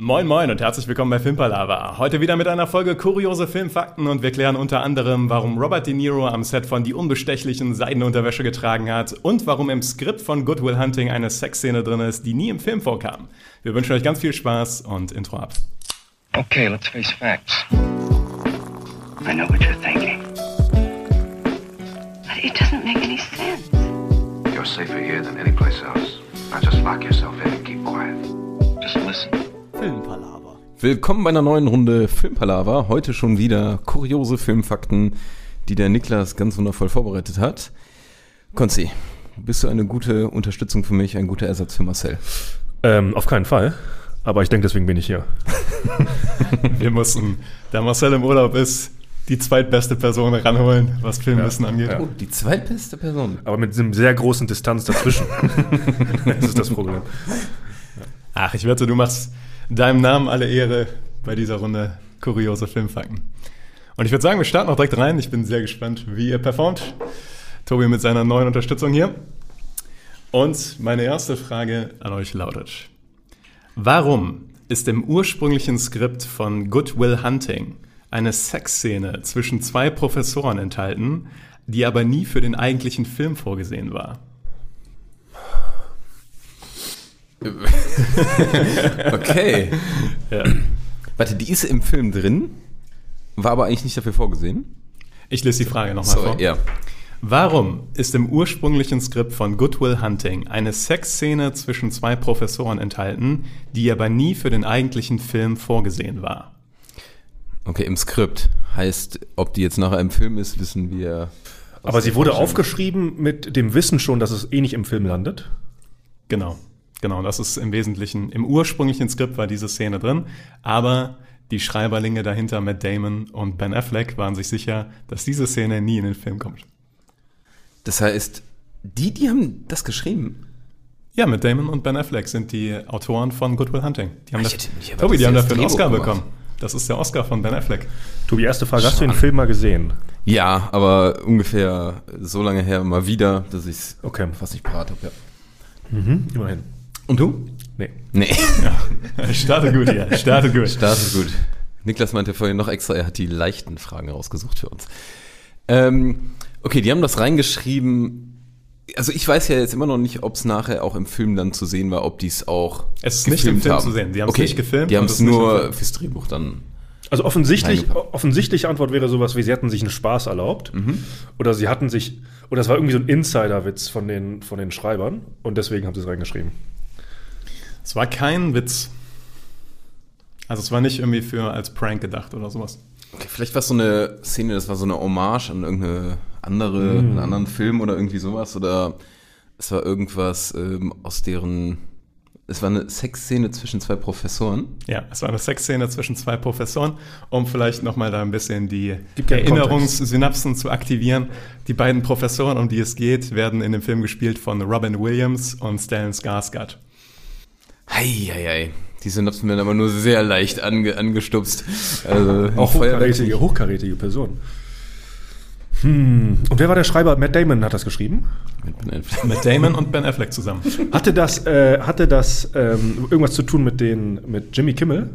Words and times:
Moin 0.00 0.28
Moin 0.28 0.48
und 0.48 0.60
herzlich 0.60 0.86
willkommen 0.86 1.10
bei 1.10 1.18
Filmpalava. 1.18 1.98
Heute 1.98 2.20
wieder 2.20 2.36
mit 2.36 2.46
einer 2.46 2.68
Folge 2.68 2.94
kuriose 2.94 3.48
Filmfakten 3.48 4.06
und 4.06 4.22
wir 4.22 4.30
klären 4.30 4.54
unter 4.54 4.84
anderem, 4.84 5.28
warum 5.28 5.58
Robert 5.58 5.88
De 5.88 5.92
Niro 5.92 6.28
am 6.28 6.44
Set 6.44 6.66
von 6.66 6.84
Die 6.84 6.94
Unbestechlichen 6.94 7.74
Seidenunterwäsche 7.74 8.44
getragen 8.44 8.92
hat 8.92 9.12
und 9.22 9.44
warum 9.48 9.70
im 9.70 9.82
Skript 9.82 10.20
von 10.20 10.44
Good 10.44 10.62
Will 10.62 10.78
Hunting 10.78 11.10
eine 11.10 11.30
Sexszene 11.30 11.82
drin 11.82 11.98
ist, 11.98 12.24
die 12.24 12.32
nie 12.32 12.48
im 12.48 12.60
Film 12.60 12.80
vorkam. 12.80 13.26
Wir 13.64 13.74
wünschen 13.74 13.92
euch 13.92 14.04
ganz 14.04 14.20
viel 14.20 14.32
Spaß 14.32 14.82
und 14.82 15.10
Intro 15.10 15.38
ab. 15.38 15.54
Okay, 16.36 16.68
let's 16.68 16.86
face 16.86 17.10
facts. 17.10 17.64
I 17.72 19.34
know 19.34 19.48
what 19.48 19.58
you're 19.58 19.74
thinking. 19.82 20.22
But 22.22 22.44
it 22.44 22.54
doesn't 22.54 22.84
make 22.84 23.02
any 23.02 23.18
sense. 23.18 23.68
You're 24.54 24.64
safer 24.64 25.00
here 25.00 25.24
than 25.24 25.36
any 25.38 25.50
place 25.50 25.82
else. 25.82 26.20
Now 26.52 26.60
just 26.60 26.84
lock 26.84 27.02
yourself 27.02 27.34
in 27.44 27.52
and 27.52 27.66
keep 27.66 27.84
quiet. 27.84 28.14
Just 28.80 28.94
listen. 29.04 29.57
Filmpalava. 29.78 30.56
Willkommen 30.80 31.22
bei 31.22 31.30
einer 31.30 31.40
neuen 31.42 31.68
Runde 31.68 32.08
Filmpalava. 32.08 32.86
Heute 32.88 33.14
schon 33.14 33.38
wieder 33.38 33.78
kuriose 33.86 34.36
Filmfakten, 34.36 35.14
die 35.68 35.76
der 35.76 35.88
Niklas 35.88 36.34
ganz 36.34 36.58
wundervoll 36.58 36.88
vorbereitet 36.88 37.38
hat. 37.38 37.70
Konzi, 38.56 38.90
bist 39.36 39.62
du 39.62 39.68
eine 39.68 39.84
gute 39.84 40.30
Unterstützung 40.30 40.82
für 40.82 40.94
mich, 40.94 41.16
ein 41.16 41.28
guter 41.28 41.46
Ersatz 41.46 41.76
für 41.76 41.84
Marcel? 41.84 42.18
Ähm, 42.82 43.14
auf 43.14 43.26
keinen 43.26 43.44
Fall. 43.44 43.72
Aber 44.24 44.42
ich 44.42 44.48
denke, 44.48 44.66
deswegen 44.66 44.86
bin 44.86 44.96
ich 44.96 45.06
hier. 45.06 45.24
Wir 46.78 46.90
mussten, 46.90 47.38
da 47.70 47.80
Marcel 47.80 48.12
im 48.14 48.24
Urlaub 48.24 48.56
ist, 48.56 48.90
die 49.28 49.38
zweitbeste 49.38 49.94
Person 49.94 50.34
ranholen, 50.34 50.98
was 51.02 51.18
Filmwissen 51.18 51.64
angeht. 51.64 51.90
ja. 51.90 52.00
Oh, 52.00 52.08
die 52.18 52.28
zweitbeste 52.28 52.96
Person. 52.96 53.38
Aber 53.44 53.58
mit 53.58 53.78
einem 53.78 53.92
sehr 53.92 54.12
großen 54.12 54.48
Distanz 54.48 54.86
dazwischen. 54.86 55.26
das 56.24 56.46
ist 56.46 56.58
das 56.58 56.70
Problem. 56.70 57.02
Ach, 58.34 58.54
ich 58.54 58.64
wette, 58.64 58.84
du 58.84 58.96
machst 58.96 59.32
deinem 59.68 60.00
Namen 60.00 60.28
alle 60.28 60.48
Ehre 60.48 60.86
bei 61.24 61.34
dieser 61.34 61.56
Runde 61.56 61.98
kuriose 62.20 62.66
Filmfakten. 62.66 63.20
Und 63.96 64.06
ich 64.06 64.12
würde 64.12 64.22
sagen, 64.22 64.38
wir 64.38 64.44
starten 64.44 64.70
auch 64.70 64.76
direkt 64.76 64.96
rein. 64.96 65.18
Ich 65.18 65.30
bin 65.30 65.44
sehr 65.44 65.60
gespannt, 65.60 66.06
wie 66.08 66.28
ihr 66.28 66.38
performt. 66.38 66.94
Tobi 67.66 67.88
mit 67.88 68.00
seiner 68.00 68.24
neuen 68.24 68.46
Unterstützung 68.46 68.92
hier. 68.92 69.14
Und 70.30 70.78
meine 70.78 71.02
erste 71.02 71.36
Frage 71.36 71.90
an 72.00 72.12
euch 72.12 72.34
lautet: 72.34 72.88
Warum 73.74 74.50
ist 74.68 74.88
im 74.88 75.04
ursprünglichen 75.04 75.78
Skript 75.78 76.22
von 76.22 76.70
Good 76.70 76.98
Will 76.98 77.22
Hunting 77.22 77.76
eine 78.10 78.32
Sexszene 78.32 79.22
zwischen 79.22 79.60
zwei 79.60 79.90
Professoren 79.90 80.58
enthalten, 80.58 81.26
die 81.66 81.84
aber 81.84 82.04
nie 82.04 82.24
für 82.24 82.40
den 82.40 82.54
eigentlichen 82.54 83.04
Film 83.04 83.36
vorgesehen 83.36 83.92
war? 83.92 84.18
Okay. 89.12 89.70
Ja. 90.30 90.44
Warte, 91.16 91.34
die 91.34 91.50
ist 91.50 91.64
im 91.64 91.82
Film 91.82 92.12
drin, 92.12 92.50
war 93.36 93.52
aber 93.52 93.66
eigentlich 93.66 93.84
nicht 93.84 93.96
dafür 93.96 94.12
vorgesehen. 94.12 94.64
Ich 95.28 95.44
lese 95.44 95.64
die 95.64 95.70
Frage 95.70 95.94
nochmal 95.94 96.16
vor. 96.16 96.40
ja. 96.40 96.56
Warum 97.20 97.88
ist 97.94 98.14
im 98.14 98.28
ursprünglichen 98.28 99.00
Skript 99.00 99.32
von 99.32 99.56
Good 99.56 99.80
Will 99.80 100.00
Hunting 100.00 100.46
eine 100.46 100.72
Sexszene 100.72 101.52
zwischen 101.52 101.90
zwei 101.90 102.14
Professoren 102.14 102.78
enthalten, 102.78 103.46
die 103.74 103.90
aber 103.90 104.08
nie 104.08 104.36
für 104.36 104.50
den 104.50 104.64
eigentlichen 104.64 105.18
Film 105.18 105.56
vorgesehen 105.56 106.22
war? 106.22 106.54
Okay, 107.64 107.82
im 107.84 107.96
Skript. 107.96 108.48
Heißt, 108.76 109.18
ob 109.34 109.52
die 109.52 109.62
jetzt 109.62 109.78
nachher 109.78 109.98
im 109.98 110.10
Film 110.10 110.38
ist, 110.38 110.60
wissen 110.60 110.96
wir. 110.96 111.28
Aber 111.82 112.00
sie 112.00 112.14
wurde 112.14 112.34
aufgeschrieben 112.34 113.14
mit 113.20 113.56
dem 113.56 113.74
Wissen 113.74 113.98
schon, 113.98 114.20
dass 114.20 114.30
es 114.30 114.52
eh 114.52 114.60
nicht 114.60 114.74
im 114.74 114.84
Film 114.84 115.04
landet. 115.04 115.50
Genau, 116.28 116.56
genau, 117.00 117.22
das 117.22 117.38
ist 117.38 117.56
im 117.56 117.72
Wesentlichen, 117.72 118.30
im 118.30 118.44
ursprünglichen 118.44 119.08
Skript 119.08 119.36
war 119.38 119.46
diese 119.46 119.68
Szene 119.68 119.98
drin, 119.98 120.26
aber 120.62 121.18
die 121.50 121.60
Schreiberlinge 121.60 122.22
dahinter, 122.22 122.60
Matt 122.60 122.84
Damon 122.84 123.30
und 123.30 123.56
Ben 123.56 123.72
Affleck, 123.72 124.18
waren 124.18 124.34
sich 124.34 124.48
sicher, 124.48 124.90
dass 125.08 125.24
diese 125.24 125.46
Szene 125.46 125.80
nie 125.80 125.98
in 125.98 126.04
den 126.04 126.14
Film 126.14 126.38
kommt. 126.38 126.60
Das 127.84 128.00
heißt, 128.00 128.42
die, 128.82 129.12
die 129.14 129.28
haben 129.28 129.64
das 129.68 129.82
geschrieben. 129.84 130.46
Ja, 131.14 131.26
Matt 131.26 131.44
Damon 131.44 131.68
und 131.68 131.82
Ben 131.82 131.96
Affleck 131.96 132.28
sind 132.28 132.52
die 132.52 132.76
Autoren 132.86 133.32
von 133.32 133.56
Good 133.56 133.72
Will 133.72 133.82
Hunting. 133.82 134.10
Die 134.28 134.34
haben 134.34 134.42
Ich 134.42 134.52
das, 134.52 134.66
hätte 134.66 134.76
nicht 134.76 134.90
erwartet, 134.90 135.00
Tobi, 135.08 135.16
die 135.18 135.26
haben 135.26 135.34
dafür 135.34 135.56
einen 135.56 135.64
Oscar 135.66 135.84
gemacht. 135.88 136.02
bekommen. 136.04 136.22
Das 136.60 136.74
ist 136.74 136.88
der 136.88 136.98
Oscar 136.98 137.24
von 137.24 137.40
Ben 137.40 137.54
Affleck. 137.54 137.88
Tobi, 138.26 138.42
erste 138.44 138.66
Frage. 138.66 138.84
Hast 138.84 138.96
du 139.00 139.04
den 139.04 139.10
Schade. 139.10 139.20
Film 139.20 139.36
mal 139.36 139.46
gesehen? 139.46 139.92
Ja, 140.24 140.68
aber 140.72 141.24
ungefähr 141.24 142.02
so 142.20 142.42
lange 142.42 142.62
her 142.62 142.84
mal 142.84 143.06
wieder, 143.06 143.44
dass 143.50 143.64
ich 143.66 143.76
es 143.76 143.96
Okay. 144.02 144.28
fast 144.32 144.52
nicht 144.52 144.64
parat 144.64 144.90
habe. 144.90 144.98
Ja. 145.02 145.98
Mhm, 145.98 146.26
immerhin. 146.34 146.62
Und 147.08 147.18
du? 147.18 147.46
Nee. 147.78 147.90
Nee. 148.12 148.28
Starte 149.32 149.72
gut 149.72 149.90
hier, 149.90 150.16
starte 150.16 150.52
gut. 150.52 150.68
Startet 150.68 151.12
gut. 151.14 151.32
Niklas 151.84 152.12
meinte 152.12 152.34
vorhin 152.34 152.56
noch 152.56 152.68
extra, 152.68 152.94
er 152.94 153.06
hat 153.06 153.18
die 153.18 153.26
leichten 153.26 153.78
Fragen 153.78 154.10
rausgesucht 154.10 154.58
für 154.58 154.68
uns. 154.68 154.86
Ähm, 155.68 156.32
okay, 156.62 156.82
die 156.82 156.90
haben 156.90 157.00
das 157.00 157.18
reingeschrieben. 157.18 158.44
Also 158.96 159.12
ich 159.12 159.26
weiß 159.26 159.48
ja 159.48 159.58
jetzt 159.58 159.72
immer 159.72 159.86
noch 159.86 159.96
nicht, 159.96 160.22
ob 160.22 160.34
es 160.34 160.44
nachher 160.44 160.84
auch 160.84 160.94
im 160.96 161.06
Film 161.06 161.34
dann 161.34 161.52
zu 161.52 161.66
sehen 161.66 161.90
war, 161.90 162.04
ob 162.04 162.18
die 162.18 162.26
es 162.26 162.46
auch 162.46 162.84
Es 163.02 163.16
ist 163.16 163.28
nicht 163.28 163.44
im 163.46 163.60
Film 163.60 163.74
haben. 163.74 163.82
zu 163.82 163.90
sehen. 163.90 164.12
Die 164.12 164.20
haben 164.20 164.28
es 164.28 164.34
okay. 164.34 164.42
nicht 164.42 164.56
gefilmt 164.56 164.90
Die 164.90 164.96
haben 164.96 165.06
es 165.06 165.20
nur 165.20 165.72
fürs 165.72 165.92
Drehbuch 165.92 166.26
dann. 166.26 166.62
Also 167.10 167.24
offensichtlich, 167.24 167.86
offensichtliche 167.90 168.68
Antwort 168.68 168.92
wäre 168.92 169.08
sowas 169.08 169.34
wie, 169.34 169.42
sie 169.42 169.52
hatten 169.52 169.70
sich 169.70 169.80
einen 169.80 169.90
Spaß 169.90 170.26
erlaubt. 170.26 170.72
Oder 171.38 171.54
sie 171.54 171.68
hatten 171.68 171.88
sich, 171.88 172.20
oder 172.50 172.60
es 172.60 172.68
war 172.68 172.76
irgendwie 172.76 172.92
so 172.92 172.98
ein 172.98 173.08
Insider-Witz 173.08 173.88
von 173.88 174.08
den, 174.08 174.42
von 174.42 174.58
den 174.58 174.70
Schreibern. 174.70 175.22
Und 175.42 175.56
deswegen 175.56 175.86
haben 175.86 175.94
sie 175.94 176.00
es 176.00 176.06
reingeschrieben. 176.06 176.52
Es 177.88 177.96
war 177.96 178.06
kein 178.06 178.52
Witz. 178.52 178.90
Also 180.46 180.60
es 180.60 180.70
war 180.70 180.82
nicht 180.82 180.98
irgendwie 180.98 181.22
für 181.22 181.50
als 181.50 181.72
Prank 181.72 182.02
gedacht 182.02 182.34
oder 182.34 182.50
sowas. 182.50 182.84
Okay, 183.14 183.28
vielleicht 183.30 183.54
war 183.54 183.60
es 183.60 183.68
so 183.68 183.72
eine 183.72 184.18
Szene, 184.22 184.52
das 184.52 184.68
war 184.68 184.76
so 184.76 184.84
eine 184.84 185.00
Hommage 185.00 185.48
an 185.48 185.64
irgendeine 185.64 186.18
andere, 186.42 186.98
einen 186.98 187.18
anderen 187.18 187.46
Film 187.46 187.80
oder 187.80 187.94
irgendwie 187.94 188.18
sowas. 188.18 188.54
Oder 188.56 188.98
es 189.56 189.72
war 189.72 189.86
irgendwas 189.86 190.52
ähm, 190.54 190.92
aus 191.02 191.22
deren. 191.22 191.78
Es 192.46 192.60
war 192.60 192.68
eine 192.68 192.90
Sexszene 192.90 193.52
zwischen 193.52 193.80
zwei 193.80 193.96
Professoren. 193.96 194.66
Ja, 194.86 195.06
es 195.10 195.22
war 195.22 195.30
eine 195.30 195.38
Sexszene 195.38 195.88
zwischen 195.88 196.14
zwei 196.14 196.36
Professoren, 196.36 196.92
um 197.30 197.46
vielleicht 197.46 197.82
nochmal 197.82 198.10
da 198.10 198.20
ein 198.20 198.30
bisschen 198.30 198.68
die 198.68 198.96
Erinnerungssynapsen 199.30 200.56
zu 200.56 200.70
aktivieren. 200.70 201.30
Die 201.68 201.74
beiden 201.74 202.02
Professoren, 202.02 202.58
um 202.58 202.68
die 202.68 202.80
es 202.80 202.96
geht, 202.96 203.34
werden 203.34 203.62
in 203.62 203.72
dem 203.72 203.80
Film 203.80 204.02
gespielt 204.02 204.38
von 204.38 204.60
Robin 204.60 205.00
Williams 205.00 205.54
und 205.54 205.78
Stellan 205.78 206.12
Skarsgård. 206.12 206.76
Heieiei. 207.90 208.70
Die 209.04 209.10
Synapsen 209.10 209.48
werden 209.48 209.60
aber 209.60 209.74
nur 209.74 209.88
sehr 209.88 210.22
leicht 210.22 210.62
ange, 210.62 210.96
angestupst. 210.96 211.64
Also 212.08 212.50
Auch 212.56 212.74
hochkarätige, 212.74 213.38
hochkarätige 213.38 213.94
Person. 213.94 214.38
Hm. 215.82 216.38
Und 216.50 216.58
wer 216.58 216.68
war 216.68 216.74
der 216.74 216.84
Schreiber? 216.84 217.16
Matt 217.16 217.36
Damon 217.36 217.64
hat 217.64 217.72
das 217.72 217.84
geschrieben. 217.84 218.26
Mit 219.24 219.44
Damon 219.44 219.74
und 219.74 219.92
Ben 219.92 220.04
Affleck 220.04 220.32
zusammen. 220.32 220.60
Hatte 220.90 221.12
das, 221.12 221.46
äh, 221.46 221.78
hatte 221.80 222.08
das 222.08 222.50
ähm, 222.54 223.06
irgendwas 223.10 223.34
zu 223.34 223.42
tun 223.42 223.62
mit, 223.62 223.80
den, 223.80 224.20
mit 224.26 224.56
Jimmy 224.56 224.74
Kimmel? 224.74 225.10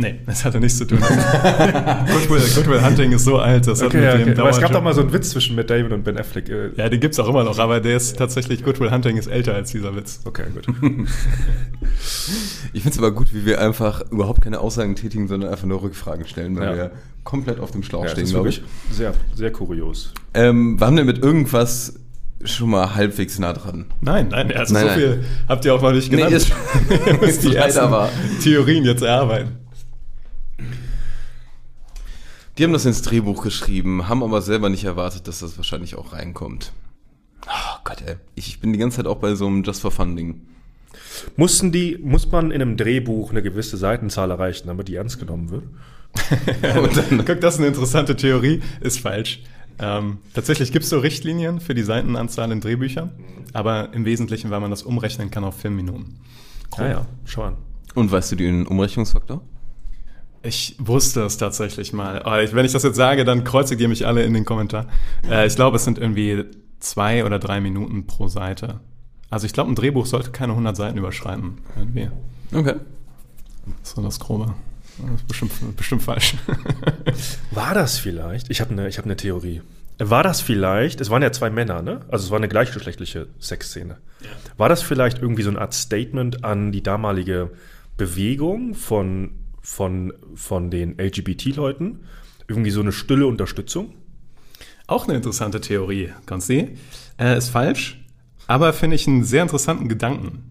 Nee, 0.00 0.20
das 0.26 0.44
hatte 0.44 0.58
nichts 0.60 0.78
zu 0.78 0.86
tun. 0.86 0.98
Good, 1.00 2.30
Will, 2.30 2.40
Good 2.54 2.66
Will 2.68 2.82
Hunting 2.82 3.12
ist 3.12 3.24
so 3.24 3.38
alt, 3.38 3.66
das 3.66 3.82
hat 3.82 3.92
mit 3.92 4.02
ja, 4.02 4.16
dem 4.16 4.30
okay. 4.30 4.40
Aber 4.40 4.50
es 4.50 4.60
gab 4.60 4.72
doch 4.72 4.82
mal 4.82 4.94
so 4.94 5.02
einen 5.02 5.12
Witz 5.12 5.30
zwischen 5.30 5.56
Matt 5.56 5.68
Damon 5.70 5.92
und 5.92 6.04
Ben 6.04 6.16
Affleck. 6.18 6.48
Äh, 6.48 6.70
Ja, 6.76 6.88
den 6.88 7.00
gibt's 7.00 7.18
auch 7.18 7.28
immer 7.28 7.44
noch, 7.44 7.58
aber 7.58 7.80
der 7.80 7.96
ist 7.96 8.16
tatsächlich, 8.16 8.64
Good 8.64 8.80
Will 8.80 8.90
Hunting 8.90 9.16
ist 9.16 9.26
älter 9.26 9.54
als 9.54 9.70
dieser 9.72 9.94
Witz. 9.94 10.20
Okay, 10.24 10.44
gut. 10.54 10.66
Ich 12.72 12.82
finde 12.82 12.90
es 12.94 12.98
aber 12.98 13.10
gut, 13.10 13.34
wie 13.34 13.44
wir 13.44 13.60
einfach 13.60 14.02
überhaupt 14.10 14.42
keine 14.42 14.60
Aussagen 14.60 14.94
tätigen, 14.94 15.26
sondern 15.28 15.50
einfach 15.50 15.66
nur 15.66 15.82
Rückfragen 15.82 16.26
stellen, 16.26 16.56
weil 16.56 16.68
Ja. 16.68 16.76
wir 16.76 16.90
komplett 17.24 17.58
auf 17.60 17.70
dem 17.72 17.82
Schlauch 17.82 18.00
Ja, 18.02 18.04
das 18.04 18.12
stehen, 18.12 18.24
ist 18.24 18.30
glaube 18.30 18.48
wirklich 18.48 18.64
ich. 18.90 18.96
sehr, 18.96 19.12
sehr 19.34 19.50
kurios. 19.52 20.12
Ähm, 20.34 20.80
waren 20.80 20.96
wir 20.96 21.04
mit 21.04 21.18
irgendwas 21.18 21.94
schon 22.44 22.70
mal 22.70 22.94
halbwegs 22.94 23.38
nah 23.38 23.52
dran? 23.52 23.86
Nein, 24.00 24.28
nein, 24.30 24.52
also 24.56 24.72
Nein, 24.72 24.82
so 24.82 24.88
nein. 24.88 24.98
viel 24.98 25.24
habt 25.48 25.64
ihr 25.64 25.74
auch 25.74 25.82
noch 25.82 25.92
nicht 25.92 26.10
Nee, 26.10 26.18
genannt. 26.18 26.34
ist- 26.36 26.52
Ihr 27.06 27.18
müsst 27.20 27.42
die 27.42 27.54
ersten. 27.56 27.92
Theorien 28.42 28.84
jetzt 28.84 29.02
erarbeiten. 29.02 29.56
Die 32.60 32.64
haben 32.64 32.74
das 32.74 32.84
ins 32.84 33.00
Drehbuch 33.00 33.42
geschrieben, 33.42 34.06
haben 34.06 34.22
aber 34.22 34.42
selber 34.42 34.68
nicht 34.68 34.84
erwartet, 34.84 35.26
dass 35.26 35.38
das 35.38 35.56
wahrscheinlich 35.56 35.94
auch 35.94 36.12
reinkommt. 36.12 36.74
Oh 37.46 37.78
Gott, 37.84 38.02
ey. 38.04 38.16
Ich 38.34 38.60
bin 38.60 38.74
die 38.74 38.78
ganze 38.78 38.98
Zeit 38.98 39.06
auch 39.06 39.16
bei 39.16 39.34
so 39.34 39.46
einem 39.46 39.62
Just 39.62 39.80
for 39.80 39.90
Fun 39.90 40.14
Ding. 40.14 40.42
Mussten 41.36 41.72
die, 41.72 41.96
muss 41.96 42.30
man 42.30 42.50
in 42.50 42.60
einem 42.60 42.76
Drehbuch 42.76 43.30
eine 43.30 43.42
gewisse 43.42 43.78
Seitenzahl 43.78 44.30
erreichen, 44.30 44.66
damit 44.66 44.88
die 44.88 44.96
ernst 44.96 45.18
genommen 45.18 45.48
wird? 45.48 45.62
Und 46.76 46.96
dann, 46.98 47.24
Guck, 47.24 47.40
das 47.40 47.54
ist 47.54 47.60
eine 47.60 47.68
interessante 47.68 48.14
Theorie, 48.14 48.60
ist 48.82 49.00
falsch. 49.00 49.42
Ähm, 49.78 50.18
tatsächlich 50.34 50.70
gibt 50.70 50.84
es 50.84 50.90
so 50.90 50.98
Richtlinien 50.98 51.60
für 51.60 51.72
die 51.72 51.82
Seitenanzahl 51.82 52.52
in 52.52 52.60
Drehbüchern, 52.60 53.10
aber 53.54 53.94
im 53.94 54.04
Wesentlichen, 54.04 54.50
weil 54.50 54.60
man 54.60 54.70
das 54.70 54.82
umrechnen 54.82 55.30
kann 55.30 55.44
auf 55.44 55.58
Filmminuten. 55.58 56.18
Ja, 56.76 56.88
ja, 56.88 57.06
schau 57.24 57.44
an. 57.44 57.56
und 57.94 58.12
weißt 58.12 58.32
du 58.32 58.36
den 58.36 58.66
Umrechnungsfaktor? 58.66 59.40
Ich 60.42 60.76
wusste 60.78 61.22
es 61.24 61.36
tatsächlich 61.36 61.92
mal. 61.92 62.22
Ich, 62.42 62.54
wenn 62.54 62.64
ich 62.64 62.72
das 62.72 62.82
jetzt 62.82 62.96
sage, 62.96 63.24
dann 63.24 63.44
kreuzigt 63.44 63.80
ihr 63.80 63.88
mich 63.88 64.06
alle 64.06 64.22
in 64.22 64.32
den 64.32 64.44
Kommentar. 64.44 64.86
Äh, 65.28 65.46
ich 65.46 65.54
glaube, 65.54 65.76
es 65.76 65.84
sind 65.84 65.98
irgendwie 65.98 66.44
zwei 66.78 67.24
oder 67.24 67.38
drei 67.38 67.60
Minuten 67.60 68.06
pro 68.06 68.28
Seite. 68.28 68.80
Also 69.28 69.46
ich 69.46 69.52
glaube, 69.52 69.70
ein 69.70 69.74
Drehbuch 69.74 70.06
sollte 70.06 70.30
keine 70.30 70.52
100 70.52 70.76
Seiten 70.76 70.98
überschreiten. 70.98 71.58
Irgendwie. 71.76 72.10
Okay. 72.52 72.74
So 73.82 74.02
das 74.02 74.18
Grobe. 74.18 74.54
Das 74.98 75.20
ist 75.20 75.28
bestimmt, 75.28 75.76
bestimmt 75.76 76.02
falsch. 76.02 76.34
War 77.52 77.74
das 77.74 77.98
vielleicht? 77.98 78.50
Ich 78.50 78.60
habe 78.60 78.70
eine 78.70 78.90
hab 78.90 79.06
ne 79.06 79.16
Theorie. 79.16 79.62
War 79.98 80.22
das 80.22 80.40
vielleicht, 80.40 81.02
es 81.02 81.10
waren 81.10 81.22
ja 81.22 81.30
zwei 81.30 81.50
Männer, 81.50 81.82
ne? 81.82 82.00
Also 82.08 82.24
es 82.24 82.30
war 82.30 82.38
eine 82.38 82.48
gleichgeschlechtliche 82.48 83.26
Sexszene. 83.38 83.98
War 84.56 84.70
das 84.70 84.82
vielleicht 84.82 85.18
irgendwie 85.20 85.42
so 85.42 85.50
eine 85.50 85.60
Art 85.60 85.74
Statement 85.74 86.42
an 86.42 86.72
die 86.72 86.82
damalige 86.82 87.50
Bewegung 87.98 88.74
von, 88.74 89.32
von, 89.60 90.12
von 90.34 90.70
den 90.70 90.98
LGBT-Leuten? 90.98 92.00
Irgendwie 92.48 92.70
so 92.70 92.80
eine 92.80 92.92
stille 92.92 93.26
Unterstützung? 93.26 93.94
Auch 94.86 95.06
eine 95.06 95.16
interessante 95.16 95.60
Theorie, 95.60 96.10
Konsti. 96.26 96.76
Äh, 97.18 97.38
ist 97.38 97.50
falsch, 97.50 98.04
aber 98.46 98.72
finde 98.72 98.96
ich 98.96 99.06
einen 99.06 99.24
sehr 99.24 99.42
interessanten 99.42 99.88
Gedanken. 99.88 100.44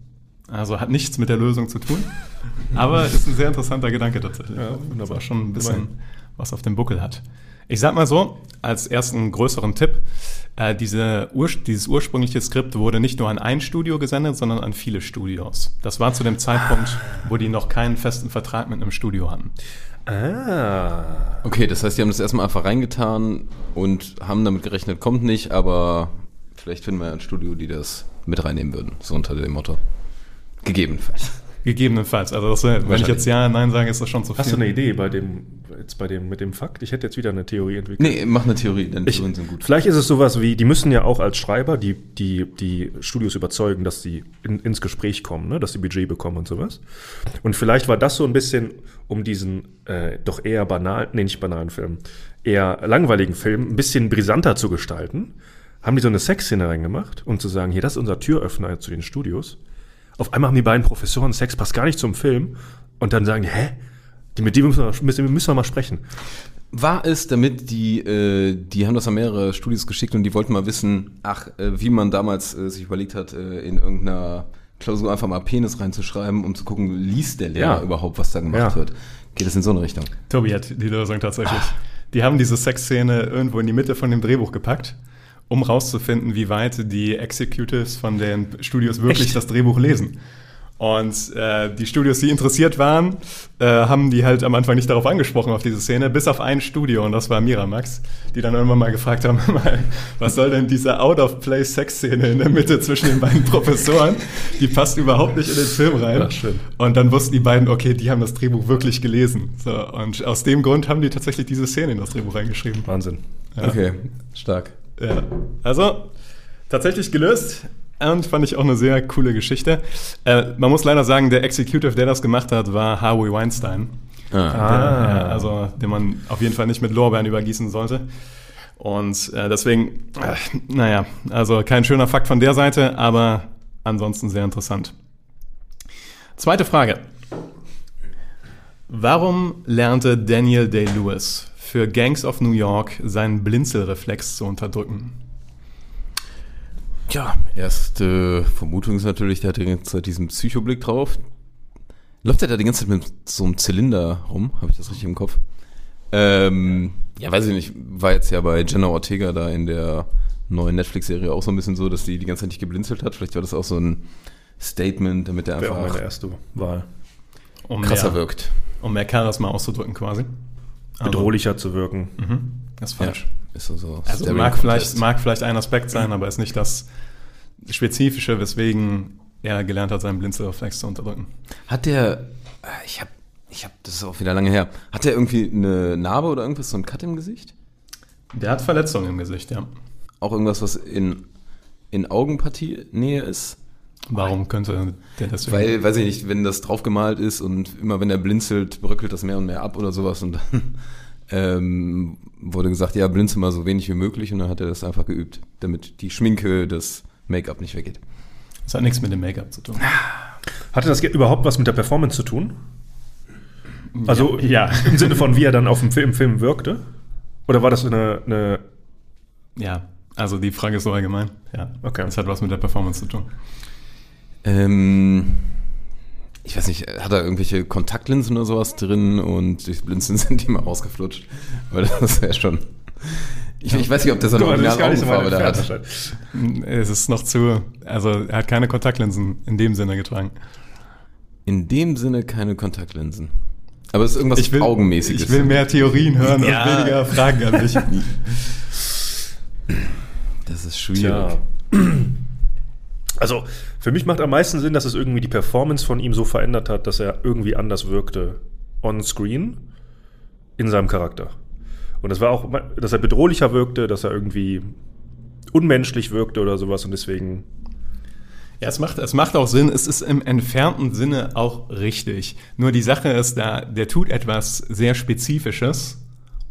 Also 0.48 0.80
hat 0.80 0.90
nichts 0.90 1.18
mit 1.18 1.28
der 1.28 1.36
Lösung 1.36 1.68
zu 1.68 1.78
tun, 1.78 2.02
aber 2.74 3.06
ist 3.06 3.26
ein 3.26 3.34
sehr 3.34 3.48
interessanter 3.48 3.90
Gedanke 3.90 4.20
tatsächlich. 4.20 4.56
Ja, 4.56 4.78
wunderbar. 4.88 5.20
Schon 5.20 5.50
ein 5.50 5.52
bisschen 5.52 6.00
was 6.36 6.52
auf 6.52 6.62
dem 6.62 6.74
Buckel 6.74 7.00
hat. 7.00 7.22
Ich 7.70 7.78
sag 7.78 7.94
mal 7.94 8.04
so, 8.08 8.36
als 8.62 8.88
ersten 8.88 9.30
größeren 9.30 9.76
Tipp, 9.76 10.02
äh, 10.56 10.74
diese 10.74 11.30
Ur 11.32 11.48
dieses 11.48 11.86
ursprüngliche 11.86 12.40
Skript 12.40 12.74
wurde 12.74 12.98
nicht 12.98 13.20
nur 13.20 13.28
an 13.28 13.38
ein 13.38 13.60
Studio 13.60 14.00
gesendet, 14.00 14.36
sondern 14.36 14.58
an 14.58 14.72
viele 14.72 15.00
Studios. 15.00 15.78
Das 15.80 16.00
war 16.00 16.12
zu 16.12 16.24
dem 16.24 16.40
Zeitpunkt, 16.40 16.98
wo 17.28 17.36
die 17.36 17.48
noch 17.48 17.68
keinen 17.68 17.96
festen 17.96 18.28
Vertrag 18.28 18.68
mit 18.68 18.82
einem 18.82 18.90
Studio 18.90 19.30
hatten. 19.30 19.52
Ah. 20.04 21.38
Okay, 21.44 21.68
das 21.68 21.84
heißt, 21.84 21.96
die 21.96 22.02
haben 22.02 22.08
das 22.08 22.18
erstmal 22.18 22.46
einfach 22.46 22.64
reingetan 22.64 23.42
und 23.76 24.16
haben 24.20 24.44
damit 24.44 24.64
gerechnet, 24.64 24.98
kommt 24.98 25.22
nicht, 25.22 25.52
aber 25.52 26.10
vielleicht 26.56 26.84
finden 26.84 27.00
wir 27.00 27.06
ja 27.06 27.12
ein 27.12 27.20
Studio, 27.20 27.54
die 27.54 27.68
das 27.68 28.04
mit 28.26 28.44
reinnehmen 28.44 28.74
würden. 28.74 28.96
So 28.98 29.14
unter 29.14 29.36
dem 29.36 29.52
Motto. 29.52 29.78
Gegebenenfalls. 30.64 31.39
Gegebenenfalls. 31.64 32.32
Also 32.32 32.50
das, 32.50 32.64
wenn 32.64 33.00
ich 33.00 33.06
jetzt 33.06 33.26
Ja, 33.26 33.48
Nein 33.48 33.70
sage, 33.70 33.90
ist 33.90 34.00
das 34.00 34.08
schon 34.08 34.24
zu 34.24 34.32
viel. 34.34 34.38
Hast 34.38 34.52
du 34.52 34.56
eine 34.56 34.66
Idee 34.68 34.92
bei 34.94 35.08
dem, 35.08 35.46
jetzt 35.78 35.98
bei 35.98 36.06
dem, 36.06 36.28
mit 36.28 36.40
dem 36.40 36.52
Fakt? 36.52 36.82
Ich 36.82 36.92
hätte 36.92 37.06
jetzt 37.06 37.16
wieder 37.16 37.30
eine 37.30 37.44
Theorie 37.44 37.76
entwickelt. 37.76 38.00
Nee, 38.00 38.24
mach 38.24 38.44
eine 38.44 38.54
Theorie, 38.54 38.86
denn 38.86 39.06
Ich, 39.06 39.16
Theorien 39.16 39.34
sind 39.34 39.48
gut. 39.48 39.64
vielleicht 39.64 39.86
ist 39.86 39.96
es 39.96 40.06
sowas 40.06 40.40
wie, 40.40 40.56
die 40.56 40.64
müssen 40.64 40.90
ja 40.90 41.04
auch 41.04 41.20
als 41.20 41.36
Schreiber 41.36 41.76
die, 41.76 41.94
die, 41.94 42.46
die 42.46 42.92
Studios 43.00 43.34
überzeugen, 43.34 43.84
dass 43.84 44.02
sie 44.02 44.24
in, 44.42 44.60
ins 44.60 44.80
Gespräch 44.80 45.22
kommen, 45.22 45.48
ne? 45.48 45.60
dass 45.60 45.72
sie 45.72 45.78
Budget 45.78 46.08
bekommen 46.08 46.38
und 46.38 46.48
sowas. 46.48 46.80
Und 47.42 47.54
vielleicht 47.56 47.88
war 47.88 47.96
das 47.96 48.16
so 48.16 48.24
ein 48.24 48.32
bisschen, 48.32 48.70
um 49.06 49.22
diesen 49.24 49.68
äh, 49.84 50.18
doch 50.24 50.44
eher 50.44 50.64
banalen, 50.64 51.08
nee, 51.12 51.24
nicht 51.24 51.40
banalen 51.40 51.70
Film, 51.70 51.98
eher 52.42 52.80
langweiligen 52.86 53.34
Film 53.34 53.68
ein 53.68 53.76
bisschen 53.76 54.08
brisanter 54.08 54.56
zu 54.56 54.70
gestalten, 54.70 55.34
haben 55.82 55.96
die 55.96 56.02
so 56.02 56.08
eine 56.08 56.18
Sexszene 56.18 56.68
reingemacht, 56.68 57.26
um 57.26 57.38
zu 57.38 57.48
sagen, 57.48 57.72
hier, 57.72 57.82
das 57.82 57.94
ist 57.94 57.98
unser 57.98 58.18
Türöffner 58.18 58.80
zu 58.80 58.90
den 58.90 59.02
Studios. 59.02 59.58
Auf 60.20 60.34
einmal 60.34 60.48
haben 60.48 60.54
die 60.54 60.60
beiden 60.62 60.84
Professoren 60.84 61.32
Sex, 61.32 61.56
passt 61.56 61.72
gar 61.72 61.86
nicht 61.86 61.98
zum 61.98 62.14
Film. 62.14 62.56
Und 62.98 63.14
dann 63.14 63.24
sagen 63.24 63.42
die, 63.42 63.48
hä? 63.48 63.70
Die, 64.36 64.42
mit 64.42 64.54
dem 64.54 64.66
müssen 64.66 64.84
wir, 64.84 64.92
müssen, 65.02 65.32
müssen 65.32 65.46
wir 65.48 65.54
mal 65.54 65.64
sprechen. 65.64 66.00
War 66.72 67.06
es, 67.06 67.26
damit 67.26 67.70
die, 67.70 68.00
äh, 68.00 68.54
die 68.54 68.86
haben 68.86 68.94
das 68.94 69.08
an 69.08 69.14
mehrere 69.14 69.54
Studios 69.54 69.86
geschickt 69.86 70.14
und 70.14 70.22
die 70.22 70.34
wollten 70.34 70.52
mal 70.52 70.66
wissen, 70.66 71.18
ach, 71.22 71.48
äh, 71.58 71.80
wie 71.80 71.88
man 71.88 72.10
damals 72.10 72.54
äh, 72.54 72.68
sich 72.68 72.82
überlegt 72.82 73.14
hat, 73.14 73.32
äh, 73.32 73.60
in 73.60 73.78
irgendeiner 73.78 74.44
Klausur 74.78 75.10
einfach 75.10 75.26
mal 75.26 75.40
Penis 75.40 75.80
reinzuschreiben, 75.80 76.44
um 76.44 76.54
zu 76.54 76.64
gucken, 76.64 77.00
liest 77.00 77.40
der 77.40 77.48
Lehrer 77.48 77.78
Ja. 77.78 77.82
überhaupt, 77.82 78.18
was 78.18 78.30
da 78.32 78.40
gemacht 78.40 78.60
Ja. 78.72 78.76
wird. 78.76 78.92
Geht 79.34 79.46
es 79.46 79.56
in 79.56 79.62
so 79.62 79.70
eine 79.70 79.80
Richtung? 79.80 80.04
Tobi 80.28 80.52
hat 80.52 80.68
die 80.70 80.88
Lösung 80.88 81.18
tatsächlich. 81.18 81.60
Die 82.12 82.22
haben 82.22 82.36
diese 82.36 82.56
Sexszene 82.58 83.22
irgendwo 83.22 83.58
in 83.58 83.66
die 83.66 83.72
Mitte 83.72 83.94
von 83.94 84.10
dem 84.10 84.20
Drehbuch 84.20 84.52
gepackt, 84.52 84.96
um 85.50 85.64
rauszufinden, 85.64 86.36
wie 86.36 86.48
weit 86.48 86.92
die 86.92 87.16
Executives 87.16 87.96
von 87.96 88.18
den 88.18 88.46
Studios 88.60 89.02
wirklich 89.02 89.26
Echt? 89.26 89.36
das 89.36 89.48
Drehbuch 89.48 89.80
lesen. 89.80 90.18
Und 90.78 91.36
äh, 91.36 91.74
die 91.74 91.84
Studios, 91.84 92.20
die 92.20 92.30
interessiert 92.30 92.78
waren, 92.78 93.16
äh, 93.58 93.66
haben 93.66 94.10
die 94.10 94.24
halt 94.24 94.44
am 94.44 94.54
Anfang 94.54 94.76
nicht 94.76 94.88
darauf 94.88 95.06
angesprochen, 95.06 95.52
auf 95.52 95.62
diese 95.62 95.78
Szene, 95.78 96.08
bis 96.08 96.26
auf 96.28 96.40
ein 96.40 96.60
Studio, 96.62 97.04
und 97.04 97.12
das 97.12 97.28
war 97.28 97.40
Miramax, 97.40 98.00
die 98.34 98.40
dann 98.40 98.54
irgendwann 98.54 98.78
mal 98.78 98.92
gefragt 98.92 99.24
haben, 99.24 99.40
was 100.20 100.36
soll 100.36 100.50
denn 100.50 100.68
diese 100.68 101.00
Out-of-Play-Sex-Szene 101.00 102.28
in 102.28 102.38
der 102.38 102.48
Mitte 102.48 102.80
zwischen 102.80 103.08
den 103.08 103.20
beiden 103.20 103.44
Professoren? 103.44 104.14
Die 104.58 104.68
passt 104.68 104.96
überhaupt 104.96 105.36
nicht 105.36 105.50
in 105.50 105.56
den 105.56 105.66
Film 105.66 105.96
rein. 105.96 106.30
Schön. 106.30 106.58
Und 106.78 106.96
dann 106.96 107.10
wussten 107.10 107.32
die 107.32 107.40
beiden, 107.40 107.68
okay, 107.68 107.92
die 107.92 108.10
haben 108.10 108.20
das 108.22 108.32
Drehbuch 108.32 108.68
wirklich 108.68 109.02
gelesen. 109.02 109.50
So, 109.62 109.86
und 109.92 110.24
aus 110.24 110.44
dem 110.44 110.62
Grund 110.62 110.88
haben 110.88 111.02
die 111.02 111.10
tatsächlich 111.10 111.44
diese 111.44 111.66
Szene 111.66 111.92
in 111.92 111.98
das 111.98 112.10
Drehbuch 112.10 112.36
reingeschrieben. 112.36 112.84
Wahnsinn. 112.86 113.18
Ja. 113.54 113.68
Okay, 113.68 113.92
stark. 114.32 114.70
Ja. 115.00 115.22
Also, 115.62 116.10
tatsächlich 116.68 117.10
gelöst. 117.10 117.66
Und 117.98 118.24
fand 118.26 118.44
ich 118.44 118.56
auch 118.56 118.64
eine 118.64 118.76
sehr 118.76 119.06
coole 119.06 119.34
Geschichte. 119.34 119.80
Äh, 120.24 120.54
man 120.56 120.70
muss 120.70 120.84
leider 120.84 121.04
sagen, 121.04 121.28
der 121.28 121.44
Executive, 121.44 121.94
der 121.94 122.06
das 122.06 122.22
gemacht 122.22 122.50
hat, 122.52 122.72
war 122.72 123.00
Harvey 123.00 123.30
Weinstein. 123.30 123.90
Ah. 124.32 124.36
Der, 124.36 124.40
ja, 124.40 125.26
also, 125.26 125.68
den 125.76 125.90
man 125.90 126.20
auf 126.28 126.40
jeden 126.40 126.54
Fall 126.54 126.66
nicht 126.66 126.80
mit 126.80 126.92
Lorbeeren 126.92 127.26
übergießen 127.26 127.70
sollte. 127.70 128.00
Und 128.78 129.32
äh, 129.34 129.50
deswegen, 129.50 130.10
äh, 130.22 130.36
naja, 130.68 131.04
also 131.28 131.62
kein 131.62 131.84
schöner 131.84 132.06
Fakt 132.06 132.26
von 132.26 132.40
der 132.40 132.54
Seite, 132.54 132.96
aber 132.96 133.44
ansonsten 133.84 134.30
sehr 134.30 134.44
interessant. 134.44 134.94
Zweite 136.36 136.64
Frage. 136.64 137.00
Warum 138.88 139.62
lernte 139.66 140.16
Daniel 140.16 140.66
Day-Lewis 140.68 141.49
für 141.70 141.86
Gangs 141.86 142.24
of 142.24 142.40
New 142.40 142.50
York 142.50 143.00
seinen 143.04 143.44
Blinzelreflex 143.44 144.36
zu 144.36 144.44
unterdrücken? 144.44 145.12
Ja, 147.10 147.36
erste 147.54 148.44
Vermutung 148.44 148.96
ist 148.96 149.04
natürlich, 149.04 149.40
der 149.40 149.50
hat 149.50 149.56
die 149.56 149.64
ganze 149.64 149.84
Zeit 149.84 150.06
diesen 150.06 150.28
Psychoblick 150.28 150.80
drauf. 150.80 151.18
Läuft 152.24 152.42
er 152.42 152.48
da 152.48 152.56
die 152.56 152.64
ganze 152.64 152.80
Zeit 152.80 152.88
mit 152.88 153.12
so 153.24 153.44
einem 153.44 153.56
Zylinder 153.56 154.24
rum? 154.28 154.50
Habe 154.60 154.72
ich 154.72 154.78
das 154.78 154.90
richtig 154.90 155.04
im 155.04 155.14
Kopf? 155.14 155.38
Ähm, 156.10 156.92
ja, 157.20 157.30
weiß 157.30 157.46
ich 157.46 157.54
nicht. 157.54 157.72
War 157.76 158.12
jetzt 158.12 158.30
ja 158.30 158.40
bei 158.40 158.62
Jenna 158.62 158.88
Ortega 158.88 159.32
da 159.32 159.48
in 159.48 159.66
der 159.66 160.06
neuen 160.48 160.74
Netflix-Serie 160.74 161.32
auch 161.32 161.42
so 161.42 161.52
ein 161.52 161.56
bisschen 161.56 161.76
so, 161.76 161.88
dass 161.88 162.04
die 162.04 162.18
die 162.18 162.26
ganze 162.26 162.40
Zeit 162.40 162.50
nicht 162.50 162.60
geblinzelt 162.60 163.04
hat. 163.04 163.14
Vielleicht 163.14 163.36
war 163.36 163.42
das 163.42 163.54
auch 163.54 163.64
so 163.64 163.78
ein 163.78 164.08
Statement, 164.60 165.28
damit 165.28 165.46
er 165.46 165.60
Wäre 165.60 165.72
auch 165.72 165.76
einfach 165.76 165.94
meine 165.94 166.04
erste 166.04 166.30
Wahl. 166.54 166.84
Um 167.68 167.82
krasser 167.82 168.10
mehr, 168.10 168.14
wirkt. 168.14 168.50
Um 168.82 168.92
mehr 168.92 169.06
Charisma 169.08 169.48
auszudrücken 169.48 169.94
quasi. 169.94 170.24
Also, 171.00 171.10
Bedrohlicher 171.12 171.56
zu 171.56 171.72
wirken. 171.74 172.08
Mhm, 172.18 172.52
das 172.76 172.92
ist 172.92 173.00
Ja, 173.00 173.06
falsch. 173.06 173.26
ist 173.54 173.66
so, 173.66 173.76
so 173.76 174.02
Also 174.06 174.32
mag 174.34 174.56
vielleicht, 174.56 174.98
mag 174.98 175.18
vielleicht 175.18 175.42
ein 175.42 175.56
Aspekt 175.56 175.90
sein, 175.90 176.12
aber 176.12 176.28
ist 176.28 176.38
nicht 176.38 176.54
das 176.56 176.86
Spezifische, 177.68 178.38
weswegen 178.38 179.18
er 179.42 179.64
gelernt 179.64 179.90
hat, 179.92 180.02
seinen 180.02 180.18
Blinzelreflex 180.18 180.78
zu 180.78 180.86
unterdrücken. 180.86 181.26
Hat 181.66 181.86
der, 181.86 182.28
ich 182.84 183.00
hab, 183.00 183.08
ich 183.48 183.64
hab, 183.64 183.72
das 183.82 183.94
ist 183.94 184.04
auch 184.04 184.20
wieder 184.20 184.34
lange 184.34 184.50
her. 184.50 184.68
Hat 184.92 185.04
der 185.04 185.12
irgendwie 185.12 185.50
eine 185.50 185.96
Narbe 185.96 186.28
oder 186.28 186.42
irgendwas, 186.42 186.70
so 186.70 186.76
ein 186.76 186.84
Cut 186.84 187.02
im 187.02 187.16
Gesicht? 187.16 187.54
Der 188.34 188.50
hat 188.50 188.60
Verletzungen 188.62 189.08
im 189.08 189.18
Gesicht, 189.18 189.50
ja. 189.50 189.66
Auch 190.20 190.32
irgendwas, 190.32 190.60
was 190.62 190.76
in, 190.76 191.24
in 191.90 192.10
Augenpartie 192.10 192.86
Nähe 192.92 193.22
ist? 193.22 193.56
Warum 194.08 194.48
könnte 194.48 194.94
der 195.18 195.28
deswegen... 195.28 195.56
Weil, 195.56 195.82
weiß 195.82 195.96
ich 195.96 196.04
nicht, 196.04 196.28
wenn 196.28 196.42
das 196.42 196.60
draufgemalt 196.62 197.18
ist 197.20 197.40
und 197.40 197.78
immer 197.80 198.00
wenn 198.00 198.10
er 198.10 198.18
blinzelt, 198.18 198.80
bröckelt 198.80 199.12
das 199.12 199.22
mehr 199.22 199.38
und 199.38 199.46
mehr 199.46 199.62
ab 199.62 199.76
oder 199.76 199.92
sowas 199.92 200.22
und 200.22 200.32
dann 200.50 200.74
ähm, 201.30 202.16
wurde 202.40 202.70
gesagt, 202.70 202.96
ja, 202.96 203.06
blinzel 203.08 203.38
mal 203.38 203.52
so 203.52 203.66
wenig 203.66 203.88
wie 203.88 203.94
möglich 203.94 204.32
und 204.32 204.38
dann 204.40 204.48
hat 204.48 204.60
er 204.60 204.66
das 204.66 204.82
einfach 204.82 205.06
geübt, 205.06 205.40
damit 205.60 206.00
die 206.00 206.10
Schminke, 206.10 206.66
das 206.66 207.04
Make-up 207.28 207.60
nicht 207.60 207.74
weggeht. 207.76 208.00
das 208.64 208.74
hat 208.74 208.82
nichts 208.82 209.00
mit 209.00 209.12
dem 209.12 209.20
Make-up 209.20 209.52
zu 209.52 209.60
tun. 209.60 209.76
Hatte 210.72 210.88
das 210.88 211.02
überhaupt 211.02 211.44
was 211.44 211.58
mit 211.58 211.66
der 211.66 211.72
Performance 211.72 212.16
zu 212.16 212.22
tun? 212.22 212.54
Also 214.06 214.38
Ja. 214.38 214.70
im 214.86 214.98
Sinne 214.98 215.14
von, 215.14 215.36
wie 215.36 215.44
er 215.44 215.52
dann 215.52 215.66
auf 215.66 215.80
dem 215.80 215.92
Film, 215.92 216.10
im 216.10 216.14
Film 216.14 216.40
wirkte? 216.40 216.80
Oder 217.48 217.62
war 217.62 217.70
das 217.70 217.84
eine, 217.84 218.22
eine 218.24 218.60
Ja, 219.56 219.88
also 220.16 220.38
die 220.38 220.50
Frage 220.52 220.76
ist 220.76 220.84
so 220.84 220.92
allgemein. 220.92 221.30
Ja, 221.56 221.70
Okay. 221.82 222.02
Das 222.04 222.16
hat 222.16 222.26
was 222.26 222.40
mit 222.40 222.50
der 222.50 222.56
Performance 222.56 223.00
zu 223.00 223.06
tun. 223.06 223.24
Ähm, 224.44 225.32
ich 226.44 226.56
weiß 226.56 226.68
nicht, 226.68 226.86
hat 227.00 227.12
er 227.12 227.22
irgendwelche 227.22 227.64
Kontaktlinsen 227.64 228.36
oder 228.36 228.46
sowas 228.46 228.76
drin 228.76 229.18
und 229.18 229.66
durchs 229.66 229.82
Blinzeln 229.86 230.18
sind 230.18 230.42
die 230.46 230.50
mal 230.50 230.62
rausgeflutscht? 230.62 231.26
Weil 231.70 231.88
das 232.00 232.22
wäre 232.22 232.34
schon. 232.34 232.58
Ich, 233.62 233.74
ich 233.74 233.90
weiß 233.90 234.04
nicht, 234.04 234.12
ob 234.12 234.18
eine 234.20 234.22
das 234.22 234.32
ist 234.32 234.42
originale 234.42 234.84
Augenfarbe 234.84 235.30
da 235.30 235.42
hat. 235.44 235.82
Es 236.66 236.88
ist 236.88 237.08
noch 237.10 237.22
zu... 237.22 237.60
Also 237.84 238.10
er 238.10 238.38
hat 238.38 238.48
keine 238.48 238.68
Kontaktlinsen 238.68 239.38
in 239.44 239.58
dem 239.58 239.74
Sinne 239.74 239.96
getragen. 239.96 240.30
In 241.44 241.68
dem 241.68 241.96
Sinne 241.96 242.22
keine 242.22 242.54
Kontaktlinsen. 242.54 243.28
Aber 243.92 244.04
es 244.04 244.12
ist 244.12 244.16
irgendwas 244.18 244.52
Augenmäßiges. 244.60 245.22
Ich 245.24 245.28
will 245.30 245.44
mehr 245.44 245.66
Theorien 245.68 246.16
hören 246.16 246.42
Ja. 246.44 246.62
und 246.62 246.78
weniger 246.78 247.04
Fragen 247.04 247.44
an 247.44 247.60
dich. 247.60 247.76
Das 250.46 250.64
ist 250.64 250.80
schwierig. 250.80 251.02
Tja. 251.02 251.38
Also, 253.20 253.44
für 253.78 253.92
mich 253.92 254.06
macht 254.06 254.20
am 254.20 254.30
meisten 254.30 254.60
Sinn, 254.60 254.72
dass 254.72 254.86
es 254.86 254.94
irgendwie 254.94 255.20
die 255.20 255.28
Performance 255.28 255.84
von 255.84 256.00
ihm 256.00 256.14
so 256.14 256.24
verändert 256.24 256.70
hat, 256.70 256.86
dass 256.86 257.00
er 257.00 257.20
irgendwie 257.22 257.54
anders 257.54 257.88
wirkte 257.88 258.40
on 258.82 259.02
screen 259.02 259.58
in 260.56 260.68
seinem 260.68 260.88
Charakter. 260.88 261.30
Und 262.00 262.08
das 262.08 262.20
war 262.20 262.30
auch, 262.30 262.50
dass 262.76 262.94
er 262.94 262.98
bedrohlicher 262.98 263.52
wirkte, 263.52 263.86
dass 263.86 264.04
er 264.04 264.10
irgendwie 264.10 264.62
unmenschlich 265.52 266.10
wirkte 266.10 266.40
oder 266.40 266.56
sowas 266.56 266.84
und 266.86 266.92
deswegen. 266.92 267.44
Ja, 268.60 268.68
es 268.68 268.78
macht, 268.78 268.98
es 268.98 269.12
macht 269.12 269.36
auch 269.36 269.46
Sinn. 269.46 269.68
Es 269.68 269.86
ist 269.86 270.00
im 270.00 270.22
entfernten 270.22 270.94
Sinne 270.94 271.30
auch 271.34 271.70
richtig. 271.70 272.36
Nur 272.56 272.72
die 272.72 272.82
Sache 272.82 273.10
ist, 273.10 273.36
da, 273.36 273.62
der 273.62 273.88
tut 273.88 274.10
etwas 274.10 274.58
sehr 274.58 274.94
Spezifisches, 274.94 275.98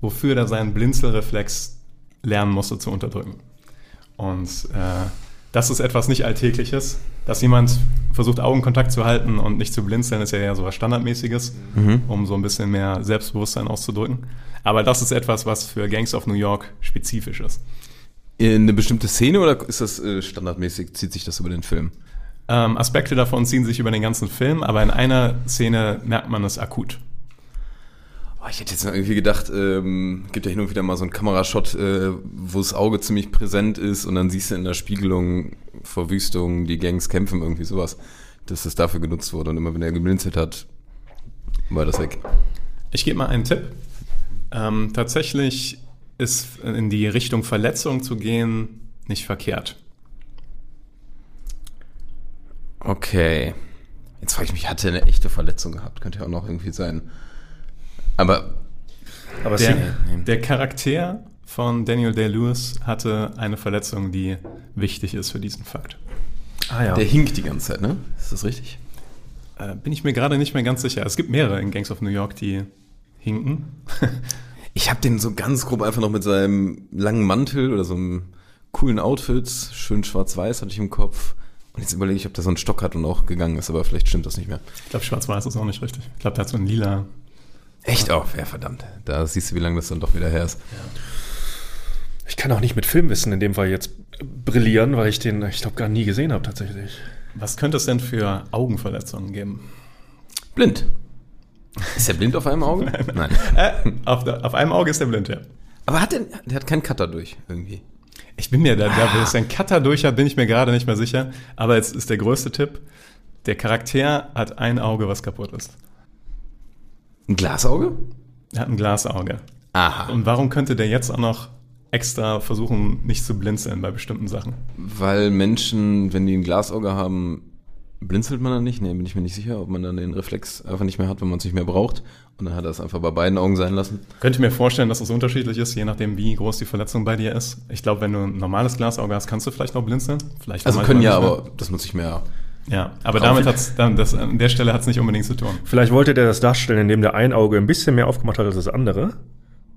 wofür 0.01 0.35
er 0.35 0.47
seinen 0.47 0.73
Blinzelreflex 0.73 1.79
lernen 2.23 2.51
musste 2.51 2.77
zu 2.77 2.91
unterdrücken. 2.91 3.37
Und 4.17 4.49
äh, 4.73 5.05
das 5.51 5.69
ist 5.69 5.79
etwas 5.79 6.07
nicht 6.07 6.25
Alltägliches. 6.25 6.99
Dass 7.25 7.41
jemand 7.41 7.77
versucht, 8.13 8.39
Augenkontakt 8.39 8.91
zu 8.91 9.05
halten 9.05 9.37
und 9.39 9.57
nicht 9.57 9.73
zu 9.73 9.83
blinzeln, 9.83 10.21
ist 10.21 10.31
ja 10.31 10.39
eher 10.39 10.55
so 10.55 10.63
was 10.63 10.75
Standardmäßiges, 10.75 11.55
um 12.07 12.25
so 12.25 12.33
ein 12.35 12.41
bisschen 12.41 12.71
mehr 12.71 13.03
Selbstbewusstsein 13.03 13.67
auszudrücken. 13.67 14.19
Aber 14.63 14.83
das 14.83 15.01
ist 15.01 15.11
etwas, 15.11 15.45
was 15.45 15.65
für 15.65 15.87
Gangs 15.87 16.13
of 16.13 16.27
New 16.27 16.33
York 16.33 16.73
spezifisch 16.81 17.39
ist. 17.39 17.61
In 18.37 18.63
eine 18.63 18.73
bestimmte 18.73 19.07
Szene 19.07 19.39
oder 19.39 19.67
ist 19.67 19.81
das 19.81 19.99
äh, 19.99 20.21
standardmäßig, 20.21 20.93
zieht 20.93 21.13
sich 21.13 21.23
das 21.25 21.39
über 21.39 21.49
den 21.49 21.63
Film? 21.63 21.91
Ähm, 22.47 22.77
Aspekte 22.77 23.15
davon 23.15 23.45
ziehen 23.45 23.65
sich 23.65 23.79
über 23.79 23.91
den 23.91 24.01
ganzen 24.01 24.27
Film, 24.27 24.63
aber 24.63 24.81
in 24.81 24.89
einer 24.89 25.35
Szene 25.47 26.01
merkt 26.05 26.29
man 26.29 26.43
es 26.43 26.57
akut. 26.57 26.99
Oh, 28.41 28.47
ich 28.49 28.59
hätte 28.61 28.71
jetzt 28.71 28.85
noch 28.85 28.93
irgendwie 28.93 29.15
gedacht, 29.15 29.51
ähm, 29.53 30.25
gibt 30.31 30.45
ja 30.45 30.49
hin 30.49 30.61
und 30.61 30.69
wieder 30.69 30.81
mal 30.81 30.95
so 30.95 31.03
einen 31.03 31.11
Kamerashot, 31.11 31.75
äh, 31.75 32.11
wo 32.23 32.59
das 32.59 32.73
Auge 32.73 33.01
ziemlich 33.01 33.31
präsent 33.31 33.77
ist 33.77 34.05
und 34.05 34.15
dann 34.15 34.29
siehst 34.29 34.51
du 34.51 34.55
in 34.55 34.63
der 34.63 34.73
Spiegelung 34.73 35.57
Verwüstung, 35.83 36.65
die 36.65 36.77
Gangs 36.77 37.09
kämpfen, 37.09 37.41
irgendwie 37.41 37.65
sowas, 37.65 37.97
dass 38.45 38.63
das 38.63 38.75
dafür 38.75 39.01
genutzt 39.01 39.33
wurde 39.33 39.49
und 39.49 39.57
immer 39.57 39.73
wenn 39.73 39.81
er 39.81 39.91
geblinzelt 39.91 40.37
hat, 40.37 40.67
war 41.69 41.85
das 41.85 41.99
weg. 41.99 42.17
Ich 42.91 43.03
gebe 43.03 43.17
mal 43.17 43.27
einen 43.27 43.43
Tipp. 43.43 43.73
Ähm, 44.51 44.91
tatsächlich 44.93 45.79
ist 46.17 46.59
in 46.63 46.89
die 46.89 47.07
Richtung 47.07 47.43
Verletzung 47.43 48.03
zu 48.03 48.15
gehen 48.15 48.89
nicht 49.07 49.25
verkehrt. 49.25 49.75
Okay. 52.79 53.53
Jetzt 54.21 54.33
frage 54.33 54.47
ich 54.47 54.53
mich, 54.53 54.69
hat 54.69 54.83
er 54.83 54.91
eine 54.91 55.03
echte 55.03 55.29
Verletzung 55.29 55.73
gehabt? 55.73 56.01
Könnte 56.01 56.19
ja 56.19 56.25
auch 56.25 56.29
noch 56.29 56.45
irgendwie 56.45 56.71
sein. 56.71 57.09
Aber 58.19 58.53
Aber 59.45 59.55
Der, 59.55 59.77
der 60.27 60.41
Charakter 60.41 61.23
von 61.45 61.85
Daniel 61.85 62.13
Day-Lewis 62.13 62.75
hatte 62.83 63.31
eine 63.37 63.55
Verletzung, 63.55 64.11
die 64.11 64.35
wichtig 64.75 65.13
ist 65.13 65.31
für 65.31 65.39
diesen 65.39 65.63
Fakt. 65.63 65.97
ah 66.69 66.83
ja. 66.83 66.93
der 66.95 67.05
hinkt 67.05 67.37
die 67.37 67.43
ganze 67.43 67.67
Zeit, 67.73 67.81
ne? 67.81 67.95
Ist 68.19 68.33
das 68.33 68.43
richtig? 68.43 68.77
Äh, 69.57 69.75
bin 69.75 69.93
ich 69.93 70.03
mir 70.03 70.11
gerade 70.11 70.37
nicht 70.37 70.53
mehr 70.53 70.63
ganz 70.63 70.81
sicher. 70.81 71.05
Es 71.05 71.15
gibt 71.15 71.29
mehrere 71.29 71.61
in 71.61 71.71
Gangs 71.71 71.91
of 71.91 72.01
New 72.01 72.09
York, 72.09 72.35
die 72.35 72.63
hinken. 73.19 73.65
Ich 74.75 74.89
habe 74.89 75.01
den 75.01 75.19
so 75.19 75.33
ganz 75.33 75.65
grob 75.65 75.81
einfach 75.81 75.99
noch 75.99 76.11
mit 76.11 76.23
seinem 76.23 76.87
langen 76.91 77.23
Mantel 77.25 77.73
oder 77.73 77.83
so 77.83 77.95
einem 77.95 78.21
coolen 78.71 78.99
Outfit, 78.99 79.49
schön 79.49 80.03
schwarz-weiß 80.05 80.61
hatte 80.61 80.71
ich 80.71 80.77
im 80.77 80.89
Kopf. 80.89 81.35
Und 81.73 81.81
jetzt 81.81 81.91
überlege 81.91 82.17
ich, 82.17 82.25
ob 82.27 82.33
der 82.35 82.43
so 82.43 82.49
einen 82.49 82.55
Stock 82.57 82.81
hat 82.81 82.95
und 82.95 83.03
auch 83.03 83.25
gegangen 83.25 83.57
ist, 83.57 83.69
aber 83.69 83.83
vielleicht 83.83 84.07
stimmt 84.07 84.25
das 84.25 84.37
nicht 84.37 84.47
mehr. 84.47 84.61
Ich 84.83 84.89
glaube, 84.91 85.03
schwarz-weiß 85.03 85.47
ist 85.47 85.57
auch 85.57 85.65
nicht 85.65 85.81
richtig. 85.81 86.03
Ich 86.15 86.21
glaube, 86.21 86.35
der 86.35 86.45
hat 86.45 86.49
so 86.49 86.55
ein 86.57 86.65
lila. 86.67 87.05
Echt? 87.89 88.11
Oh, 88.11 88.23
ja, 88.37 88.45
verdammt. 88.45 88.85
Da 89.05 89.25
siehst 89.25 89.49
du, 89.49 89.55
wie 89.55 89.59
lange 89.59 89.77
das 89.77 89.87
dann 89.87 89.99
doch 89.99 90.13
wieder 90.13 90.29
her 90.29 90.43
ist. 90.43 90.59
ich 92.27 92.37
kann 92.37 92.51
auch 92.51 92.59
nicht 92.59 92.75
mit 92.75 92.85
Filmwissen 92.85 93.33
in 93.33 93.39
dem 93.39 93.55
Fall 93.55 93.67
jetzt 93.67 93.91
brillieren, 94.45 94.95
weil 94.95 95.09
ich 95.09 95.17
den, 95.17 95.41
ich 95.43 95.61
glaube, 95.61 95.75
gar 95.75 95.89
nie 95.89 96.05
gesehen 96.05 96.31
habe 96.31 96.43
tatsächlich. 96.43 96.99
Was 97.33 97.57
könnte 97.57 97.77
es 97.77 97.85
denn 97.85 97.99
für 97.99 98.43
Augenverletzungen 98.51 99.33
geben? 99.33 99.69
Blind. 100.53 100.85
Ist 101.95 102.07
er 102.09 102.15
blind 102.15 102.35
auf 102.35 102.45
einem 102.45 102.61
Auge? 102.63 102.85
Nein. 103.15 103.31
Äh, 103.55 103.71
auf, 104.05 104.23
der, 104.23 104.45
auf 104.45 104.53
einem 104.53 104.71
Auge 104.71 104.91
ist 104.91 104.99
der 104.99 105.07
blind, 105.07 105.27
ja. 105.27 105.37
Aber 105.87 105.99
hat 105.99 106.11
der, 106.11 106.21
der 106.45 106.55
hat 106.57 106.67
keinen 106.67 106.83
Cutter 106.83 107.07
durch, 107.07 107.37
irgendwie. 107.47 107.81
Ich 108.37 108.51
bin 108.51 108.61
mir 108.61 108.75
da, 108.75 108.89
da 108.89 109.19
dass 109.19 109.33
er 109.33 109.39
einen 109.39 109.49
Cutter 109.49 109.81
durch 109.81 110.05
hat, 110.05 110.15
bin 110.15 110.27
ich 110.27 110.37
mir 110.37 110.45
gerade 110.45 110.71
nicht 110.71 110.85
mehr 110.85 110.95
sicher. 110.95 111.31
Aber 111.55 111.75
jetzt 111.75 111.95
ist 111.95 112.09
der 112.09 112.17
größte 112.17 112.51
Tipp: 112.51 112.81
Der 113.47 113.55
Charakter 113.55 114.29
hat 114.35 114.59
ein 114.59 114.77
Auge, 114.77 115.07
was 115.07 115.23
kaputt 115.23 115.53
ist. 115.53 115.71
Ein 117.29 117.35
Glasauge? 117.35 117.91
Er 118.53 118.61
hat 118.61 118.69
ein 118.69 118.75
Glasauge. 118.75 119.37
Aha. 119.73 120.11
Und 120.11 120.25
warum 120.25 120.49
könnte 120.49 120.75
der 120.75 120.87
jetzt 120.87 121.11
auch 121.11 121.17
noch 121.17 121.49
extra 121.91 122.39
versuchen, 122.39 123.05
nicht 123.05 123.23
zu 123.23 123.37
blinzeln 123.37 123.81
bei 123.81 123.91
bestimmten 123.91 124.27
Sachen? 124.27 124.55
Weil 124.77 125.29
Menschen, 125.29 126.11
wenn 126.11 126.25
die 126.25 126.35
ein 126.35 126.43
Glasauge 126.43 126.93
haben, 126.93 127.43
blinzelt 127.99 128.41
man 128.41 128.51
dann 128.51 128.63
nicht? 128.63 128.81
Nee, 128.81 128.93
bin 128.95 129.05
ich 129.05 129.13
mir 129.13 129.21
nicht 129.21 129.35
sicher, 129.35 129.61
ob 129.61 129.69
man 129.69 129.83
dann 129.83 129.97
den 129.97 130.15
Reflex 130.15 130.63
einfach 130.63 130.85
nicht 130.85 130.97
mehr 130.97 131.07
hat, 131.07 131.21
wenn 131.21 131.29
man 131.29 131.37
es 131.37 131.45
nicht 131.45 131.53
mehr 131.53 131.65
braucht. 131.65 132.01
Und 132.39 132.45
dann 132.45 132.55
hat 132.55 132.63
er 132.63 132.71
es 132.71 132.79
einfach 132.81 132.99
bei 132.99 133.11
beiden 133.11 133.37
Augen 133.37 133.55
sein 133.55 133.75
lassen. 133.75 133.99
Könnte 134.21 134.37
ich 134.37 134.41
mir 134.41 134.49
vorstellen, 134.51 134.89
dass 134.89 135.01
es 135.01 135.11
unterschiedlich 135.11 135.57
ist, 135.59 135.75
je 135.75 135.85
nachdem, 135.85 136.17
wie 136.17 136.33
groß 136.33 136.57
die 136.57 136.65
Verletzung 136.65 137.05
bei 137.05 137.15
dir 137.15 137.35
ist. 137.35 137.59
Ich 137.69 137.83
glaube, 137.83 138.01
wenn 138.01 138.13
du 138.13 138.23
ein 138.23 138.37
normales 138.37 138.77
Glasauge 138.77 139.13
hast, 139.13 139.27
kannst 139.27 139.45
du 139.45 139.51
vielleicht 139.51 139.75
noch 139.75 139.83
blinzeln. 139.83 140.17
Vielleicht 140.39 140.65
Also 140.65 140.79
können 140.81 141.03
ja, 141.03 141.15
aber 141.15 141.51
das 141.57 141.69
muss 141.69 141.85
ich 141.85 141.93
mehr. 141.93 142.23
Ja, 142.69 142.93
aber 143.03 143.19
damit 143.19 143.45
hat's, 143.45 143.73
dann, 143.75 143.95
das, 143.95 144.13
an 144.13 144.37
der 144.37 144.49
Stelle 144.49 144.73
hat 144.73 144.81
es 144.81 144.87
nicht 144.87 144.99
unbedingt 144.99 145.25
zu 145.25 145.35
tun. 145.35 145.49
Vielleicht 145.63 145.91
wollte 145.91 146.13
der 146.13 146.25
das 146.25 146.39
darstellen, 146.39 146.81
indem 146.81 147.01
der 147.01 147.15
ein 147.15 147.33
Auge 147.33 147.57
ein 147.57 147.65
bisschen 147.65 147.95
mehr 147.95 148.07
aufgemacht 148.07 148.37
hat 148.37 148.45
als 148.45 148.55
das 148.55 148.67
andere 148.67 149.17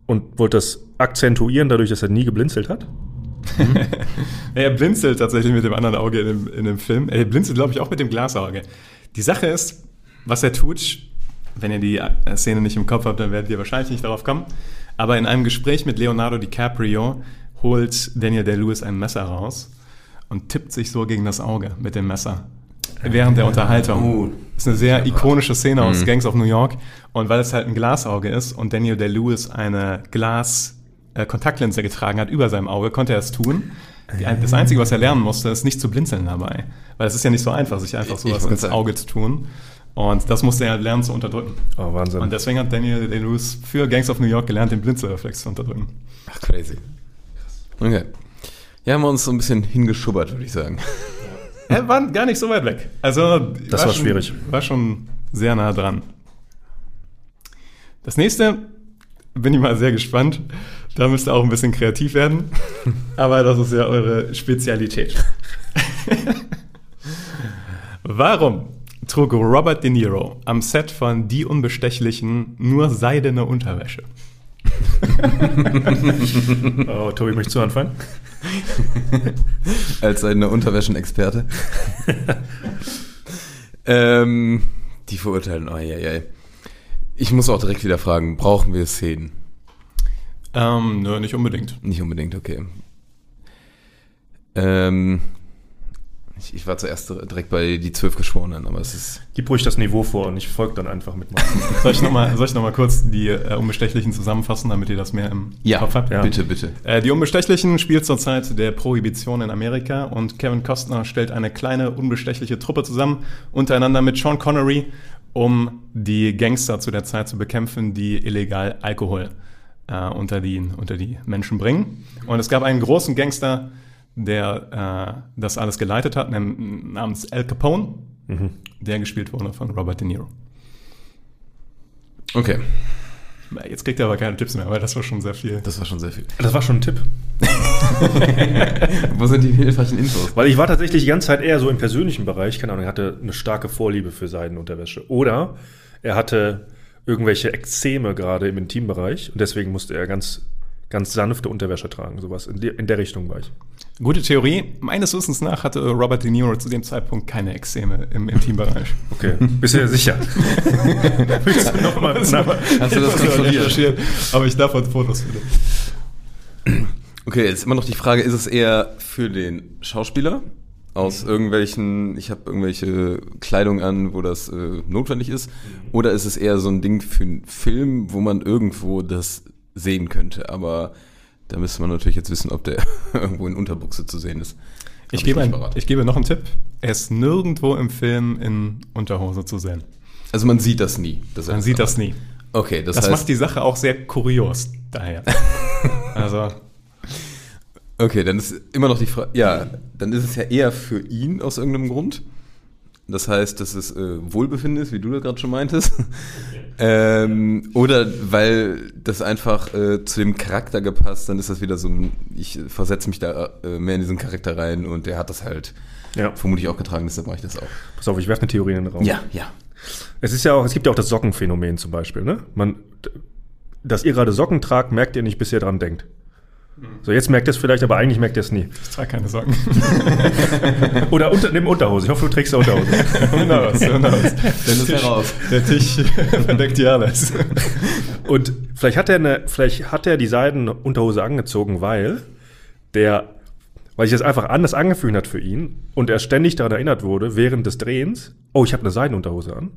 und 0.07 0.39
wollte 0.39 0.59
das 0.59 0.85
akzentuieren, 0.99 1.69
dadurch, 1.69 1.89
dass 1.89 2.03
er 2.03 2.11
nie 2.11 2.25
geblinzelt 2.25 2.69
hat. 2.69 2.87
Er 4.55 4.71
blinzelt 4.71 5.19
tatsächlich 5.19 5.53
mit 5.53 5.65
dem 5.65 5.73
anderen 5.73 5.97
Auge 5.97 6.21
in 6.21 6.27
dem, 6.27 6.55
in 6.55 6.65
dem 6.65 6.79
Film. 6.79 7.09
Er 7.09 7.25
blinzelt, 7.25 7.57
glaube 7.57 7.73
ich, 7.73 7.81
auch 7.81 7.91
mit 7.91 7.99
dem 7.99 8.09
Glasauge. 8.09 8.63
Die 9.17 9.23
Sache 9.23 9.47
ist, 9.47 9.85
was 10.25 10.43
er 10.43 10.53
tut, 10.53 10.99
wenn 11.57 11.73
ihr 11.73 11.79
die 11.79 11.99
äh, 11.99 12.37
Szene 12.37 12.61
nicht 12.61 12.77
im 12.77 12.87
Kopf 12.87 13.05
habt, 13.05 13.19
dann 13.19 13.33
werdet 13.33 13.51
ihr 13.51 13.59
wahrscheinlich 13.59 13.91
nicht 13.91 14.05
darauf 14.05 14.25
kommen. 14.25 14.45
Aber 14.97 15.19
in 15.19 15.27
einem 15.27 15.45
Gespräch 15.45 15.87
mit 15.87 15.99
Leonardo 15.99 16.39
DiCaprio 16.39 17.23
holt 17.63 18.13
Daniel 18.15 18.45
Day-Lewis 18.45 18.83
ein 18.83 18.99
Messer 18.99 19.23
raus 19.23 19.73
und 20.29 20.49
tippt 20.49 20.73
sich 20.73 20.91
so 20.91 21.07
gegen 21.07 21.25
das 21.25 21.41
Auge 21.41 21.73
mit 21.79 21.95
dem 21.95 22.07
Messer. 22.07 22.47
Während 23.03 23.37
der 23.37 23.47
Unterhaltung. 23.47 24.33
Das 24.55 24.65
ist 24.65 24.69
eine 24.69 24.77
sehr 24.77 25.07
ikonische 25.07 25.55
Szene 25.55 25.83
aus 25.83 26.05
Gangs 26.05 26.25
of 26.25 26.35
New 26.35 26.45
York. 26.45 26.77
Und 27.13 27.29
weil 27.29 27.41
es 27.41 27.53
halt 27.53 27.67
ein 27.67 27.75
Glasauge 27.75 28.29
ist 28.29 28.53
und 28.53 28.73
Daniel 28.73 28.97
Day-Lewis 28.97 29.51
eine 29.51 30.03
Glas-Kontaktlinse 30.11 31.83
getragen 31.83 32.21
hat 32.21 32.31
über 32.31 32.49
seinem 32.49 32.69
Auge, 32.69 32.91
konnte 32.91 33.13
er 33.13 33.19
es 33.19 33.33
tun. 33.33 33.73
Die, 34.19 34.25
das 34.25 34.53
Einzige, 34.53 34.81
was 34.81 34.93
er 34.93 34.99
lernen 34.99 35.21
musste, 35.21 35.49
ist 35.49 35.65
nicht 35.65 35.81
zu 35.81 35.91
blinzeln 35.91 36.27
dabei. 36.27 36.65
Weil 36.99 37.07
es 37.07 37.15
ist 37.15 37.25
ja 37.25 37.31
nicht 37.31 37.43
so 37.43 37.51
einfach, 37.51 37.81
sich 37.81 37.97
einfach 37.97 38.19
sowas 38.19 38.45
ins 38.45 38.61
sagen. 38.61 38.75
Auge 38.75 38.95
zu 38.95 39.07
tun. 39.07 39.47
Und 39.95 40.31
das 40.31 40.43
musste 40.43 40.65
er 40.65 40.79
lernen 40.79 41.03
zu 41.03 41.13
unterdrücken. 41.13 41.55
Oh, 41.77 41.93
Wahnsinn. 41.93 42.21
Und 42.21 42.33
deswegen 42.33 42.59
hat 42.59 42.73
Daniel 42.73 43.09
Day-Lewis 43.09 43.59
für 43.63 43.89
Gangs 43.89 44.09
of 44.09 44.21
New 44.21 44.27
York 44.27 44.47
gelernt, 44.47 44.73
den 44.73 44.81
Blinzelreflex 44.81 45.43
zu 45.43 45.49
unterdrücken. 45.49 45.89
Ach, 46.31 46.41
crazy. 46.41 46.77
Okay. 47.79 48.05
Ja, 48.85 48.95
haben 48.95 49.03
wir 49.03 49.11
uns 49.11 49.25
so 49.25 49.31
ein 49.31 49.37
bisschen 49.37 49.63
hingeschubbert, 49.63 50.33
würde 50.33 50.45
ich 50.45 50.53
sagen. 50.53 50.79
Er 51.73 51.89
war 51.89 52.07
gar 52.11 52.27
nicht 52.27 52.39
so 52.39 52.49
weit 52.49 52.65
weg. 52.65 52.89
Also, 53.03 53.39
Das 53.71 53.85
war 53.85 53.93
schon, 53.93 54.03
schwierig. 54.05 54.33
War 54.51 54.63
schon 54.63 55.09
sehr 55.33 55.55
nah 55.55 55.73
dran. 55.73 56.03
Das 58.05 58.17
nächste 58.17 58.59
bin 59.35 59.55
ich 59.55 59.61
mal 59.61 59.77
sehr 59.77 59.93
gespannt. 59.93 60.41
Da 60.95 61.09
müsst 61.09 61.27
ihr 61.27 61.35
auch 61.35 61.43
ein 61.43 61.49
bisschen 61.49 61.73
kreativ 61.73 62.15
werden. 62.15 62.45
Aber 63.17 63.43
das 63.43 63.59
ist 63.59 63.73
ja 63.73 63.87
eure 63.87 64.35
Spezialität. 64.35 65.15
Warum 68.03 68.69
trug 69.07 69.33
Robert 69.33 69.83
De 69.85 69.91
Niro 69.91 70.41
am 70.45 70.61
Set 70.61 70.91
von 70.91 71.29
Die 71.29 71.45
Unbestechlichen 71.45 72.57
nur 72.59 72.91
seidene 72.91 73.45
Unterwäsche? 73.45 74.03
Oh, 76.89 77.11
Tobi, 77.13 77.33
möchtest 77.33 77.57
du 77.57 77.61
anfangen? 77.61 77.91
Als 80.01 80.25
eine 80.25 80.49
Unterwäschenexperte. 80.49 81.47
ähm, 83.87 84.63
die 85.09 85.19
verurteilen, 85.19 85.69
oh, 85.69 85.79
ja, 85.79 85.99
ja. 85.99 86.21
Ich 87.15 87.33
muss 87.33 87.49
auch 87.49 87.61
direkt 87.61 87.85
wieder 87.85 87.99
fragen, 87.99 88.37
brauchen 88.37 88.73
wir 88.73 88.87
Szenen? 88.87 89.33
Ähm, 90.55 91.03
nö, 91.03 91.21
nicht 91.21 91.35
unbedingt. 91.35 91.83
Nicht 91.83 92.03
unbedingt, 92.03 92.35
okay. 92.35 92.65
Ähm, 94.55 95.21
ich, 96.43 96.55
ich 96.55 96.67
war 96.67 96.77
zuerst 96.77 97.09
direkt 97.11 97.51
bei 97.51 97.77
die 97.77 97.93
zwölf 97.93 98.17
Geschworenen, 98.17 98.67
aber 98.67 98.81
es 98.81 98.95
ist. 98.95 99.23
Gib 99.35 99.49
ruhig 99.49 99.63
das 99.63 99.79
Niveau 99.79 100.03
vor 100.03 100.27
und 100.27 100.37
ich 100.37 100.49
folge 100.49 100.75
dann 100.75 100.87
einfach 100.87 101.15
mit. 101.15 101.29
Soll 101.83 101.93
ich 101.93 102.03
nochmal 102.03 102.35
noch 102.35 102.55
mal 102.63 102.73
kurz 102.73 103.09
die 103.11 103.29
äh, 103.29 103.55
Unbestechlichen 103.55 104.13
zusammenfassen, 104.13 104.71
damit 104.71 104.91
ihr 104.91 104.97
das 104.97 105.13
mehr 105.13 105.31
im 105.31 105.53
Ja, 105.63 105.79
Kopf 105.79 105.95
habt? 105.95 106.11
Ja. 106.11 106.23
bitte, 106.23 106.45
bitte. 106.45 106.73
Äh, 106.85 107.01
die 107.01 107.11
Unbestechlichen 107.11 107.79
spielt 107.79 108.05
zur 108.05 108.19
Zeit 108.19 108.59
der 108.59 108.73
Prohibition 108.73 109.41
in 109.41 109.51
Amerika 109.51 110.05
und 110.05 110.39
Kevin 110.39 110.63
Costner 110.63 111.05
stellt 111.05 111.31
eine 111.31 111.51
kleine 111.51 111.91
unbestechliche 111.93 112.59
Truppe 112.59 112.83
zusammen, 112.83 113.25
untereinander 113.53 114.03
mit 114.03 114.17
Sean 114.17 114.39
Connery, 114.39 114.87
um 115.33 115.83
die 115.95 116.37
Gangster 116.37 116.81
zu 116.81 116.91
der 116.91 117.05
Zeit 117.05 117.29
zu 117.29 117.39
bekämpfen, 117.39 117.95
die 117.95 118.19
illegal 118.19 118.77
Alkohol 118.83 119.31
äh, 119.87 120.09
unter, 120.09 120.41
die, 120.41 120.59
unter 120.59 120.97
die 120.97 121.19
Menschen 121.25 121.59
bringen. 121.59 122.05
Und 122.27 122.41
es 122.41 122.49
gab 122.49 122.63
einen 122.63 122.81
großen 122.81 123.15
Gangster, 123.15 123.71
der 124.17 125.25
äh, 125.37 125.41
das 125.41 125.59
alles 125.59 125.79
geleitet 125.79 126.17
hat, 126.17 126.31
nam- 126.31 126.93
namens 126.93 127.31
Al 127.33 127.45
Capone, 127.47 127.95
der 128.81 128.99
gespielt 128.99 129.33
wurde 129.33 129.53
von 129.53 129.71
Robert 129.71 130.01
De 130.01 130.07
Niro. 130.09 130.29
Okay, 132.35 132.59
Jetzt 133.69 133.85
kriegt 133.85 134.01
er 134.01 134.07
aber 134.07 134.17
keine 134.17 134.35
Tipps 134.37 134.55
mehr, 134.57 134.71
weil 134.71 134.81
das 134.81 134.97
war 134.97 135.03
schon 135.03 135.21
sehr 135.21 135.35
viel. 135.35 135.61
das 135.63 135.79
war 135.79 135.85
schon 135.85 136.01
sehr 136.01 136.11
viel. 136.11 136.25
Das 136.39 136.55
war 136.55 136.63
schon 136.63 136.77
ein 136.77 136.81
Tipp. 136.81 137.03
Wo 139.19 139.27
sind 139.27 139.45
die 139.45 139.53
hilfreichen 139.53 139.99
Infos? 139.99 140.35
Weil 140.37 140.47
ich 140.47 140.57
war 140.57 140.67
tatsächlich 140.67 141.03
die 141.03 141.09
ganze 141.09 141.27
Zeit 141.27 141.43
eher 141.43 141.59
so 141.59 141.69
im 141.69 141.77
persönlichen 141.79 142.25
Bereich, 142.25 142.59
keine 142.59 142.73
Ahnung, 142.73 142.85
er 142.85 142.89
hatte 142.89 143.19
eine 143.23 143.33
starke 143.35 143.69
Vorliebe 143.69 144.11
für 144.11 144.29
Seidenunterwäsche. 144.29 145.09
Oder 145.11 145.57
er 146.01 146.15
hatte 146.17 146.67
irgendwelche 147.05 147.53
Ekzeme 147.53 148.15
gerade 148.15 148.49
im 148.49 148.57
Intimbereich 148.57 149.31
und 149.33 149.41
deswegen 149.41 149.71
musste 149.73 149.95
er 149.95 150.07
ganz, 150.07 150.47
ganz 150.93 151.13
sanfte 151.15 151.49
Unterwäsche 151.49 151.89
tragen. 151.89 152.21
Sowas 152.21 152.47
in, 152.47 152.61
der- 152.61 152.79
in 152.79 152.87
der 152.87 152.99
Richtung 152.99 153.29
war 153.29 153.39
ich. 153.39 153.51
Gute 154.03 154.21
Theorie. 154.23 154.65
Meines 154.81 155.15
Wissens 155.15 155.41
nach 155.41 155.65
hatte 155.65 155.81
Robert 155.89 156.23
De 156.23 156.31
Niro 156.31 156.55
zu 156.57 156.69
dem 156.69 156.83
Zeitpunkt 156.83 157.27
keine 157.27 157.55
Extreme 157.55 158.07
im 158.13 158.29
Intimbereich. 158.29 158.89
Okay, 159.11 159.35
bist 159.61 159.75
du 159.75 159.79
ja 159.79 159.87
sicher? 159.89 160.17
Willst 161.45 161.75
du 161.75 161.81
nochmal 161.83 162.21
Hast 162.21 162.33
du 162.33 163.01
das 163.01 163.17
kontrolliert? 163.17 163.55
recherchiert? 163.67 163.99
Aber 164.33 164.47
ich 164.47 164.55
darf 164.57 164.75
uns 164.75 164.89
Fotos 164.89 165.23
finden. 165.23 166.89
Okay, 167.27 167.45
jetzt 167.47 167.65
immer 167.65 167.75
noch 167.75 167.85
die 167.85 167.95
Frage, 167.95 168.23
ist 168.23 168.33
es 168.35 168.47
eher 168.47 168.95
für 168.99 169.31
den 169.31 169.77
Schauspieler 169.81 170.43
aus 170.95 171.23
irgendwelchen, 171.25 172.19
ich 172.19 172.31
habe 172.31 172.43
irgendwelche 172.47 173.21
Kleidung 173.41 173.81
an, 173.81 174.13
wo 174.13 174.21
das 174.21 174.49
äh, 174.51 174.83
notwendig 174.89 175.31
ist, 175.31 175.49
oder 175.93 176.13
ist 176.13 176.27
es 176.27 176.37
eher 176.37 176.59
so 176.59 176.69
ein 176.69 176.83
Ding 176.83 177.01
für 177.01 177.23
einen 177.23 177.45
Film, 177.47 178.13
wo 178.13 178.21
man 178.21 178.43
irgendwo 178.43 179.01
das 179.01 179.45
sehen 179.75 180.09
könnte, 180.09 180.49
aber 180.49 180.93
da 181.49 181.59
müsste 181.59 181.81
man 181.83 181.91
natürlich 181.91 182.17
jetzt 182.17 182.31
wissen, 182.31 182.51
ob 182.51 182.65
der 182.65 182.83
irgendwo 183.13 183.47
in 183.47 183.55
Unterbuchse 183.55 184.07
zu 184.07 184.19
sehen 184.19 184.41
ist. 184.41 184.57
Hab 185.07 185.15
Ich 185.15 185.25
gebe, 185.25 185.41
ein, 185.41 185.55
ich 185.75 185.87
gebe 185.87 186.05
noch 186.05 186.17
einen 186.17 186.25
Tipp. 186.25 186.43
Er 186.81 186.91
ist 186.91 187.11
nirgendwo 187.11 187.77
im 187.77 187.91
Film 187.91 188.41
in 188.41 188.81
Unterhose 188.95 189.45
zu 189.45 189.59
sehen. 189.59 189.85
also 190.33 190.47
man 190.47 190.59
sieht 190.59 190.81
das 190.81 190.99
nie. 190.99 191.23
dass 191.35 191.49
er 191.49 191.55
Man 191.55 191.63
sieht 191.63 191.79
das 191.79 191.99
nie. 191.99 192.15
Okay, 192.53 192.83
das, 192.83 192.97
Das, 192.97 193.05
heißt, 193.05 193.13
macht 193.13 193.29
die 193.29 193.35
Sache 193.35 193.63
auch 193.63 193.77
sehr 193.77 194.07
kurios 194.07 194.71
daher. 194.91 195.23
also, 196.15 196.51
Okay, 198.03 198.25
dann 198.25 198.39
ist 198.39 198.53
immer 198.73 198.89
noch 198.89 198.99
die 198.99 199.07
Frage, 199.07 199.31
ja, 199.35 199.67
dann 199.97 200.13
ist 200.13 200.25
es 200.25 200.35
ja 200.35 200.43
eher 200.43 200.73
für 200.73 201.01
ihn 201.07 201.41
aus 201.41 201.59
irgendeinem 201.59 201.89
Grund. 201.89 202.23
Das 203.09 203.27
heißt, 203.29 203.61
dass 203.61 203.75
es 203.75 203.91
äh, 203.91 204.19
Wohlbefinden 204.33 204.83
ist, 204.83 204.93
wie 204.93 205.01
du 205.01 205.11
da 205.11 205.19
gerade 205.19 205.39
schon 205.39 205.51
meintest. 205.51 205.93
ähm, 206.79 207.71
oder 207.75 208.07
weil 208.31 208.93
das 209.03 209.21
einfach 209.23 209.75
äh, 209.75 210.05
zu 210.05 210.21
dem 210.21 210.37
Charakter 210.37 210.81
gepasst, 210.81 211.29
dann 211.29 211.39
ist 211.39 211.51
das 211.51 211.61
wieder 211.61 211.77
so 211.77 211.89
ein, 211.89 212.13
ich 212.35 212.59
versetze 212.69 213.09
mich 213.09 213.19
da 213.19 213.51
äh, 213.65 213.79
mehr 213.79 213.97
in 213.97 214.01
diesen 214.01 214.17
Charakter 214.19 214.57
rein 214.57 214.87
und 214.87 215.07
der 215.07 215.19
hat 215.19 215.31
das 215.31 215.43
halt 215.45 215.75
Ja. 216.15 216.35
vermutlich 216.35 216.69
auch 216.69 216.77
getragen, 216.77 217.07
deshalb 217.07 217.27
mache 217.27 217.37
ich 217.37 217.43
das 217.43 217.59
auch. 217.59 217.67
Pass 217.97 218.09
auf, 218.09 218.19
ich 218.19 218.29
werfe 218.29 218.43
eine 218.43 218.49
Theorie 218.49 218.73
in 218.75 218.85
den 218.85 218.93
Raum. 218.93 219.03
Ja, 219.05 219.21
ja. 219.33 219.51
Es 220.21 220.33
ist 220.33 220.45
ja 220.45 220.55
auch, 220.55 220.65
es 220.65 220.73
gibt 220.73 220.87
ja 220.87 220.93
auch 220.93 220.97
das 220.97 221.09
Sockenphänomen 221.09 221.77
zum 221.79 221.91
Beispiel, 221.91 222.23
ne? 222.23 222.39
Man, 222.55 222.77
dass 223.83 224.05
ihr 224.05 224.13
gerade 224.13 224.33
Socken 224.33 224.61
tragt, 224.61 224.93
merkt 224.93 225.17
ihr 225.17 225.23
nicht, 225.25 225.39
bis 225.39 225.53
ihr 225.53 225.59
dran 225.61 225.81
denkt. 225.81 226.07
So, 227.03 227.11
jetzt 227.11 227.29
merkt 227.31 227.49
ihr 227.49 227.51
es 227.51 227.57
vielleicht, 227.57 227.83
aber 227.83 227.97
eigentlich 227.97 228.19
merkt 228.19 228.37
ihr 228.37 228.41
es 228.41 228.53
nie. 228.53 228.69
ich 228.83 228.91
trage 228.91 229.09
keine 229.09 229.29
Socken. 229.29 229.55
Oder 231.11 231.33
unter, 231.33 231.51
nimm 231.51 231.67
Unterhose. 231.67 232.07
Ich 232.07 232.11
hoffe, 232.11 232.27
du 232.27 232.31
trägst 232.31 232.55
eine 232.55 232.61
Unterhose. 232.61 233.05
Hinaus, 233.37 233.79
hinaus. 233.81 234.35
Dann 234.67 234.75
ist 234.77 234.91
er 234.91 235.03
raus. 235.03 235.35
Der 235.51 235.65
Tisch 235.65 235.97
verdeckt 236.47 236.79
ja 236.79 236.93
alles. 236.93 237.33
Und 238.29 238.53
vielleicht 238.77 238.97
hat 238.97 239.09
er 239.09 239.17
eine, 239.17 239.43
vielleicht 239.47 239.91
hat 239.91 240.07
er 240.07 240.17
die 240.17 240.29
Seidenunterhose 240.29 241.25
angezogen, 241.25 241.81
weil 241.81 242.23
der, 242.95 243.35
weil 243.97 244.07
sich 244.07 244.17
das 244.17 244.27
einfach 244.27 244.49
anders 244.49 244.75
angefühlt 244.75 245.17
hat 245.17 245.27
für 245.27 245.41
ihn 245.41 245.89
und 245.95 246.09
er 246.09 246.21
ständig 246.21 246.55
daran 246.55 246.73
erinnert 246.73 247.03
wurde 247.03 247.35
während 247.35 247.67
des 247.67 247.79
Drehens, 247.79 248.35
oh, 248.53 248.65
ich 248.65 248.73
habe 248.73 248.83
eine 248.83 248.93
Seidenunterhose 248.93 249.57
an. 249.57 249.71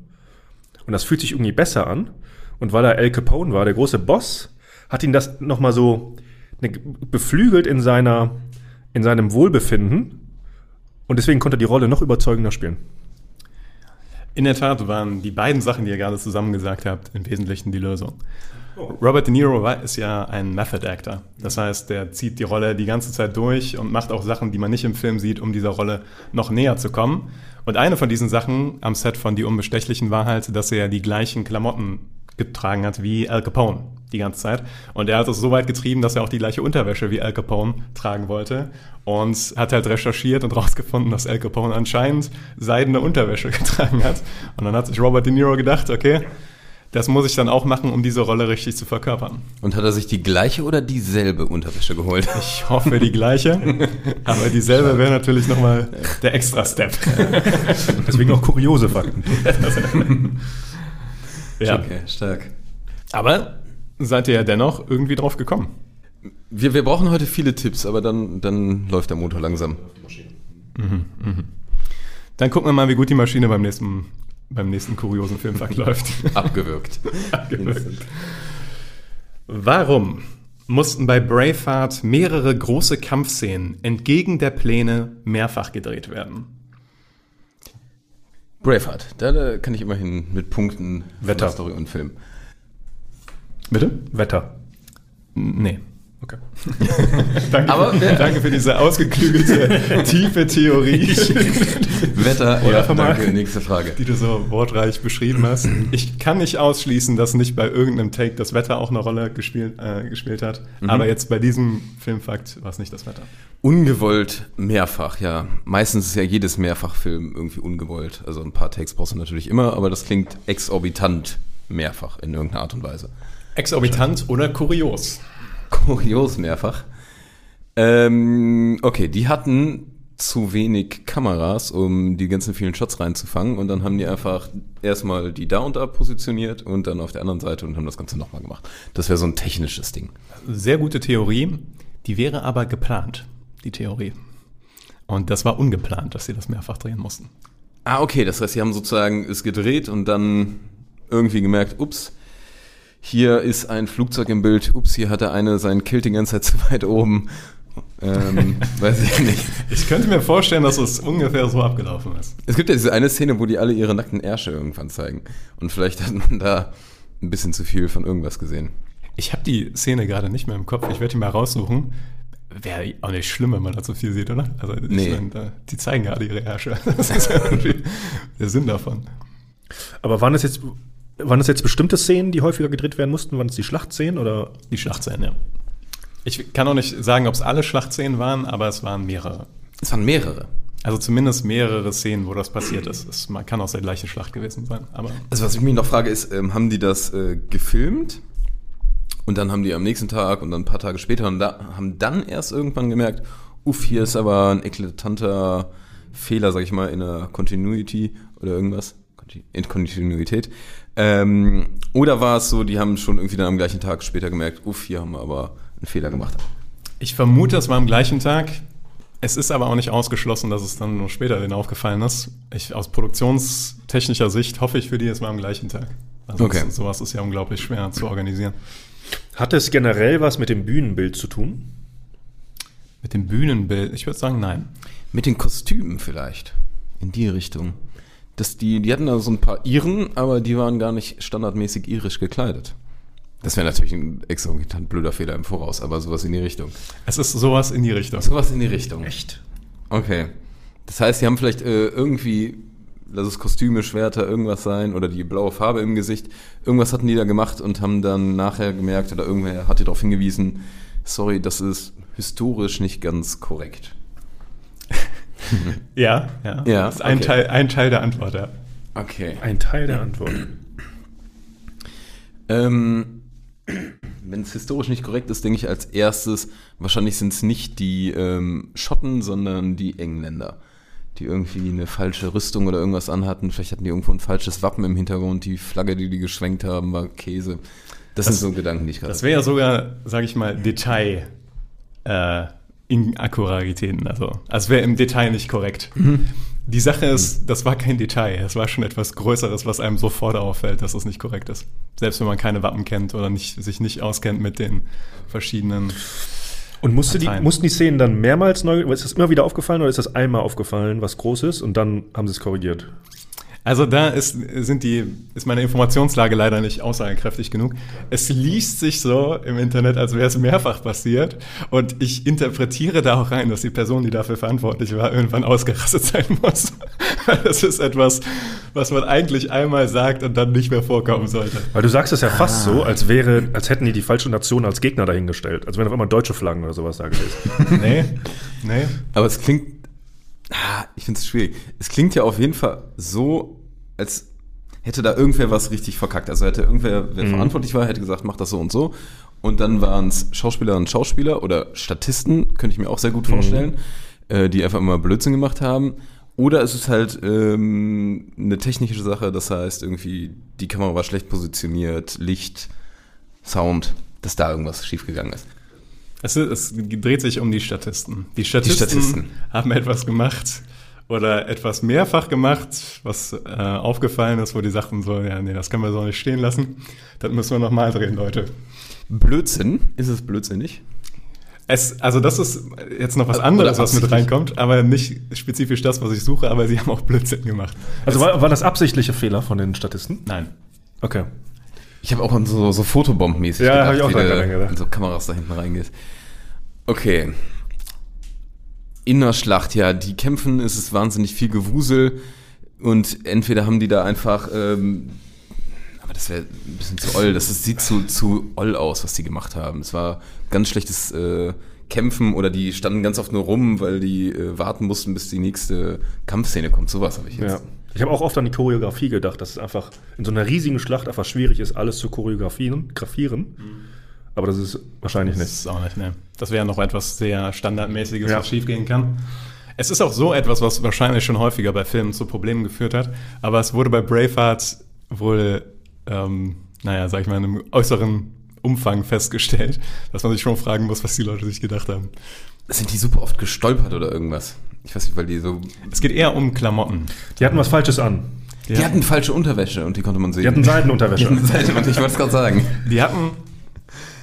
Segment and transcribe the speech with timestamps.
[0.86, 2.10] Und das fühlt sich irgendwie besser an.
[2.60, 4.54] Und weil er El Capone war, der große Boss,
[4.88, 6.16] hat ihn das nochmal so
[6.60, 8.30] beflügelt in seiner,
[8.92, 10.20] in seinem Wohlbefinden.
[11.06, 12.78] Und deswegen konnte er die Rolle noch überzeugender spielen.
[14.34, 17.72] In der Tat waren die beiden Sachen, die ihr gerade zusammen gesagt habt, im Wesentlichen
[17.72, 18.14] die Lösung.
[18.76, 21.22] Robert De Niro ist ja ein Method Actor.
[21.40, 24.58] Das heißt, der zieht die Rolle die ganze Zeit durch und macht auch Sachen, die
[24.58, 26.02] man nicht im Film sieht, um dieser Rolle
[26.32, 27.30] noch näher zu kommen.
[27.64, 31.00] Und eine von diesen Sachen am Set von Die Unbestechlichen war halt, dass er die
[31.00, 32.00] gleichen Klamotten
[32.36, 34.62] getragen hat wie Al Capone die ganze Zeit.
[34.94, 37.32] Und er hat es so weit getrieben, dass er auch die gleiche Unterwäsche wie Al
[37.32, 38.70] Capone tragen wollte.
[39.04, 44.22] Und hat halt recherchiert und rausgefunden, dass Al Capone anscheinend seidene Unterwäsche getragen hat.
[44.56, 46.22] Und dann hat sich Robert De Niro gedacht, okay,
[46.92, 49.42] das muss ich dann auch machen, um diese Rolle richtig zu verkörpern.
[49.60, 52.28] Und hat er sich die gleiche oder dieselbe Unterwäsche geholt?
[52.38, 53.60] Ich hoffe die gleiche,
[54.24, 55.88] aber dieselbe wäre natürlich nochmal
[56.22, 56.96] der Extra-Step.
[58.06, 59.24] Deswegen auch kuriose Fakten.
[61.58, 61.78] Ja.
[61.78, 62.50] Okay, stark.
[63.12, 63.58] Aber
[63.98, 65.68] seid ihr ja dennoch irgendwie drauf gekommen.
[66.50, 69.76] Wir, wir brauchen heute viele Tipps, aber dann, dann läuft der Motor langsam.
[72.36, 74.06] Dann gucken wir mal, wie gut die Maschine beim nächsten,
[74.50, 76.06] beim nächsten kuriosen Filmfakt läuft.
[76.34, 77.00] Abgewürgt.
[77.32, 78.06] Abgewürgt.
[79.46, 80.22] Warum
[80.66, 86.46] mussten bei Braveheart mehrere große Kampfszenen entgegen der Pläne mehrfach gedreht werden?
[88.62, 91.50] Braveheart, da, da kann ich immerhin mit Punkten Wetter.
[91.50, 92.12] Story und Film.
[93.70, 93.90] Bitte?
[94.12, 94.54] Wetter.
[95.34, 95.80] Nee.
[96.22, 96.36] Okay.
[97.52, 101.06] Danke, Aber- danke für diese ausgeklügelte, tiefe Theorie,
[102.14, 103.18] Wetter, Oder ja, Vermarkt.
[103.20, 103.90] danke, nächste Frage.
[103.96, 105.68] die du so wortreich beschrieben hast.
[105.92, 109.74] Ich kann nicht ausschließen, dass nicht bei irgendeinem Take das Wetter auch eine Rolle gespielt,
[109.78, 110.62] äh, gespielt hat.
[110.86, 113.22] Aber jetzt bei diesem Filmfakt war es nicht das Wetter.
[113.60, 115.46] Ungewollt mehrfach, ja.
[115.64, 118.22] Meistens ist ja jedes Mehrfachfilm irgendwie ungewollt.
[118.26, 122.62] Also ein paar Takes brauchst du natürlich immer, aber das klingt exorbitant mehrfach in irgendeiner
[122.62, 123.10] Art und Weise.
[123.56, 125.18] Exorbitant oder kurios?
[125.70, 126.84] Kurios mehrfach.
[127.74, 133.82] Ähm, okay, die hatten zu wenig Kameras, um die ganzen vielen Shots reinzufangen und dann
[133.82, 134.50] haben die einfach
[134.82, 137.96] erstmal die da und da positioniert und dann auf der anderen Seite und haben das
[137.96, 138.68] Ganze nochmal gemacht.
[138.92, 140.10] Das wäre so ein technisches Ding.
[140.46, 141.58] Sehr gute Theorie.
[142.06, 143.26] Die wäre aber geplant,
[143.64, 144.12] die Theorie.
[145.06, 147.30] Und das war ungeplant, dass sie das mehrfach drehen mussten.
[147.84, 150.60] Ah, okay, das heißt, sie haben sozusagen es gedreht und dann
[151.10, 152.12] irgendwie gemerkt, ups,
[153.08, 156.32] hier ist ein Flugzeug im Bild, ups, hier hat der eine seinen Kilt die ganze
[156.40, 157.28] Zeit zu weit oben.
[158.02, 159.44] Ähm, weiß ich nicht.
[159.70, 162.34] Ich könnte mir vorstellen, dass es ungefähr so abgelaufen ist.
[162.46, 165.22] Es gibt ja diese eine Szene, wo die alle ihre nackten Ärsche irgendwann zeigen.
[165.60, 166.72] Und vielleicht hat man da
[167.22, 168.70] ein bisschen zu viel von irgendwas gesehen.
[169.14, 170.88] Ich habe die Szene gerade nicht mehr im Kopf.
[170.90, 171.92] Ich werde die mal raussuchen.
[172.60, 174.50] Wäre auch nicht schlimm, wenn man da zu viel sieht, oder?
[174.58, 175.10] Also, Nee.
[175.10, 176.76] meine, da, die zeigen gerade ihre Ärsche.
[176.96, 177.82] Das ist ja irgendwie
[178.40, 179.06] der Sinn davon.
[180.02, 180.60] Aber waren es jetzt,
[181.18, 183.38] waren es jetzt bestimmte Szenen, die häufiger gedreht werden mussten?
[183.38, 184.52] Waren es die Schlachtszenen oder?
[184.70, 185.32] Die Schlachtszene, ja.
[186.24, 189.46] Ich kann auch nicht sagen, ob es alle Schlachtszenen waren, aber es waren mehrere.
[189.80, 190.48] Es waren mehrere.
[190.82, 193.08] Also zumindest mehrere Szenen, wo das passiert ist.
[193.08, 194.86] Es man kann auch die gleiche Schlacht gewesen sein.
[194.92, 198.20] Aber Also was ich mich noch frage ist, ähm, haben die das äh, gefilmt
[199.24, 201.72] und dann haben die am nächsten Tag und dann ein paar Tage später und da,
[201.76, 203.22] haben dann erst irgendwann gemerkt,
[203.64, 205.70] uff, hier ist aber ein eklatanter
[206.12, 208.94] Fehler, sag ich mal, in der Continuity oder irgendwas.
[209.52, 210.50] In Kontinuität.
[210.96, 214.62] Ähm, oder war es so, die haben schon irgendwie dann am gleichen Tag später gemerkt,
[214.64, 216.34] uff, hier haben wir aber einen Fehler gemacht.
[216.98, 218.50] ich vermute, es war am gleichen Tag.
[219.20, 222.30] Es ist aber auch nicht ausgeschlossen, dass es dann nur später denen aufgefallen ist.
[222.54, 225.88] Ich, aus produktionstechnischer Sicht hoffe ich für die, es war am gleichen Tag.
[226.26, 226.64] Also Okay.
[226.68, 228.52] es, sowas ist ja unglaublich schwer zu organisieren.
[229.34, 231.72] Hat es generell was mit dem Bühnenbild zu tun?
[233.02, 234.68] Mit dem Bühnenbild, ich würde sagen, nein.
[235.12, 236.54] Mit den Kostümen vielleicht.
[237.00, 237.74] In die Richtung.
[238.36, 241.88] Dass die, die hatten da so ein paar Iren, aber die waren gar nicht standardmäßig
[241.88, 242.74] irisch gekleidet.
[243.42, 246.70] Das wäre natürlich ein exorbitant blöder Fehler im Voraus, aber sowas in die Richtung.
[247.06, 248.20] Es ist sowas in die Richtung.
[248.20, 249.04] Sowas in die Richtung.
[249.04, 249.42] Echt?
[249.88, 250.26] Okay.
[250.86, 252.56] Das heißt, die haben vielleicht äh, irgendwie,
[253.12, 256.28] lass es Kostüme, Schwerter, irgendwas sein oder die blaue Farbe im Gesicht.
[256.64, 260.00] Irgendwas hatten die da gemacht und haben dann nachher gemerkt oder irgendwer hat die darauf
[260.00, 260.64] hingewiesen,
[261.04, 263.95] sorry, das ist historisch nicht ganz korrekt.
[265.94, 266.64] Ja, ja.
[266.66, 267.26] Ja, Das ist ein, okay.
[267.26, 268.48] Teil, ein Teil der Antwort, ja.
[268.94, 269.36] Okay.
[269.42, 270.32] Ein Teil der Antwort.
[272.48, 273.22] Ähm,
[274.28, 278.10] Wenn es historisch nicht korrekt ist, denke ich als erstes, wahrscheinlich sind es nicht die
[278.10, 280.58] ähm, Schotten, sondern die Engländer,
[281.18, 283.50] die irgendwie eine falsche Rüstung oder irgendwas anhatten.
[283.50, 285.44] Vielleicht hatten die irgendwo ein falsches Wappen im Hintergrund.
[285.44, 287.58] Die Flagge, die die geschwenkt haben, war Käse.
[288.14, 290.56] Das, Das- sind so Gedanken, die ich gerade Das wäre ja sogar, sage ich mal,
[290.56, 291.26] Detail
[292.04, 292.44] äh,
[292.88, 294.06] Inakkuraten.
[294.06, 295.90] Also, also wäre im Detail nicht korrekt.
[296.68, 298.42] Die Sache ist, das war kein Detail.
[298.44, 301.68] Es war schon etwas Größeres, was einem sofort auffällt, dass es nicht korrekt ist.
[301.98, 304.82] Selbst wenn man keine Wappen kennt oder nicht, sich nicht auskennt mit den
[305.28, 305.92] verschiedenen.
[306.80, 309.88] Und musste die, mussten die Szenen dann mehrmals neu, ist das immer wieder aufgefallen oder
[309.88, 312.92] ist das einmal aufgefallen, was groß ist und dann haben sie es korrigiert?
[313.66, 317.74] Also da ist, sind die, ist meine Informationslage leider nicht aussagekräftig genug.
[318.10, 321.36] Es liest sich so im Internet, als wäre es mehrfach passiert.
[321.70, 326.04] Und ich interpretiere da auch rein, dass die Person, die dafür verantwortlich war, irgendwann ausgerastet
[326.04, 326.74] sein muss.
[327.26, 328.20] Weil das ist etwas,
[328.72, 331.56] was man eigentlich einmal sagt und dann nicht mehr vorkommen sollte.
[331.72, 334.64] Weil du sagst es ja fast so, als wäre, als hätten die die falsche Nation
[334.64, 335.66] als Gegner dahingestellt.
[335.66, 337.80] Als wären auf einmal deutsche Flaggen oder sowas da gewesen.
[337.82, 338.04] Nee,
[338.62, 338.86] nee.
[339.12, 339.75] Aber es klingt,
[340.66, 341.56] ah, ich finde es schwierig.
[341.78, 343.60] Es klingt ja auf jeden Fall so,
[343.96, 344.28] als
[344.82, 346.30] hätte da irgendwer was richtig verkackt.
[346.30, 348.94] Also hätte irgendwer, wer verantwortlich war, hätte gesagt, mach das so und so.
[349.40, 353.26] Und dann waren es Schauspieler und Schauspieler oder Statisten, könnte ich mir auch sehr gut
[353.26, 353.76] vorstellen,
[354.28, 355.94] äh, die einfach immer Blödsinn gemacht haben.
[356.36, 361.28] Oder es ist halt ähm, eine technische Sache, das heißt irgendwie, die Kamera war schlecht
[361.28, 362.68] positioniert, Licht,
[363.44, 365.46] Sound, dass da irgendwas schiefgegangen ist.
[366.22, 368.26] Es, es dreht sich um die Statisten.
[368.36, 369.24] Die Statisten, Statisten.
[369.50, 370.62] haben etwas gemacht
[371.08, 375.70] oder etwas mehrfach gemacht, was äh, aufgefallen ist, wo die sagten so, ja, nee, das
[375.70, 376.76] können wir so nicht stehen lassen.
[377.18, 378.46] Das müssen wir nochmal drehen, Leute.
[379.08, 379.80] Blödsinn?
[379.96, 380.82] Ist es blödsinnig?
[381.68, 382.64] Es, also das ist
[382.98, 386.68] jetzt noch was anderes, was mit reinkommt, aber nicht spezifisch das, was ich suche, aber
[386.68, 387.76] sie haben auch Blödsinn gemacht.
[388.04, 390.20] Also war, war das absichtliche Fehler von den Statisten?
[390.26, 390.48] Nein.
[391.00, 391.24] Okay.
[392.06, 394.78] Ich habe auch an so, so Fotobomb-mäßig Ja, hab ich auch wie der gedacht.
[394.78, 395.90] so Kameras da hinten reingeht.
[396.86, 397.32] Okay.
[399.04, 402.20] In der Schlacht, ja, die kämpfen, es ist wahnsinnig viel Gewusel
[402.80, 405.10] und entweder haben die da einfach, ähm,
[406.00, 409.14] aber das wäre ein bisschen zu oll, das ist, sieht zu, zu oll aus, was
[409.14, 409.80] die gemacht haben.
[409.80, 411.54] Es war ganz schlechtes äh,
[411.90, 415.40] Kämpfen oder die standen ganz oft nur rum, weil die äh, warten mussten, bis die
[415.40, 416.88] nächste Kampfszene kommt.
[416.88, 417.50] Sowas habe ich jetzt.
[417.50, 417.60] Ja.
[417.96, 420.78] Ich habe auch oft an die Choreografie gedacht, dass es einfach in so einer riesigen
[420.78, 422.92] Schlacht einfach schwierig ist, alles zu choreografieren.
[422.94, 423.56] Grafieren.
[424.34, 425.52] Aber das ist wahrscheinlich Das nicht.
[425.54, 426.12] ist auch nicht, ne.
[426.38, 428.38] Das wäre noch etwas sehr Standardmäßiges, Ja.
[428.40, 429.16] was schiefgehen kann.
[429.78, 433.10] Es ist auch so etwas, was wahrscheinlich schon häufiger bei Filmen zu Problemen geführt hat,
[433.42, 434.76] aber es wurde bei Braveheart
[435.10, 435.64] wohl,
[436.06, 438.32] ähm, naja, sag ich mal, in einem äußeren
[438.62, 439.80] Umfang festgestellt,
[440.12, 442.08] dass man sich schon fragen muss, was die Leute sich gedacht haben.
[442.68, 444.56] Sind die super oft gestolpert oder irgendwas?
[444.86, 445.60] Ich weiß nicht, weil die so.
[445.90, 447.06] Es geht eher um Klamotten.
[447.38, 448.24] Die hatten was Falsches an.
[448.68, 450.42] Die hatten falsche Unterwäsche und die konnte man sehen.
[450.42, 451.24] Die hatten Seidenunterwäsche.
[451.28, 452.66] Die hatten Seitenunterwäsche, ich wollte es gerade sagen.
[452.90, 453.30] Die hatten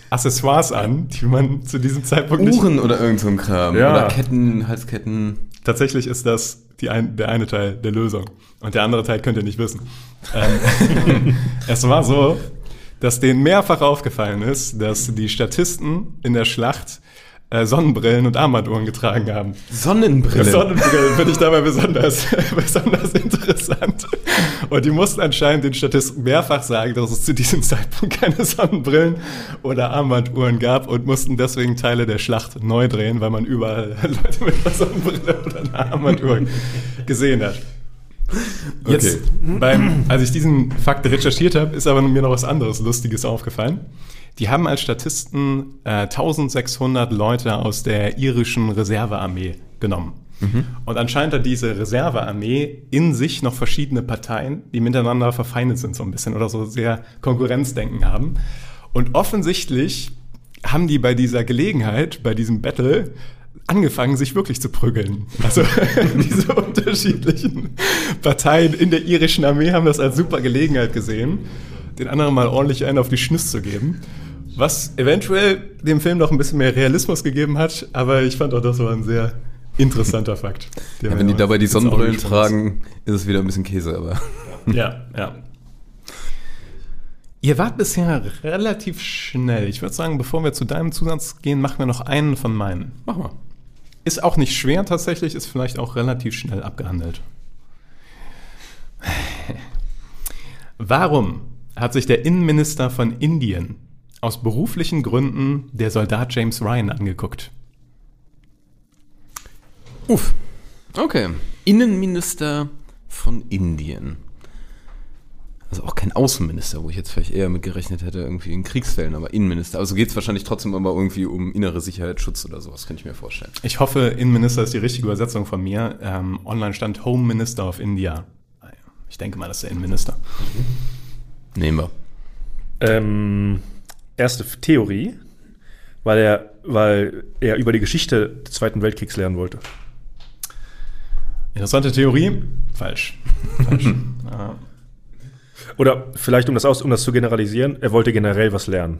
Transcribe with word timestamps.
Accessoires 0.09 0.71
an, 0.71 1.07
die 1.07 1.25
man 1.25 1.63
zu 1.63 1.79
diesem 1.79 2.03
Zeitpunkt 2.03 2.43
nicht 2.43 2.59
Uhren 2.59 2.79
oder 2.79 2.99
irgend 2.99 3.19
so 3.21 3.29
ein 3.29 3.37
Kram. 3.37 3.77
Ja. 3.77 3.91
Oder 3.91 4.07
Ketten, 4.09 4.67
Halsketten. 4.67 5.37
Tatsächlich 5.63 6.07
ist 6.07 6.25
das 6.25 6.63
die 6.81 6.89
ein, 6.89 7.15
der 7.15 7.29
eine 7.29 7.47
Teil 7.47 7.75
der 7.75 7.91
Lösung. 7.91 8.25
Und 8.59 8.75
der 8.75 8.83
andere 8.83 9.03
Teil 9.03 9.21
könnt 9.21 9.37
ihr 9.37 9.43
nicht 9.43 9.57
wissen. 9.57 9.81
Ähm, 10.35 11.35
es 11.67 11.87
war 11.87 12.03
so, 12.03 12.37
dass 12.99 13.19
denen 13.19 13.43
mehrfach 13.43 13.81
aufgefallen 13.81 14.41
ist, 14.41 14.81
dass 14.81 15.13
die 15.13 15.29
Statisten 15.29 16.19
in 16.23 16.33
der 16.33 16.45
Schlacht 16.45 17.01
äh, 17.53 17.67
Sonnenbrillen 17.67 18.25
und 18.25 18.35
Armbanduhren 18.35 18.83
getragen 18.83 19.31
haben. 19.31 19.53
Sonnenbrille. 19.69 20.43
Sonnenbrillen 20.43 21.15
finde 21.15 21.31
ich 21.31 21.37
dabei 21.37 21.61
besonders, 21.61 22.25
besonders 22.55 23.13
interessant. 23.13 24.07
Und 24.71 24.83
die 24.83 24.89
mussten 24.89 25.21
anscheinend 25.21 25.63
den 25.63 25.75
Statisten 25.75 26.23
mehrfach 26.23 26.63
sagen, 26.63 26.95
dass 26.95 27.11
es 27.11 27.23
zu 27.23 27.33
diesem 27.33 27.61
Zeitpunkt 27.61 28.19
keine 28.19 28.43
Sonnenbrillen 28.43 29.17
oder 29.61 29.91
Armbanduhren 29.91 30.57
gab 30.57 30.87
und 30.87 31.05
mussten 31.05 31.37
deswegen 31.37 31.77
Teile 31.77 32.07
der 32.07 32.17
Schlacht 32.17 32.63
neu 32.63 32.87
drehen, 32.87 33.21
weil 33.21 33.29
man 33.29 33.45
überall 33.45 33.89
Leute 34.01 34.43
mit 34.43 34.55
einer 34.65 34.73
Sonnenbrille 34.73 35.43
oder 35.45 35.59
einer 35.59 35.91
Armbanduhr 35.91 36.41
gesehen 37.05 37.43
hat. 37.43 37.61
Jetzt, 38.87 39.19
beim, 39.59 40.05
als 40.07 40.23
ich 40.23 40.31
diesen 40.31 40.71
Fakt 40.71 41.05
recherchiert 41.05 41.53
habe, 41.53 41.75
ist 41.75 41.85
aber 41.85 42.01
mir 42.01 42.23
noch 42.23 42.31
was 42.31 42.43
anderes 42.43 42.79
Lustiges 42.79 43.25
aufgefallen. 43.25 43.81
Die 44.39 44.49
haben 44.49 44.67
als 44.67 44.81
Statisten 44.81 45.79
äh, 45.83 46.07
1600 46.07 47.11
Leute 47.11 47.55
aus 47.55 47.83
der 47.83 48.17
irischen 48.17 48.69
Reservearmee 48.69 49.55
genommen. 49.79 50.13
Und 50.85 50.97
anscheinend 50.97 51.33
hat 51.33 51.45
diese 51.45 51.77
Reservearmee 51.77 52.83
in 52.91 53.13
sich 53.13 53.41
noch 53.43 53.53
verschiedene 53.53 54.01
Parteien, 54.01 54.63
die 54.73 54.79
miteinander 54.79 55.31
verfeindet 55.31 55.77
sind 55.77 55.95
so 55.95 56.03
ein 56.03 56.11
bisschen 56.11 56.33
oder 56.33 56.49
so 56.49 56.65
sehr 56.65 57.03
Konkurrenzdenken 57.21 58.05
haben. 58.05 58.35
Und 58.93 59.15
offensichtlich 59.15 60.11
haben 60.65 60.87
die 60.87 60.99
bei 60.99 61.13
dieser 61.13 61.43
Gelegenheit, 61.43 62.23
bei 62.23 62.33
diesem 62.33 62.61
Battle, 62.61 63.13
angefangen, 63.67 64.17
sich 64.17 64.35
wirklich 64.35 64.59
zu 64.59 64.69
prügeln. 64.69 65.27
Also 65.41 65.63
diese 66.23 66.53
unterschiedlichen 66.53 67.69
Parteien 68.21 68.73
in 68.73 68.91
der 68.91 69.03
irischen 69.03 69.45
Armee 69.45 69.71
haben 69.71 69.85
das 69.85 69.99
als 69.99 70.17
super 70.17 70.41
Gelegenheit 70.41 70.93
gesehen, 70.93 71.39
den 71.97 72.07
anderen 72.07 72.33
mal 72.33 72.47
ordentlich 72.47 72.85
einen 72.85 72.97
auf 72.97 73.09
die 73.09 73.17
Schnüsse 73.17 73.47
zu 73.47 73.61
geben. 73.61 74.01
Was 74.55 74.97
eventuell 74.97 75.75
dem 75.81 75.99
Film 75.99 76.19
noch 76.19 76.31
ein 76.31 76.37
bisschen 76.37 76.59
mehr 76.59 76.75
Realismus 76.75 77.23
gegeben 77.23 77.57
hat, 77.57 77.87
aber 77.93 78.21
ich 78.21 78.37
fand 78.37 78.53
auch, 78.53 78.61
das 78.61 78.79
war 78.79 78.91
ein 78.91 79.03
sehr 79.03 79.33
interessanter 79.77 80.35
Fakt. 80.35 80.67
Ja, 81.01 81.17
wenn 81.17 81.27
die 81.27 81.33
dabei 81.33 81.57
die 81.57 81.67
Sonnenbrillen 81.67 82.17
tragen, 82.17 82.83
ist 83.03 83.13
es 83.13 83.27
wieder 83.27 83.39
ein 83.39 83.45
bisschen 83.45 83.63
Käse, 83.63 83.97
aber. 83.97 84.21
Ja, 84.65 85.07
ja. 85.17 85.35
Ihr 87.41 87.57
wart 87.57 87.75
bisher 87.75 88.23
relativ 88.41 89.01
schnell. 89.01 89.67
Ich 89.67 89.81
würde 89.81 89.93
sagen, 89.93 90.17
bevor 90.17 90.41
wir 90.45 90.53
zu 90.53 90.63
deinem 90.63 90.93
Zusatz 90.93 91.41
gehen, 91.41 91.59
machen 91.59 91.79
wir 91.79 91.85
noch 91.85 91.99
einen 91.99 92.37
von 92.37 92.55
meinen. 92.55 92.93
Mach 93.05 93.17
mal. 93.17 93.31
Ist 94.05 94.23
auch 94.23 94.37
nicht 94.37 94.55
schwer 94.55 94.85
tatsächlich, 94.85 95.35
ist 95.35 95.47
vielleicht 95.47 95.77
auch 95.79 95.97
relativ 95.97 96.33
schnell 96.33 96.63
abgehandelt. 96.63 97.19
Warum 100.77 101.41
hat 101.75 101.91
sich 101.91 102.05
der 102.05 102.23
Innenminister 102.23 102.89
von 102.89 103.17
Indien 103.19 103.75
aus 104.23 104.41
beruflichen 104.41 105.03
Gründen 105.03 105.69
der 105.73 105.91
Soldat 105.91 106.33
James 106.33 106.61
Ryan 106.61 106.89
angeguckt? 106.89 107.51
Uff. 110.07 110.33
Okay. 110.97 111.29
Innenminister 111.65 112.69
von 113.07 113.43
Indien. 113.49 114.17
Also 115.69 115.83
auch 115.83 115.95
kein 115.95 116.11
Außenminister, 116.11 116.83
wo 116.83 116.89
ich 116.89 116.95
jetzt 116.95 117.11
vielleicht 117.11 117.31
eher 117.31 117.49
mit 117.49 117.63
gerechnet 117.63 118.03
hätte, 118.03 118.19
irgendwie 118.19 118.53
in 118.53 118.63
Kriegsfällen, 118.63 119.15
aber 119.15 119.33
Innenminister. 119.33 119.79
Also 119.79 119.95
geht 119.95 120.09
es 120.09 120.15
wahrscheinlich 120.15 120.43
trotzdem 120.43 120.75
aber 120.75 120.91
irgendwie 120.91 121.25
um 121.25 121.51
innere 121.51 121.81
Sicherheitsschutz 121.81 122.45
oder 122.45 122.61
sowas, 122.61 122.85
könnte 122.85 123.01
ich 123.01 123.05
mir 123.05 123.15
vorstellen. 123.15 123.51
Ich 123.63 123.79
hoffe, 123.79 124.01
Innenminister 124.01 124.63
ist 124.63 124.73
die 124.73 124.77
richtige 124.77 125.07
Übersetzung 125.07 125.45
von 125.45 125.61
mir. 125.63 125.97
Ähm, 126.01 126.39
online 126.45 126.73
stand 126.73 127.03
Home 127.05 127.25
Minister 127.25 127.67
of 127.67 127.79
India. 127.79 128.25
Ich 129.09 129.17
denke 129.17 129.37
mal, 129.37 129.47
das 129.47 129.57
ist 129.57 129.63
der 129.63 129.71
Innenminister. 129.71 130.17
Nehmen 131.55 131.77
wir. 131.77 131.91
Ähm, 132.79 133.61
erste 134.17 134.45
Theorie, 134.61 135.15
weil 136.03 136.17
er, 136.19 136.51
weil 136.63 137.23
er 137.39 137.55
über 137.55 137.71
die 137.71 137.79
Geschichte 137.79 138.29
des 138.29 138.53
Zweiten 138.53 138.81
Weltkriegs 138.81 139.17
lernen 139.17 139.37
wollte. 139.37 139.59
Interessante 141.53 141.91
Theorie. 141.91 142.41
Falsch. 142.73 143.17
Falsch. 143.63 143.85
Oder 145.77 146.07
vielleicht, 146.15 146.49
um 146.49 146.55
das, 146.55 146.65
aus, 146.65 146.81
um 146.81 146.89
das 146.89 147.03
zu 147.03 147.11
generalisieren, 147.11 147.81
er 147.81 147.91
wollte 147.91 148.11
generell 148.13 148.51
was 148.53 148.67
lernen. 148.67 148.99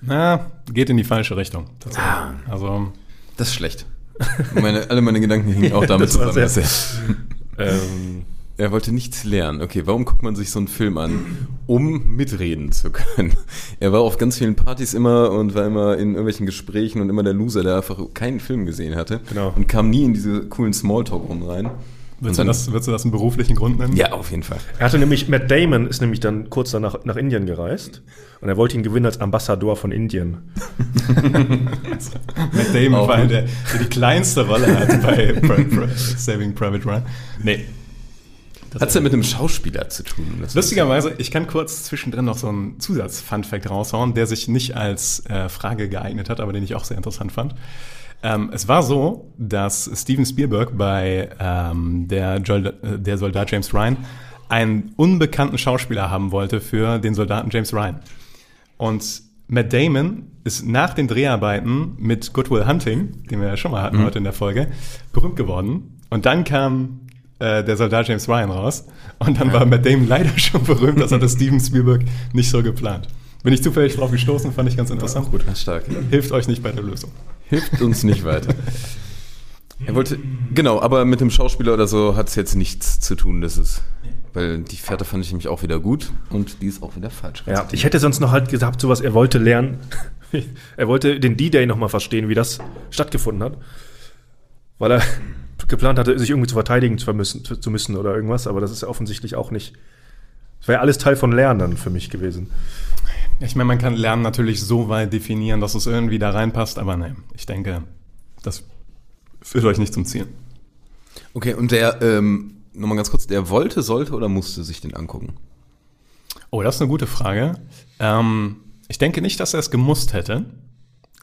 Na, 0.00 0.50
geht 0.72 0.90
in 0.90 0.96
die 0.96 1.04
falsche 1.04 1.36
Richtung. 1.36 1.70
tatsächlich. 1.78 2.12
Also, 2.48 2.92
Das 3.36 3.48
ist 3.48 3.54
schlecht. 3.54 3.86
Meine, 4.54 4.88
alle 4.90 5.00
meine 5.00 5.20
Gedanken 5.20 5.50
hingen 5.52 5.72
auch 5.72 5.86
damit 5.86 6.08
Das 6.08 6.18
war 6.18 6.32
zusammen. 6.32 7.16
Ähm, 7.58 8.24
er 8.62 8.70
wollte 8.70 8.92
nichts 8.92 9.24
lernen. 9.24 9.60
Okay, 9.60 9.82
warum 9.86 10.04
guckt 10.04 10.22
man 10.22 10.36
sich 10.36 10.50
so 10.50 10.60
einen 10.60 10.68
Film 10.68 10.96
an? 10.96 11.48
Um 11.66 12.14
mitreden 12.16 12.70
zu 12.70 12.90
können. 12.90 13.32
Er 13.80 13.92
war 13.92 14.00
auf 14.00 14.18
ganz 14.18 14.38
vielen 14.38 14.54
Partys 14.54 14.94
immer 14.94 15.32
und 15.32 15.56
war 15.56 15.66
immer 15.66 15.94
in 15.94 16.10
irgendwelchen 16.10 16.46
Gesprächen 16.46 17.00
und 17.00 17.08
immer 17.08 17.24
der 17.24 17.32
Loser, 17.32 17.64
der 17.64 17.76
einfach 17.76 17.98
keinen 18.14 18.38
Film 18.38 18.64
gesehen 18.64 18.94
hatte. 18.94 19.20
Genau. 19.28 19.52
Und 19.56 19.66
kam 19.66 19.90
nie 19.90 20.04
in 20.04 20.14
diese 20.14 20.46
coolen 20.46 20.72
Smalltalk-Runden 20.72 21.48
rein. 21.48 21.70
Und 22.20 22.38
du, 22.38 22.44
das, 22.44 22.72
willst 22.72 22.86
du 22.86 22.92
das 22.92 23.02
einen 23.02 23.10
beruflichen 23.10 23.56
Grund 23.56 23.80
nennen? 23.80 23.96
Ja, 23.96 24.12
auf 24.12 24.30
jeden 24.30 24.44
Fall. 24.44 24.58
er 24.78 24.86
hatte 24.86 24.98
nämlich, 25.00 25.28
Matt 25.28 25.50
Damon 25.50 25.88
ist 25.88 26.00
nämlich 26.00 26.20
dann 26.20 26.48
kurz 26.48 26.70
danach 26.70 27.04
nach 27.04 27.16
Indien 27.16 27.46
gereist 27.46 28.02
und 28.40 28.48
er 28.48 28.56
wollte 28.56 28.76
ihn 28.76 28.84
gewinnen 28.84 29.06
als 29.06 29.20
Ambassador 29.20 29.74
von 29.74 29.90
Indien. 29.90 30.52
Matt 31.08 32.72
Damon 32.72 33.00
Auch 33.00 33.08
war 33.08 33.16
der, 33.26 33.42
der 33.42 33.46
die 33.80 33.86
kleinste 33.86 34.46
Rolle 34.46 34.78
hat 34.78 35.02
bei 35.02 35.34
Saving 36.16 36.54
Private 36.54 36.84
Ryan. 36.84 37.02
Nee. 37.42 37.64
Hat 38.80 38.88
es 38.88 38.94
ja 38.94 39.00
mit 39.00 39.12
einem 39.12 39.22
Schauspieler 39.22 39.88
zu 39.88 40.02
tun? 40.02 40.38
Das 40.40 40.54
Lustigerweise, 40.54 41.14
ich 41.18 41.30
kann 41.30 41.46
kurz 41.46 41.84
zwischendrin 41.84 42.24
noch 42.24 42.38
so 42.38 42.48
einen 42.48 42.80
Zusatz-Fun-Fact 42.80 43.68
raushauen, 43.68 44.14
der 44.14 44.26
sich 44.26 44.48
nicht 44.48 44.76
als 44.76 45.24
äh, 45.26 45.48
Frage 45.48 45.88
geeignet 45.88 46.30
hat, 46.30 46.40
aber 46.40 46.52
den 46.52 46.62
ich 46.62 46.74
auch 46.74 46.84
sehr 46.84 46.96
interessant 46.96 47.32
fand. 47.32 47.54
Ähm, 48.22 48.50
es 48.52 48.68
war 48.68 48.82
so, 48.82 49.32
dass 49.36 49.90
Steven 49.94 50.24
Spielberg 50.24 50.76
bei 50.76 51.30
ähm, 51.40 52.06
der, 52.08 52.36
äh, 52.36 52.98
der 52.98 53.18
Soldat 53.18 53.50
James 53.50 53.74
Ryan 53.74 53.96
einen 54.48 54.92
unbekannten 54.96 55.58
Schauspieler 55.58 56.10
haben 56.10 56.30
wollte 56.30 56.60
für 56.60 56.98
den 56.98 57.14
Soldaten 57.14 57.50
James 57.50 57.72
Ryan. 57.72 58.00
Und 58.76 59.22
Matt 59.48 59.72
Damon 59.72 60.30
ist 60.44 60.66
nach 60.66 60.94
den 60.94 61.08
Dreharbeiten 61.08 61.94
mit 61.98 62.32
Good 62.32 62.50
Will 62.50 62.66
Hunting, 62.66 63.24
den 63.28 63.40
wir 63.40 63.48
ja 63.48 63.56
schon 63.56 63.70
mal 63.70 63.82
hatten 63.82 64.04
heute 64.04 64.18
in 64.18 64.24
der 64.24 64.32
Folge, 64.32 64.68
berühmt 65.12 65.36
geworden. 65.36 66.00
Und 66.10 66.26
dann 66.26 66.44
kam 66.44 67.01
äh, 67.42 67.64
der 67.64 67.76
Soldat 67.76 68.06
James 68.06 68.28
Ryan 68.28 68.50
raus. 68.50 68.84
Und 69.18 69.40
dann 69.40 69.52
war 69.52 69.66
Matt 69.66 69.84
Damon 69.84 70.06
leider 70.06 70.36
schon 70.38 70.62
berühmt. 70.62 71.00
Das 71.00 71.10
hatte 71.10 71.28
Steven 71.28 71.58
Spielberg 71.58 72.02
nicht 72.32 72.50
so 72.50 72.62
geplant. 72.62 73.08
Bin 73.42 73.52
ich 73.52 73.62
zufällig 73.62 73.96
drauf 73.96 74.12
gestoßen, 74.12 74.52
fand 74.52 74.68
ich 74.68 74.76
ganz 74.76 74.90
interessant. 74.90 75.30
gut. 75.30 75.44
Stark. 75.56 75.84
Hilft 76.10 76.30
euch 76.30 76.46
nicht 76.46 76.62
bei 76.62 76.70
der 76.70 76.84
Lösung. 76.84 77.10
Hilft 77.48 77.82
uns 77.82 78.04
nicht 78.04 78.24
weiter. 78.24 78.54
Er 79.84 79.96
wollte, 79.96 80.16
genau, 80.54 80.80
aber 80.80 81.04
mit 81.04 81.20
dem 81.20 81.28
Schauspieler 81.28 81.74
oder 81.74 81.88
so 81.88 82.14
hat 82.14 82.28
es 82.28 82.36
jetzt 82.36 82.54
nichts 82.54 83.00
zu 83.00 83.16
tun, 83.16 83.40
das 83.40 83.58
ist, 83.58 83.82
weil 84.32 84.60
die 84.60 84.76
Fährte 84.76 85.04
fand 85.04 85.24
ich 85.24 85.32
nämlich 85.32 85.48
auch 85.48 85.64
wieder 85.64 85.80
gut 85.80 86.12
und 86.30 86.62
die 86.62 86.68
ist 86.68 86.84
auch 86.84 86.94
wieder 86.94 87.10
falsch. 87.10 87.42
Ja, 87.46 87.66
ich 87.72 87.82
hätte 87.82 87.98
sonst 87.98 88.20
noch 88.20 88.30
halt 88.30 88.48
gesagt, 88.48 88.80
sowas, 88.80 89.00
er 89.00 89.12
wollte 89.12 89.38
lernen. 89.38 89.80
er 90.76 90.86
wollte 90.86 91.18
den 91.18 91.36
D-Day 91.36 91.66
nochmal 91.66 91.88
verstehen, 91.88 92.28
wie 92.28 92.34
das 92.34 92.60
stattgefunden 92.90 93.42
hat. 93.42 93.58
Weil 94.78 94.92
er 94.92 95.02
geplant 95.68 95.98
hatte, 95.98 96.18
sich 96.18 96.30
irgendwie 96.30 96.48
zu 96.48 96.54
verteidigen 96.54 96.98
zu 96.98 97.12
müssen, 97.12 97.44
zu 97.44 97.70
müssen 97.70 97.96
oder 97.96 98.14
irgendwas, 98.14 98.46
aber 98.46 98.60
das 98.60 98.70
ist 98.70 98.82
ja 98.82 98.88
offensichtlich 98.88 99.34
auch 99.34 99.50
nicht. 99.50 99.74
Das 100.60 100.68
wäre 100.68 100.76
ja 100.76 100.80
alles 100.80 100.98
Teil 100.98 101.16
von 101.16 101.32
Lernen 101.32 101.58
dann 101.58 101.76
für 101.76 101.90
mich 101.90 102.10
gewesen. 102.10 102.50
Ich 103.40 103.56
meine, 103.56 103.66
man 103.66 103.78
kann 103.78 103.94
Lernen 103.94 104.22
natürlich 104.22 104.62
so 104.62 104.88
weit 104.88 105.12
definieren, 105.12 105.60
dass 105.60 105.74
es 105.74 105.86
irgendwie 105.86 106.18
da 106.18 106.30
reinpasst, 106.30 106.78
aber 106.78 106.96
nein, 106.96 107.16
ich 107.34 107.46
denke, 107.46 107.82
das 108.42 108.62
führt 109.40 109.64
euch 109.64 109.78
nicht 109.78 109.92
zum 109.92 110.04
Ziel. 110.04 110.28
Okay, 111.34 111.54
und 111.54 111.72
der, 111.72 112.00
ähm, 112.02 112.58
nochmal 112.72 112.96
ganz 112.96 113.10
kurz, 113.10 113.26
der 113.26 113.48
wollte, 113.48 113.82
sollte 113.82 114.12
oder 114.12 114.28
musste 114.28 114.62
sich 114.62 114.80
den 114.80 114.94
angucken? 114.94 115.34
Oh, 116.50 116.62
das 116.62 116.76
ist 116.76 116.82
eine 116.82 116.88
gute 116.88 117.06
Frage. 117.06 117.54
Ähm, 117.98 118.56
ich 118.88 118.98
denke 118.98 119.22
nicht, 119.22 119.40
dass 119.40 119.54
er 119.54 119.60
es 119.60 119.70
gemusst 119.70 120.12
hätte. 120.12 120.44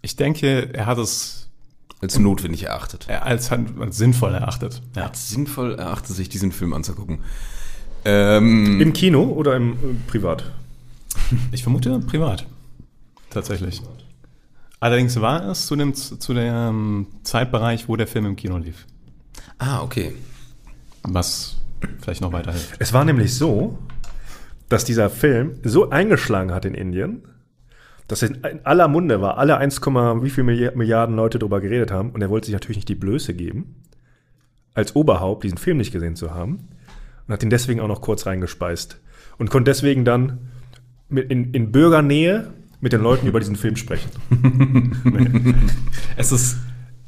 Ich 0.01 0.15
denke, 0.15 0.73
er 0.73 0.85
hat 0.85 0.97
es 0.97 1.48
Als 2.01 2.17
notwendig 2.17 2.63
erachtet. 2.63 3.09
als, 3.09 3.51
als 3.51 3.97
sinnvoll 3.97 4.33
erachtet. 4.33 4.81
Ja. 4.95 5.07
Als 5.07 5.29
sinnvoll 5.29 5.75
erachtet, 5.75 6.15
sich 6.15 6.29
diesen 6.29 6.51
Film 6.51 6.73
anzugucken. 6.73 7.19
Ähm, 8.05 8.79
Im 8.79 8.93
Kino 8.93 9.23
oder 9.23 9.55
im 9.55 9.73
äh, 9.73 9.75
Privat? 10.07 10.49
Ich 11.51 11.63
vermute 11.63 11.99
privat. 11.99 12.45
Tatsächlich. 13.29 13.81
Allerdings 14.79 15.19
war 15.19 15.49
es 15.49 15.67
zu 15.67 15.75
dem, 15.75 15.93
zu 15.93 16.33
dem 16.33 17.07
Zeitbereich, 17.23 17.89
wo 17.89 17.95
der 17.95 18.07
Film 18.07 18.25
im 18.25 18.35
Kino 18.35 18.57
lief. 18.57 18.85
ah, 19.57 19.81
okay. 19.81 20.15
Was 21.03 21.57
vielleicht 22.01 22.21
noch 22.21 22.31
weiterhilft. 22.31 22.75
Es 22.79 22.93
war 22.93 23.05
nämlich 23.05 23.35
so, 23.35 23.77
dass 24.69 24.85
dieser 24.85 25.09
Film 25.09 25.59
so 25.63 25.89
eingeschlagen 25.89 26.51
hat 26.53 26.65
in 26.65 26.73
Indien, 26.73 27.23
dass 28.09 28.21
er 28.23 28.31
in 28.51 28.65
aller 28.65 28.87
Munde 28.89 29.21
war, 29.21 29.37
alle 29.37 29.57
1, 29.57 29.79
wie 29.81 30.29
viel 30.29 30.43
Milli- 30.43 30.75
Milliarden 30.75 31.15
Leute 31.15 31.39
darüber 31.39 31.61
geredet 31.61 31.91
haben 31.91 32.11
und 32.11 32.21
er 32.21 32.29
wollte 32.29 32.47
sich 32.47 32.53
natürlich 32.53 32.77
nicht 32.77 32.89
die 32.89 32.95
Blöße 32.95 33.33
geben, 33.33 33.75
als 34.73 34.95
Oberhaupt 34.95 35.45
diesen 35.45 35.57
Film 35.57 35.77
nicht 35.77 35.93
gesehen 35.93 36.15
zu 36.17 36.33
haben 36.33 36.67
und 37.27 37.33
hat 37.33 37.43
ihn 37.43 37.49
deswegen 37.49 37.79
auch 37.79 37.87
noch 37.87 38.01
kurz 38.01 38.25
reingespeist 38.25 38.99
und 39.37 39.49
konnte 39.49 39.71
deswegen 39.71 40.03
dann 40.03 40.39
mit 41.07 41.31
in, 41.31 41.53
in 41.53 41.71
Bürgernähe 41.71 42.51
mit 42.81 42.93
den 42.93 43.01
Leuten 43.01 43.27
über 43.27 43.39
diesen 43.39 43.55
Film 43.55 43.75
sprechen. 43.77 44.09
Es 46.17 46.31
ist 46.33 46.57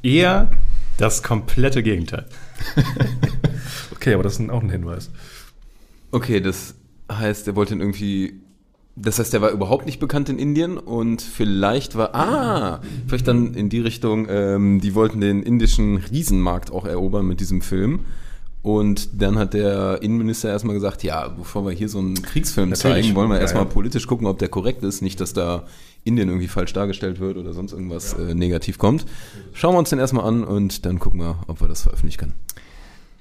eher 0.02 0.50
das 0.96 1.22
komplette 1.22 1.82
Gegenteil. 1.82 2.26
Okay, 3.94 4.14
aber 4.14 4.24
das 4.24 4.40
ist 4.40 4.50
auch 4.50 4.60
ein 4.62 4.70
Hinweis. 4.70 5.12
Okay, 6.10 6.40
das 6.40 6.74
heißt, 7.10 7.46
er 7.46 7.54
wollte 7.54 7.72
ihn 7.74 7.80
irgendwie. 7.80 8.40
Das 8.94 9.18
heißt, 9.18 9.32
er 9.32 9.40
war 9.40 9.50
überhaupt 9.50 9.86
nicht 9.86 10.00
bekannt 10.00 10.28
in 10.28 10.38
Indien 10.38 10.76
und 10.76 11.22
vielleicht 11.22 11.96
war. 11.96 12.14
Ah! 12.14 12.80
Vielleicht 13.06 13.26
dann 13.26 13.54
in 13.54 13.68
die 13.70 13.80
Richtung, 13.80 14.26
ähm, 14.28 14.80
die 14.80 14.94
wollten 14.94 15.20
den 15.20 15.42
indischen 15.42 15.96
Riesenmarkt 15.96 16.70
auch 16.70 16.84
erobern 16.84 17.26
mit 17.26 17.40
diesem 17.40 17.62
Film. 17.62 18.00
Und 18.62 19.20
dann 19.20 19.38
hat 19.38 19.54
der 19.54 20.00
Innenminister 20.02 20.50
erstmal 20.50 20.74
gesagt, 20.74 21.02
ja, 21.02 21.26
bevor 21.28 21.64
wir 21.64 21.72
hier 21.72 21.88
so 21.88 21.98
einen 21.98 22.22
Kriegsfilm 22.22 22.68
Natürlich. 22.70 23.02
zeigen, 23.06 23.16
wollen 23.16 23.28
wir 23.28 23.36
Ja, 23.36 23.40
erstmal 23.42 23.64
ja. 23.64 23.70
politisch 23.70 24.06
gucken, 24.06 24.26
ob 24.26 24.38
der 24.38 24.48
korrekt 24.48 24.84
ist. 24.84 25.02
Nicht, 25.02 25.20
dass 25.20 25.32
da 25.32 25.64
Indien 26.04 26.28
irgendwie 26.28 26.46
falsch 26.48 26.72
dargestellt 26.72 27.18
wird 27.18 27.38
oder 27.38 27.54
sonst 27.54 27.72
irgendwas 27.72 28.12
äh, 28.12 28.34
negativ 28.34 28.78
kommt. 28.78 29.04
Schauen 29.52 29.74
wir 29.74 29.78
uns 29.78 29.90
den 29.90 29.98
erstmal 29.98 30.26
an 30.26 30.44
und 30.44 30.86
dann 30.86 31.00
gucken 31.00 31.18
wir, 31.20 31.40
ob 31.48 31.60
wir 31.60 31.66
das 31.66 31.82
veröffentlichen 31.82 32.18
können. 32.18 32.34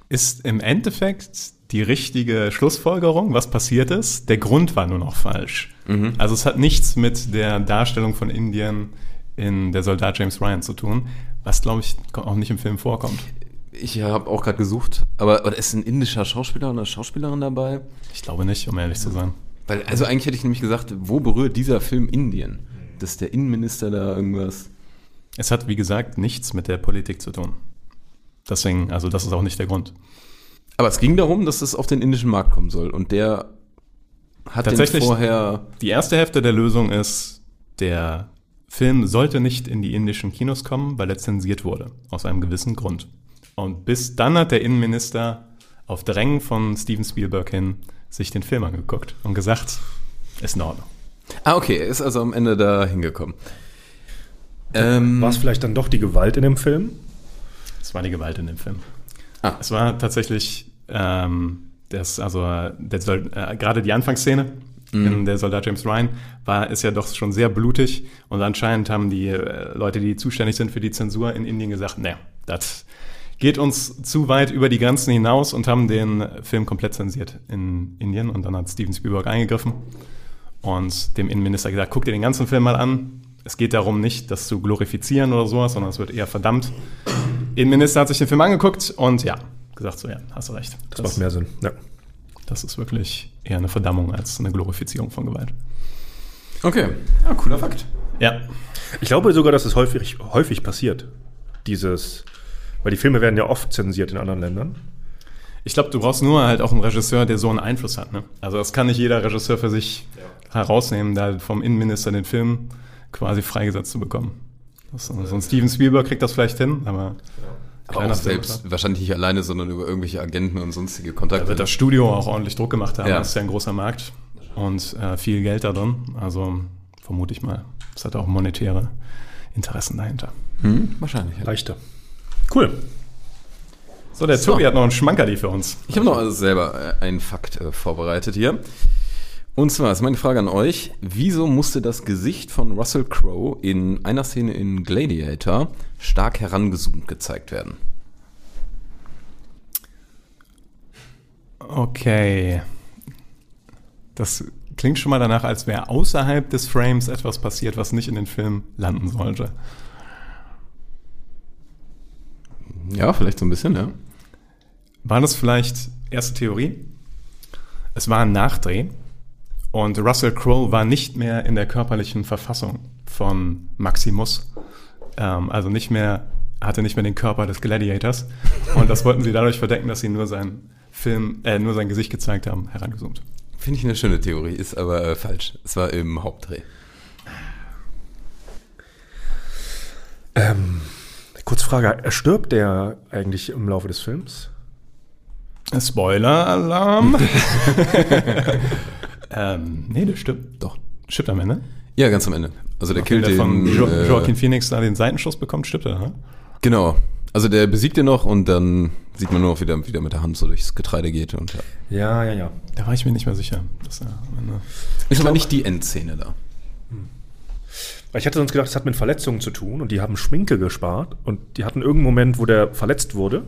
Ist 0.09 0.45
im 0.45 0.59
Endeffekt 0.59 1.53
die 1.71 1.81
richtige 1.81 2.51
Schlussfolgerung, 2.51 3.33
was 3.33 3.49
passiert 3.49 3.91
ist. 3.91 4.29
Der 4.29 4.37
Grund 4.37 4.75
war 4.75 4.87
nur 4.87 4.99
noch 4.99 5.15
falsch. 5.15 5.73
Also 6.17 6.33
es 6.33 6.45
hat 6.45 6.57
nichts 6.57 6.95
mit 6.95 7.33
der 7.33 7.59
Darstellung 7.59 8.13
von 8.13 8.29
Indien 8.29 8.89
in 9.35 9.71
der 9.71 9.83
Soldat 9.83 10.19
James 10.19 10.39
Ryan 10.41 10.61
zu 10.61 10.73
tun, 10.73 11.07
was 11.43 11.61
glaube 11.61 11.81
ich 11.81 11.97
auch 12.13 12.35
nicht 12.35 12.49
im 12.49 12.57
Film 12.57 12.77
vorkommt. 12.77 13.19
Ich 13.71 14.01
habe 14.01 14.29
auch 14.29 14.43
gerade 14.43 14.57
gesucht, 14.57 15.05
aber, 15.17 15.39
aber 15.45 15.57
ist 15.57 15.73
ein 15.73 15.83
indischer 15.83 16.25
Schauspieler 16.25 16.71
oder 16.71 16.85
Schauspielerin 16.85 17.41
dabei? 17.41 17.81
Ich 18.13 18.21
glaube 18.21 18.45
nicht, 18.45 18.67
um 18.67 18.77
ehrlich 18.77 18.99
zu 18.99 19.09
sein. 19.09 19.33
Weil, 19.67 19.83
also 19.83 20.05
eigentlich 20.05 20.25
hätte 20.25 20.35
ich 20.35 20.43
nämlich 20.43 20.61
gesagt, 20.61 20.93
wo 20.97 21.19
berührt 21.19 21.55
dieser 21.55 21.79
Film 21.79 22.09
Indien? 22.09 22.59
Dass 22.99 23.17
der 23.17 23.33
Innenminister 23.33 23.89
da 23.89 24.15
irgendwas. 24.15 24.69
Es 25.37 25.51
hat, 25.51 25.67
wie 25.67 25.77
gesagt, 25.77 26.17
nichts 26.17 26.53
mit 26.53 26.67
der 26.67 26.77
Politik 26.77 27.21
zu 27.21 27.31
tun. 27.31 27.53
Deswegen, 28.49 28.91
also 28.91 29.07
das 29.07 29.23
ist 29.23 29.31
auch 29.31 29.41
nicht 29.41 29.59
der 29.59 29.67
Grund. 29.67 29.93
Aber 30.81 30.87
es 30.87 30.97
ging 30.99 31.15
darum, 31.15 31.45
dass 31.45 31.61
es 31.61 31.75
auf 31.75 31.85
den 31.85 32.01
indischen 32.01 32.31
Markt 32.31 32.49
kommen 32.49 32.71
soll. 32.71 32.89
Und 32.89 33.11
der 33.11 33.51
hat 34.49 34.65
Tatsächlich- 34.65 35.03
den 35.03 35.07
vorher. 35.09 35.67
Die 35.79 35.89
erste 35.89 36.17
Hälfte 36.17 36.41
der 36.41 36.53
Lösung 36.53 36.91
ist, 36.91 37.43
der 37.77 38.29
Film 38.67 39.05
sollte 39.05 39.39
nicht 39.39 39.67
in 39.67 39.83
die 39.83 39.93
indischen 39.93 40.31
Kinos 40.31 40.63
kommen, 40.63 40.97
weil 40.97 41.07
er 41.11 41.19
zensiert 41.19 41.63
wurde, 41.65 41.91
aus 42.09 42.25
einem 42.25 42.41
gewissen 42.41 42.75
Grund. 42.75 43.07
Und 43.53 43.85
bis 43.85 44.15
dann 44.15 44.35
hat 44.35 44.49
der 44.49 44.61
Innenminister 44.61 45.49
auf 45.85 46.03
Drängen 46.03 46.41
von 46.41 46.75
Steven 46.75 47.03
Spielberg 47.03 47.51
hin 47.51 47.75
sich 48.09 48.31
den 48.31 48.41
Film 48.41 48.63
angeguckt 48.63 49.13
und 49.21 49.35
gesagt, 49.35 49.77
ist 50.41 50.55
in 50.55 50.63
Ordnung. 50.63 50.87
Ah, 51.43 51.57
okay, 51.57 51.77
er 51.77 51.85
ist 51.85 52.01
also 52.01 52.23
am 52.23 52.33
Ende 52.33 52.57
da 52.57 52.87
hingekommen. 52.87 53.35
Ähm, 54.73 55.21
War 55.21 55.29
es 55.29 55.37
vielleicht 55.37 55.63
dann 55.63 55.75
doch 55.75 55.89
die 55.89 55.99
Gewalt 55.99 56.37
in 56.37 56.41
dem 56.41 56.57
Film? 56.57 56.89
Es 57.79 57.93
war 57.93 58.01
die 58.01 58.09
Gewalt 58.09 58.39
in 58.39 58.47
dem 58.47 58.57
Film. 58.57 58.77
Ah. 59.43 59.57
Es 59.59 59.69
war 59.69 59.99
tatsächlich 59.99 60.70
ähm, 60.93 61.71
das, 61.89 62.19
also 62.19 62.41
der, 62.41 62.99
äh, 63.51 63.57
gerade 63.57 63.81
die 63.81 63.93
Anfangsszene 63.93 64.51
in 64.93 65.25
der 65.25 65.37
Soldat 65.37 65.65
James 65.65 65.85
Ryan 65.85 66.09
war 66.43 66.69
ist 66.69 66.81
ja 66.81 66.91
doch 66.91 67.07
schon 67.13 67.31
sehr 67.31 67.49
blutig 67.49 68.05
und 68.27 68.41
anscheinend 68.41 68.89
haben 68.89 69.09
die 69.09 69.27
äh, 69.27 69.77
Leute, 69.77 70.01
die 70.01 70.15
zuständig 70.15 70.55
sind 70.55 70.71
für 70.71 70.81
die 70.81 70.91
Zensur 70.91 71.33
in 71.33 71.45
Indien 71.45 71.69
gesagt, 71.69 71.97
ne, 71.97 72.17
das 72.45 72.85
geht 73.37 73.57
uns 73.57 74.01
zu 74.03 74.27
weit 74.27 74.51
über 74.51 74.69
die 74.69 74.79
Grenzen 74.79 75.11
hinaus 75.11 75.53
und 75.53 75.67
haben 75.67 75.87
den 75.87 76.27
Film 76.43 76.65
komplett 76.65 76.93
zensiert 76.93 77.39
in 77.47 77.95
Indien 77.99 78.29
und 78.29 78.43
dann 78.43 78.55
hat 78.55 78.69
Steven 78.69 78.93
Spielberg 78.93 79.27
eingegriffen 79.27 79.73
und 80.61 81.17
dem 81.17 81.29
Innenminister 81.29 81.71
gesagt, 81.71 81.91
guck 81.91 82.05
dir 82.05 82.11
den 82.11 82.21
ganzen 82.21 82.45
Film 82.47 82.63
mal 82.63 82.75
an. 82.75 83.21
Es 83.43 83.57
geht 83.57 83.73
darum 83.73 84.01
nicht, 84.01 84.29
das 84.29 84.47
zu 84.47 84.61
glorifizieren 84.61 85.33
oder 85.33 85.47
sowas, 85.47 85.73
sondern 85.73 85.89
es 85.89 85.97
wird 85.97 86.11
eher 86.11 86.27
verdammt. 86.27 86.71
Innenminister 87.55 88.01
hat 88.01 88.09
sich 88.09 88.19
den 88.19 88.27
Film 88.27 88.41
angeguckt 88.41 88.93
und 88.95 89.23
ja, 89.23 89.39
gesagt 89.81 89.99
so, 89.99 90.09
ja, 90.09 90.17
hast 90.31 90.49
du 90.49 90.53
recht. 90.53 90.77
Das, 90.89 91.01
macht 91.01 91.17
mehr 91.17 91.31
Sinn. 91.31 91.47
Ja. 91.61 91.71
das 92.45 92.63
ist 92.63 92.77
wirklich 92.77 93.33
eher 93.43 93.57
eine 93.57 93.67
Verdammung 93.67 94.13
als 94.13 94.39
eine 94.39 94.51
Glorifizierung 94.51 95.09
von 95.11 95.25
Gewalt. 95.25 95.53
okay, 96.63 96.89
ja, 97.23 97.33
cooler 97.33 97.57
Fakt. 97.57 97.85
Ja, 98.19 98.41
Ich 99.01 99.07
glaube 99.07 99.33
sogar, 99.33 99.51
dass 99.51 99.65
es 99.65 99.75
häufig, 99.75 100.17
häufig 100.19 100.63
passiert. 100.63 101.07
Dieses, 101.67 102.23
weil 102.83 102.91
die 102.91 102.97
Filme 102.97 103.21
werden 103.21 103.37
ja 103.37 103.45
oft 103.45 103.71
zensiert 103.73 104.11
in 104.11 104.17
anderen 104.17 104.41
Ländern. 104.41 104.75
ich 105.63 105.73
glaube, 105.73 105.89
du 105.89 105.99
brauchst 105.99 106.23
nur 106.23 106.43
halt 106.43 106.61
auch 106.61 106.71
einen 106.71 106.81
Regisseur, 106.81 107.25
der 107.25 107.37
so 107.37 107.49
einen 107.49 107.59
Einfluss 107.59 107.97
hat. 107.97 108.11
Ne? 108.11 108.23
Also 108.41 108.57
das 108.57 108.73
kann 108.73 108.87
nicht 108.87 108.97
jeder 108.97 109.23
Regisseur 109.23 109.57
für 109.57 109.69
sich 109.69 110.07
herausnehmen, 110.51 111.15
da 111.15 111.39
vom 111.39 111.61
Innenminister 111.61 112.11
den 112.11 112.25
Film 112.25 112.69
quasi 113.11 113.41
freigesetzt 113.41 113.91
zu 113.91 113.99
bekommen. 113.99 114.39
Das, 114.91 115.07
so 115.07 115.35
ein 115.35 115.41
Steven 115.41 115.69
Spielberg 115.69 116.07
kriegt 116.07 116.21
das 116.21 116.33
vielleicht 116.33 116.57
hin, 116.57 116.81
aber 116.85 116.99
Aber 116.99 117.15
Kleiner 117.91 118.13
auch 118.13 118.17
Film, 118.17 118.43
selbst, 118.43 118.69
wahrscheinlich 118.69 119.01
nicht 119.01 119.13
alleine, 119.13 119.43
sondern 119.43 119.69
über 119.69 119.87
irgendwelche 119.87 120.21
Agenten 120.21 120.57
und 120.57 120.71
sonstige 120.71 121.13
Kontakte. 121.13 121.45
Da 121.45 121.49
wird 121.49 121.59
das 121.59 121.69
Studio 121.69 122.13
auch 122.13 122.27
ordentlich 122.27 122.55
Druck 122.55 122.69
gemacht 122.71 122.97
haben. 122.99 123.07
Ja. 123.09 123.19
Das 123.19 123.29
ist 123.29 123.35
ja 123.35 123.41
ein 123.41 123.47
großer 123.47 123.73
Markt 123.73 124.11
und 124.55 124.93
äh, 124.99 125.17
viel 125.17 125.41
Geld 125.43 125.63
da 125.63 125.71
drin. 125.73 125.95
Also 126.19 126.59
vermute 127.01 127.33
ich 127.33 127.41
mal, 127.41 127.65
es 127.95 128.05
hat 128.05 128.15
auch 128.15 128.27
monetäre 128.27 128.89
Interessen 129.55 129.97
dahinter. 129.97 130.31
hm, 130.61 130.95
wahrscheinlich. 130.99 131.37
Ja. 131.37 131.43
Leichter. 131.45 131.75
Cool. 132.53 132.71
So, 134.13 134.27
der 134.27 134.37
So. 134.37 134.51
Tobi 134.53 134.65
hat 134.65 134.73
noch 134.73 134.83
einen 134.83 134.91
Schmankerli 134.91 135.37
für 135.37 135.49
uns. 135.49 135.77
Ich 135.87 135.95
habe 135.95 136.05
noch 136.05 136.17
also 136.17 136.31
selber 136.31 136.95
äh, 137.01 137.03
einen 137.05 137.19
Fakt 137.19 137.59
äh, 137.61 137.71
vorbereitet 137.71 138.35
hier. 138.35 138.59
Und 139.53 139.69
zwar 139.69 139.91
ist 139.91 140.01
meine 140.01 140.17
Frage 140.17 140.39
an 140.39 140.47
euch: 140.47 140.93
Wieso 141.01 141.47
musste 141.47 141.81
das 141.81 142.05
Gesicht 142.05 142.51
von 142.51 142.71
Russell 142.71 143.03
Crowe 143.03 143.57
in 143.61 144.05
einer 144.05 144.23
Szene 144.23 144.53
in 144.53 144.83
Gladiator 144.83 145.71
stark 145.97 146.39
herangezoomt 146.39 147.07
gezeigt 147.07 147.51
werden? 147.51 147.75
Okay. 151.59 152.61
Das 154.15 154.45
klingt 154.77 154.99
schon 154.99 155.09
mal 155.09 155.19
danach, 155.19 155.43
als 155.43 155.67
wäre 155.67 155.89
außerhalb 155.89 156.49
des 156.49 156.67
Frames 156.67 157.07
etwas 157.07 157.39
passiert, 157.39 157.77
was 157.77 157.91
nicht 157.91 158.07
in 158.07 158.15
den 158.15 158.27
Film 158.27 158.63
landen 158.77 159.09
sollte. 159.09 159.51
Ja, 162.89 163.13
vielleicht 163.13 163.39
so 163.39 163.45
ein 163.45 163.49
bisschen, 163.49 163.75
ja. 163.75 163.89
War 165.03 165.21
das 165.21 165.35
vielleicht 165.35 165.89
erste 166.09 166.33
Theorie? 166.33 166.85
Es 167.93 168.09
war 168.09 168.19
ein 168.19 168.31
Nachdreh 168.31 168.89
und 169.71 169.97
Russell 169.99 170.33
Crowe 170.33 170.71
war 170.71 170.85
nicht 170.85 171.15
mehr 171.15 171.45
in 171.45 171.55
der 171.55 171.65
körperlichen 171.65 172.23
Verfassung 172.23 172.79
von 173.05 173.69
Maximus. 173.77 174.51
Ähm, 175.17 175.49
also 175.49 175.69
nicht 175.69 175.91
mehr, 175.91 176.27
hatte 176.59 176.81
nicht 176.81 176.95
mehr 176.95 177.03
den 177.03 177.15
Körper 177.15 177.47
des 177.47 177.61
Gladiators. 177.61 178.27
Und 178.75 178.89
das 178.89 179.05
wollten 179.05 179.23
sie 179.23 179.31
dadurch 179.31 179.59
verdecken, 179.59 179.87
dass 179.87 180.01
sie 180.01 180.09
nur 180.09 180.27
sein 180.27 180.69
Film, 180.91 181.39
äh, 181.43 181.57
nur 181.57 181.73
sein 181.73 181.87
Gesicht 181.87 182.11
gezeigt 182.11 182.47
haben, 182.47 182.67
herangezoomt. 182.69 183.21
Finde 183.57 183.79
ich 183.79 183.85
eine 183.85 183.95
schöne 183.95 184.19
Theorie, 184.19 184.55
ist 184.55 184.77
aber 184.77 185.07
äh, 185.07 185.15
falsch. 185.15 185.57
Es 185.63 185.75
war 185.75 185.93
im 185.93 186.21
Hauptdreh. 186.21 186.61
Ähm, 190.35 190.81
kurz 191.45 191.61
Frage, 191.63 192.11
stirbt 192.11 192.51
der 192.51 192.97
eigentlich 193.09 193.49
im 193.49 193.69
Laufe 193.69 193.87
des 193.87 193.99
Films? 193.99 194.49
Spoiler-Alarm. 195.79 197.17
ähm, 199.33 199.85
nee, 199.89 200.05
der 200.05 200.15
stirbt. 200.15 200.61
Doch. 200.63 200.77
Stirbt 201.07 201.29
am 201.29 201.39
Ende. 201.39 201.61
Ja, 201.95 202.09
ganz 202.09 202.27
am 202.27 202.33
Ende. 202.33 202.51
Also 202.79 202.93
der 202.93 203.03
killt 203.03 203.23
der 203.23 203.31
den. 203.31 203.37
von 203.37 203.67
jo 203.67 203.85
äh, 203.85 204.07
Joaquin 204.07 204.35
Phoenix 204.35 204.69
da 204.69 204.79
den 204.81 204.95
Seitenschuss 204.95 205.37
bekommt, 205.37 205.67
stirbt 205.67 205.85
er, 205.85 205.99
ne? 205.99 206.11
Genau. 206.61 206.97
Also 207.33 207.47
der 207.47 207.67
besiegt 207.67 207.97
ihn 207.97 208.05
noch 208.05 208.25
und 208.25 208.45
dann 208.45 208.91
sieht 209.15 209.31
man 209.31 209.41
nur 209.41 209.51
noch 209.51 209.61
wieder, 209.61 209.85
wieder 209.87 210.01
mit 210.01 210.13
der 210.13 210.21
Hand 210.21 210.35
so 210.35 210.47
durchs 210.47 210.75
Getreide 210.75 211.11
geht 211.11 211.33
und 211.33 211.53
ja. 211.53 211.59
Ja, 211.89 212.23
ja, 212.25 212.33
ja. 212.33 212.51
Da 212.75 212.87
war 212.87 212.93
ich 212.93 213.05
mir 213.05 213.11
nicht 213.11 213.25
mehr 213.25 213.35
sicher. 213.35 213.63
Dass 213.83 214.01
er 214.01 214.07
am 214.07 214.37
Ende 214.39 214.61
Ist 215.09 215.21
aber 215.21 215.31
nicht 215.31 215.51
die 215.51 215.63
Endszene 215.63 216.17
da. 216.17 216.33
Weil 218.11 218.19
Ich 218.19 218.25
hatte 218.25 218.39
sonst 218.39 218.51
gedacht, 218.51 218.67
es 218.67 218.75
hat 218.75 218.85
mit 218.85 218.95
Verletzungen 218.95 219.39
zu 219.39 219.51
tun 219.51 219.81
und 219.81 219.91
die 219.91 220.01
haben 220.01 220.17
Schminke 220.17 220.57
gespart 220.57 221.15
und 221.23 221.39
die 221.57 221.63
hatten 221.63 221.81
irgendeinen 221.81 222.03
Moment, 222.03 222.37
wo 222.39 222.45
der 222.45 222.73
verletzt 222.73 223.15
wurde, 223.15 223.43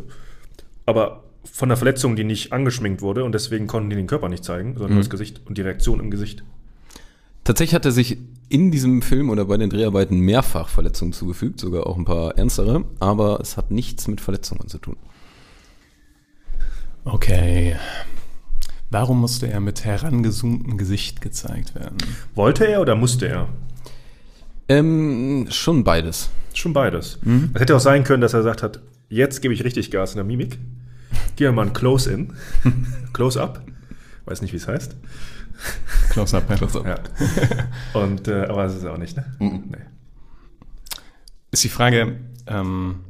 aber 0.86 1.23
von 1.44 1.70
der 1.70 1.78
Verletzung, 1.78 2.16
die 2.16 2.24
nicht 2.24 2.54
angeschminkt 2.54 3.02
wurde 3.02 3.24
und 3.24 3.34
deswegen 3.34 3.68
konnten 3.68 3.90
die 3.90 3.96
den 3.96 4.08
Körper 4.08 4.30
nicht 4.30 4.44
zeigen, 4.44 4.74
sondern 4.74 4.94
nur 4.94 5.02
das 5.02 5.10
Gesicht 5.10 5.42
und 5.46 5.58
die 5.58 5.62
Reaktion 5.62 6.00
im 6.00 6.10
Gesicht. 6.12 6.44
Tatsächlich 7.44 7.76
hat 7.76 7.86
er 7.86 7.92
sich 7.92 8.18
in 8.48 8.72
diesem 8.72 9.02
Film 9.02 9.30
oder 9.30 9.46
bei 9.46 9.58
den 9.58 9.70
Dreharbeiten 9.70 10.20
mehrfach 10.20 10.70
Verletzungen 10.70 11.12
zugefügt, 11.12 11.60
sogar 11.60 11.88
auch 11.88 11.98
ein 11.98 12.06
paar 12.06 12.38
ernstere, 12.38 12.86
aber 13.00 13.40
es 13.42 13.58
hat 13.58 13.72
nichts 13.72 14.08
mit 14.08 14.22
Verletzungen 14.22 14.68
zu 14.68 14.78
tun. 14.78 14.96
Okay. 17.04 17.76
Warum 18.90 19.20
musste 19.20 19.48
er 19.48 19.60
mit 19.60 19.84
herangezoomtem 19.84 20.78
Gesicht 20.78 21.20
gezeigt 21.20 21.76
werden? 21.76 21.98
Wollte 22.36 22.66
er 22.66 22.80
oder 22.80 22.96
musste 22.96 23.28
er? 23.28 23.50
Ähm, 24.70 25.48
schon 25.50 25.84
beides. 25.84 26.30
Schon 26.54 26.74
beides. 26.74 27.20
Es 27.54 27.60
hätte 27.60 27.76
auch 27.76 27.82
sein 27.82 28.04
können, 28.04 28.22
dass 28.22 28.34
er 28.34 28.40
gesagt 28.40 28.64
hat, 28.64 28.80
jetzt 29.10 29.42
gebe 29.42 29.54
ich 29.54 29.64
richtig 29.64 29.92
Gas 29.92 30.12
in 30.12 30.18
der 30.18 30.24
Mimik. 30.24 30.60
Gehen 31.36 31.48
wir 31.48 31.52
mal 31.52 31.68
ein 31.68 31.74
Close-In. 31.74 32.34
Close-Up. 33.14 33.62
Weiß 34.26 34.42
nicht, 34.42 34.54
wie 34.54 34.58
es 34.58 34.68
heißt. 34.68 34.96
Close-Up, 36.10 36.50
ja. 36.50 36.56
Close-up. 36.56 36.86
Ja. 36.86 38.00
Und, 38.00 38.28
äh, 38.28 38.46
aber 38.46 38.64
das 38.64 38.74
ist 38.74 38.80
es 38.80 38.86
auch 38.86 38.98
nicht, 38.98 39.18
ne? 39.18 39.26
Mhm. 39.40 39.64
Nee. 39.70 39.78
Ist 41.52 41.64
die 41.64 41.70
Frage, 41.70 42.20
ähm, 42.48 43.02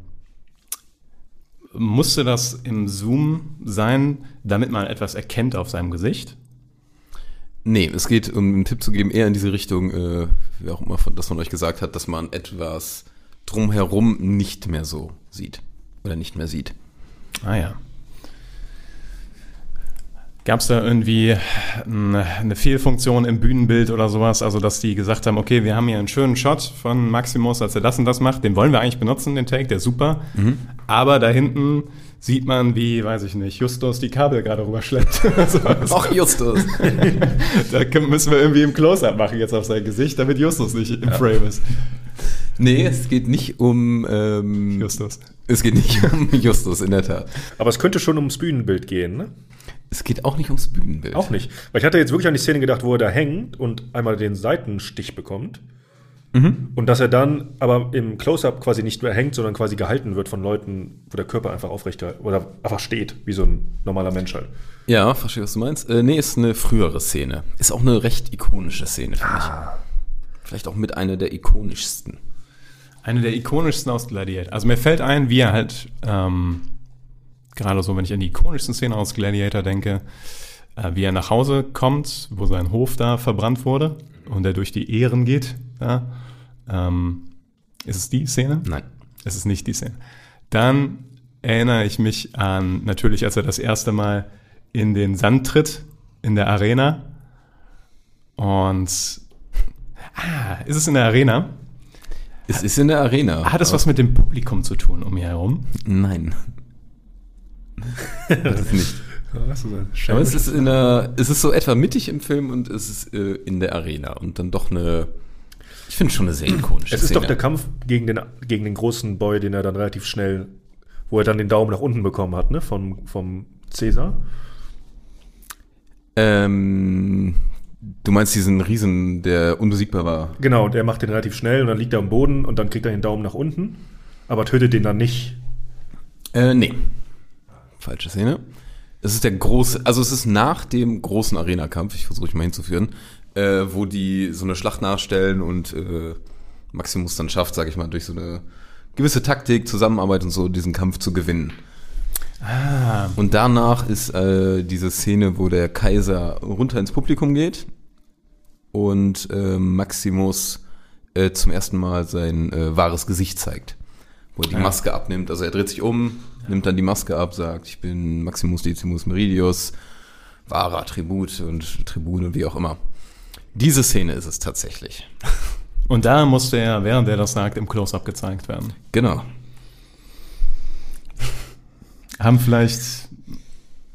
musste 1.74 2.24
das 2.24 2.54
im 2.54 2.88
Zoom 2.88 3.58
sein, 3.64 4.26
damit 4.44 4.70
man 4.70 4.86
etwas 4.88 5.16
erkennt 5.16 5.56
auf 5.56 5.70
seinem 5.70 5.92
Gesicht? 5.92 6.38
Nee, 7.64 7.90
es 7.94 8.08
geht, 8.08 8.32
um 8.32 8.54
einen 8.54 8.66
Tipp 8.66 8.84
zu 8.84 8.92
geben, 8.92 9.10
eher 9.10 9.28
in 9.28 9.34
diese 9.34 9.54
Richtung, 9.54 9.92
äh, 9.92 10.28
wie 10.60 10.70
auch 10.70 10.82
immer 10.82 10.98
von, 10.98 11.16
das 11.16 11.28
von 11.28 11.40
euch 11.40 11.50
gesagt 11.50 11.82
hat, 11.82 11.96
dass 11.96 12.08
man 12.08 12.32
etwas 12.34 13.06
drumherum 13.46 14.18
nicht 14.20 14.68
mehr 14.68 14.86
so 14.86 15.12
sieht. 15.30 15.62
Oder 16.04 16.16
nicht 16.18 16.36
mehr 16.36 16.48
sieht. 16.48 16.74
Ah 17.46 17.56
ja. 17.56 17.76
Gab 20.46 20.60
es 20.60 20.68
da 20.68 20.84
irgendwie 20.84 21.38
eine, 21.86 22.26
eine 22.26 22.56
Fehlfunktion 22.56 23.24
im 23.24 23.40
Bühnenbild 23.40 23.92
oder 23.92 24.10
sowas? 24.10 24.42
Also, 24.42 24.60
dass 24.60 24.82
die 24.82 24.94
gesagt 24.94 25.26
haben, 25.26 25.38
okay, 25.38 25.64
wir 25.64 25.76
haben 25.76 25.88
hier 25.88 26.00
einen 26.00 26.10
schönen 26.10 26.36
Shot 26.36 26.62
von 26.62 27.10
Maximus, 27.10 27.62
als 27.62 27.76
er 27.76 27.82
das 27.82 27.98
und 27.98 28.06
das 28.06 28.20
macht, 28.20 28.44
den 28.44 28.56
wollen 28.58 28.74
wir 28.74 28.82
eigentlich 28.82 29.00
benutzen, 29.00 29.36
den 29.36 29.46
Take, 29.46 29.68
der 29.68 29.78
ist 29.78 29.84
super. 29.84 30.22
Aber 30.86 31.20
da 31.20 31.30
hinten 31.30 31.84
sieht 32.24 32.46
man, 32.46 32.74
wie, 32.76 33.04
weiß 33.04 33.24
ich 33.24 33.36
nicht, 33.36 33.60
Justus 33.60 34.00
die 34.00 34.10
Kabel 34.10 34.44
gerade 34.44 34.66
rüberschleppt. 34.66 35.22
Ach, 35.90 36.10
Justus! 36.10 36.62
da 37.72 38.00
müssen 38.00 38.32
wir 38.32 38.40
irgendwie 38.40 38.62
im 38.62 38.74
Close-Up 38.74 39.18
machen 39.18 39.40
jetzt 39.40 39.54
auf 39.54 39.66
sein 39.66 39.84
Gesicht, 39.84 40.18
damit 40.20 40.40
Justus 40.40 40.74
nicht 40.74 40.92
im 40.92 41.12
Frame 41.12 41.46
ist. 41.48 41.62
nee, 42.58 42.86
es 42.86 43.10
geht 43.10 43.28
nicht 43.28 43.60
um, 43.60 44.08
ähm, 44.10 44.80
Justus. 44.80 45.20
es 45.48 45.64
geht 45.64 45.76
nicht 45.76 46.02
um 46.14 46.30
Justus, 46.32 46.80
in 46.80 46.92
der 46.92 47.04
Tat. 47.04 47.30
Aber 47.58 47.70
es 47.70 47.78
könnte 47.78 48.00
schon 48.00 48.16
ums 48.16 48.38
Bühnenbild 48.38 48.88
gehen, 48.88 49.18
ne? 49.18 49.28
Es 49.94 50.04
geht 50.04 50.26
auch 50.26 50.38
nicht 50.38 50.50
ums 50.50 50.70
Bühnenbild. 50.70 51.16
Auch 51.16 51.30
nicht. 51.30 51.52
Weil 51.72 51.80
ich 51.80 51.86
hatte 51.86 52.00
jetzt 52.00 52.12
wirklich 52.12 52.28
an 52.28 52.34
die 52.34 52.40
Szene 52.40 52.60
gedacht, 52.60 52.84
wo 52.84 52.94
er 52.94 52.98
da 52.98 53.10
hängt 53.10 53.60
und 53.60 53.84
einmal 53.94 54.18
den 54.18 54.36
Seitenstich 54.36 55.16
bekommt. 55.16 55.62
Und 56.36 56.88
dass 56.88 57.00
er 57.00 57.10
dann 57.10 57.52
aber 57.60 57.92
im 57.94 58.18
Close-Up 58.18 58.60
quasi 58.60 58.82
nicht 58.82 59.04
mehr 59.04 59.14
hängt, 59.14 59.36
sondern 59.36 59.54
quasi 59.54 59.76
gehalten 59.76 60.16
wird 60.16 60.30
von 60.30 60.42
Leuten, 60.42 61.04
wo 61.12 61.16
der 61.16 61.28
Körper 61.28 61.52
einfach 61.52 61.70
aufrecht 61.70 62.02
oder 62.02 62.48
einfach 62.64 62.80
steht, 62.80 63.16
wie 63.26 63.34
so 63.34 63.44
ein 63.44 63.78
normaler 63.86 64.12
Mensch 64.12 64.34
halt. 64.34 64.48
Ja, 64.88 65.14
verstehe, 65.14 65.44
was 65.44 65.54
du 65.54 65.60
meinst. 65.60 65.88
Äh, 65.92 66.02
nee, 66.02 66.18
ist 66.18 66.36
eine 66.36 66.56
frühere 66.56 67.00
Szene. 67.00 67.44
Ist 67.60 67.72
auch 67.72 67.82
eine 67.82 68.02
recht 68.02 68.34
ikonische 68.34 68.88
Szene, 68.88 69.16
finde 69.16 69.38
ich. 69.38 69.44
Vielleicht 70.44 70.68
auch 70.68 70.74
mit 70.74 70.98
einer 70.98 71.18
der 71.18 71.34
ikonischsten. 71.34 72.18
Eine 73.04 73.22
der 73.22 73.36
ikonischsten 73.36 73.92
aus 73.92 74.08
Gladiator. 74.08 74.54
Also 74.54 74.66
mir 74.66 74.78
fällt 74.78 75.02
ein, 75.02 75.30
wie 75.30 75.40
er 75.40 75.54
halt, 75.54 75.88
ähm, 76.02 76.62
gerade 77.56 77.82
so, 77.84 77.96
wenn 77.96 78.06
ich 78.06 78.14
an 78.14 78.20
die 78.20 78.28
ikonischsten 78.28 78.74
Szenen 78.74 78.94
aus 78.94 79.14
Gladiator 79.14 79.64
denke, 79.64 80.02
äh, 80.76 80.92
wie 80.94 81.04
er 81.04 81.12
nach 81.12 81.30
Hause 81.30 81.64
kommt, 81.64 82.28
wo 82.32 82.46
sein 82.46 82.72
Hof 82.72 82.96
da 82.96 83.18
verbrannt 83.18 83.66
wurde 83.66 83.98
und 84.30 84.46
er 84.46 84.54
durch 84.54 84.72
die 84.72 84.90
Ehren 85.00 85.26
geht. 85.26 85.56
Ja. 85.80 86.06
Ähm, 86.70 87.24
ist 87.86 87.98
es 87.98 88.10
die 88.10 88.26
Szene? 88.26 88.62
Nein. 88.66 88.84
Es 89.26 89.36
ist 89.36 89.46
nicht 89.46 89.68
die 89.68 89.74
Szene. 89.74 89.96
Dann 90.50 91.00
erinnere 91.42 91.86
ich 91.86 92.00
mich 92.00 92.36
an, 92.36 92.84
natürlich, 92.86 93.26
als 93.26 93.38
er 93.38 93.44
das 93.44 93.60
erste 93.60 93.92
Mal 93.92 94.30
in 94.72 94.94
den 94.94 95.16
Sand 95.16 95.48
tritt, 95.48 95.84
in 96.22 96.36
der 96.36 96.48
Arena. 96.48 97.04
Und, 98.36 99.22
ah, 100.16 100.56
ist 100.66 100.76
es 100.76 100.88
in 100.88 100.96
der 100.96 101.06
Arena? 101.06 101.50
Es 102.48 102.64
ist 102.64 102.78
in 102.78 102.88
der 102.88 103.02
Arena. 103.02 103.52
Hat 103.52 103.62
es 103.62 103.72
was 103.72 103.86
mit 103.86 103.98
dem 103.98 104.14
Publikum 104.14 104.64
zu 104.64 104.76
tun 104.76 105.04
um 105.04 105.16
ihn 105.16 105.24
herum? 105.24 105.66
Nein. 105.86 106.36
das 108.44 108.62
ist 108.62 108.74
nicht. 108.74 108.96
Aber 110.10 110.22
es 110.22 110.36
ist 110.36 110.48
in 110.48 110.66
der, 110.66 111.14
es 111.18 111.30
ist 111.30 111.42
so 111.42 111.52
etwa 111.52 111.74
mittig 111.74 112.08
im 112.08 112.20
Film 112.20 112.52
und 112.52 112.70
es 112.70 112.90
ist 112.90 113.14
äh, 113.14 113.34
in 113.34 113.60
der 113.60 113.74
Arena 113.74 114.14
und 114.14 114.38
dann 114.38 114.52
doch 114.52 114.70
eine, 114.70 115.08
ich 115.90 115.96
finde 115.96 116.14
schon 116.14 116.28
eine 116.28 116.36
sehr 116.36 116.50
ikonische 116.50 116.94
Es 116.94 117.02
ist 117.02 117.10
Szene. 117.10 117.22
doch 117.22 117.28
der 117.28 117.36
Kampf 117.38 117.68
gegen 117.88 118.06
den, 118.06 118.20
gegen 118.48 118.64
den 118.64 118.76
großen 118.76 119.18
Boy, 119.18 119.40
den 119.40 119.54
er 119.54 119.64
dann 119.64 119.76
relativ 119.76 120.06
schnell, 120.06 120.48
wo 121.10 121.18
er 121.18 121.26
dann 121.26 121.40
den 121.40 121.50
Daumen 121.50 121.72
nach 121.72 121.80
unten 121.80 122.04
bekommen 122.04 122.36
hat, 122.36 122.52
ne? 122.52 122.62
Vom, 122.62 123.08
vom 123.08 123.48
Cäsar. 123.72 124.22
Ähm, 126.16 127.36
du 128.04 128.12
meinst 128.12 128.36
diesen 128.36 128.62
Riesen, 128.62 129.24
der 129.24 129.60
unbesiegbar 129.60 130.06
war? 130.06 130.36
Genau, 130.42 130.70
der 130.70 130.84
macht 130.84 131.02
den 131.02 131.10
relativ 131.10 131.34
schnell 131.36 131.62
und 131.62 131.68
dann 131.68 131.78
liegt 131.80 131.94
er 131.94 132.00
am 132.00 132.10
Boden 132.10 132.46
und 132.46 132.60
dann 132.60 132.70
kriegt 132.70 132.86
er 132.86 132.92
den 132.92 133.02
Daumen 133.02 133.24
nach 133.24 133.34
unten, 133.34 133.78
aber 134.28 134.46
tötet 134.46 134.74
den 134.74 134.84
dann 134.84 134.98
nicht. 134.98 135.38
Äh, 136.34 136.54
nee. 136.54 136.74
Falsche 137.84 138.10
Szene. 138.10 138.40
Es 139.02 139.14
ist 139.14 139.24
der 139.24 139.32
große, 139.32 139.82
also 139.84 140.02
es 140.02 140.12
ist 140.12 140.26
nach 140.26 140.64
dem 140.66 141.02
großen 141.02 141.38
Arena-Kampf, 141.38 141.94
ich 141.96 142.06
versuche 142.06 142.28
ich 142.28 142.34
mal 142.34 142.44
hinzuführen, 142.44 142.90
äh, 143.36 143.66
wo 143.70 143.86
die 143.86 144.32
so 144.32 144.46
eine 144.46 144.56
Schlacht 144.56 144.82
nachstellen 144.82 145.42
und 145.42 145.74
äh, 145.74 146.14
Maximus 146.72 147.16
dann 147.16 147.30
schafft, 147.30 147.54
sage 147.56 147.70
ich 147.70 147.78
mal, 147.78 147.88
durch 147.88 148.06
so 148.06 148.14
eine 148.14 148.42
gewisse 148.96 149.22
Taktik, 149.22 149.68
Zusammenarbeit 149.68 150.24
und 150.24 150.32
so, 150.32 150.48
diesen 150.48 150.72
Kampf 150.72 151.00
zu 151.00 151.12
gewinnen. 151.12 151.52
Ah, 152.42 153.10
Und 153.16 153.34
danach 153.34 153.88
ist 153.90 154.10
äh, 154.10 154.64
diese 154.64 154.92
Szene, 154.92 155.38
wo 155.38 155.50
der 155.50 155.70
Kaiser 155.70 156.40
runter 156.42 156.80
ins 156.80 156.92
Publikum 156.92 157.34
geht 157.34 157.68
und 158.72 159.30
äh, 159.32 159.58
Maximus 159.58 160.66
äh, 161.14 161.32
zum 161.32 161.52
ersten 161.52 161.78
Mal 161.78 162.06
sein 162.06 162.52
äh, 162.52 162.76
wahres 162.76 163.06
Gesicht 163.08 163.40
zeigt. 163.40 163.78
Wo 164.36 164.44
er 164.44 164.50
die 164.50 164.54
Ja. 164.56 164.60
Maske 164.60 164.94
abnimmt. 164.94 165.30
Also 165.30 165.44
er 165.44 165.52
dreht 165.52 165.70
sich 165.70 165.82
um, 165.82 166.20
nimmt 166.48 166.66
dann 166.66 166.76
die 166.76 166.82
Maske 166.82 167.18
ab, 167.18 167.34
sagt, 167.34 167.68
ich 167.68 167.80
bin 167.80 168.24
Maximus 168.24 168.64
Decimus 168.64 169.06
Meridius, 169.06 169.74
wahrer 170.48 170.86
Tribut 170.86 171.40
und 171.42 171.86
Tribun 171.86 172.26
und 172.26 172.36
wie 172.36 172.46
auch 172.46 172.56
immer. 172.56 172.78
Diese 173.54 173.84
Szene 173.84 174.14
ist 174.14 174.26
es 174.26 174.40
tatsächlich. 174.40 175.08
und 175.88 176.06
da 176.06 176.26
musste 176.26 176.58
er, 176.58 176.84
während 176.84 177.08
er 177.08 177.18
das 177.18 177.34
sagt, 177.34 177.58
im 177.58 177.68
Close-Up 177.68 178.06
gezeigt 178.06 178.48
werden. 178.48 178.74
Genau. 178.92 179.24
Haben 182.20 182.40
vielleicht 182.40 183.10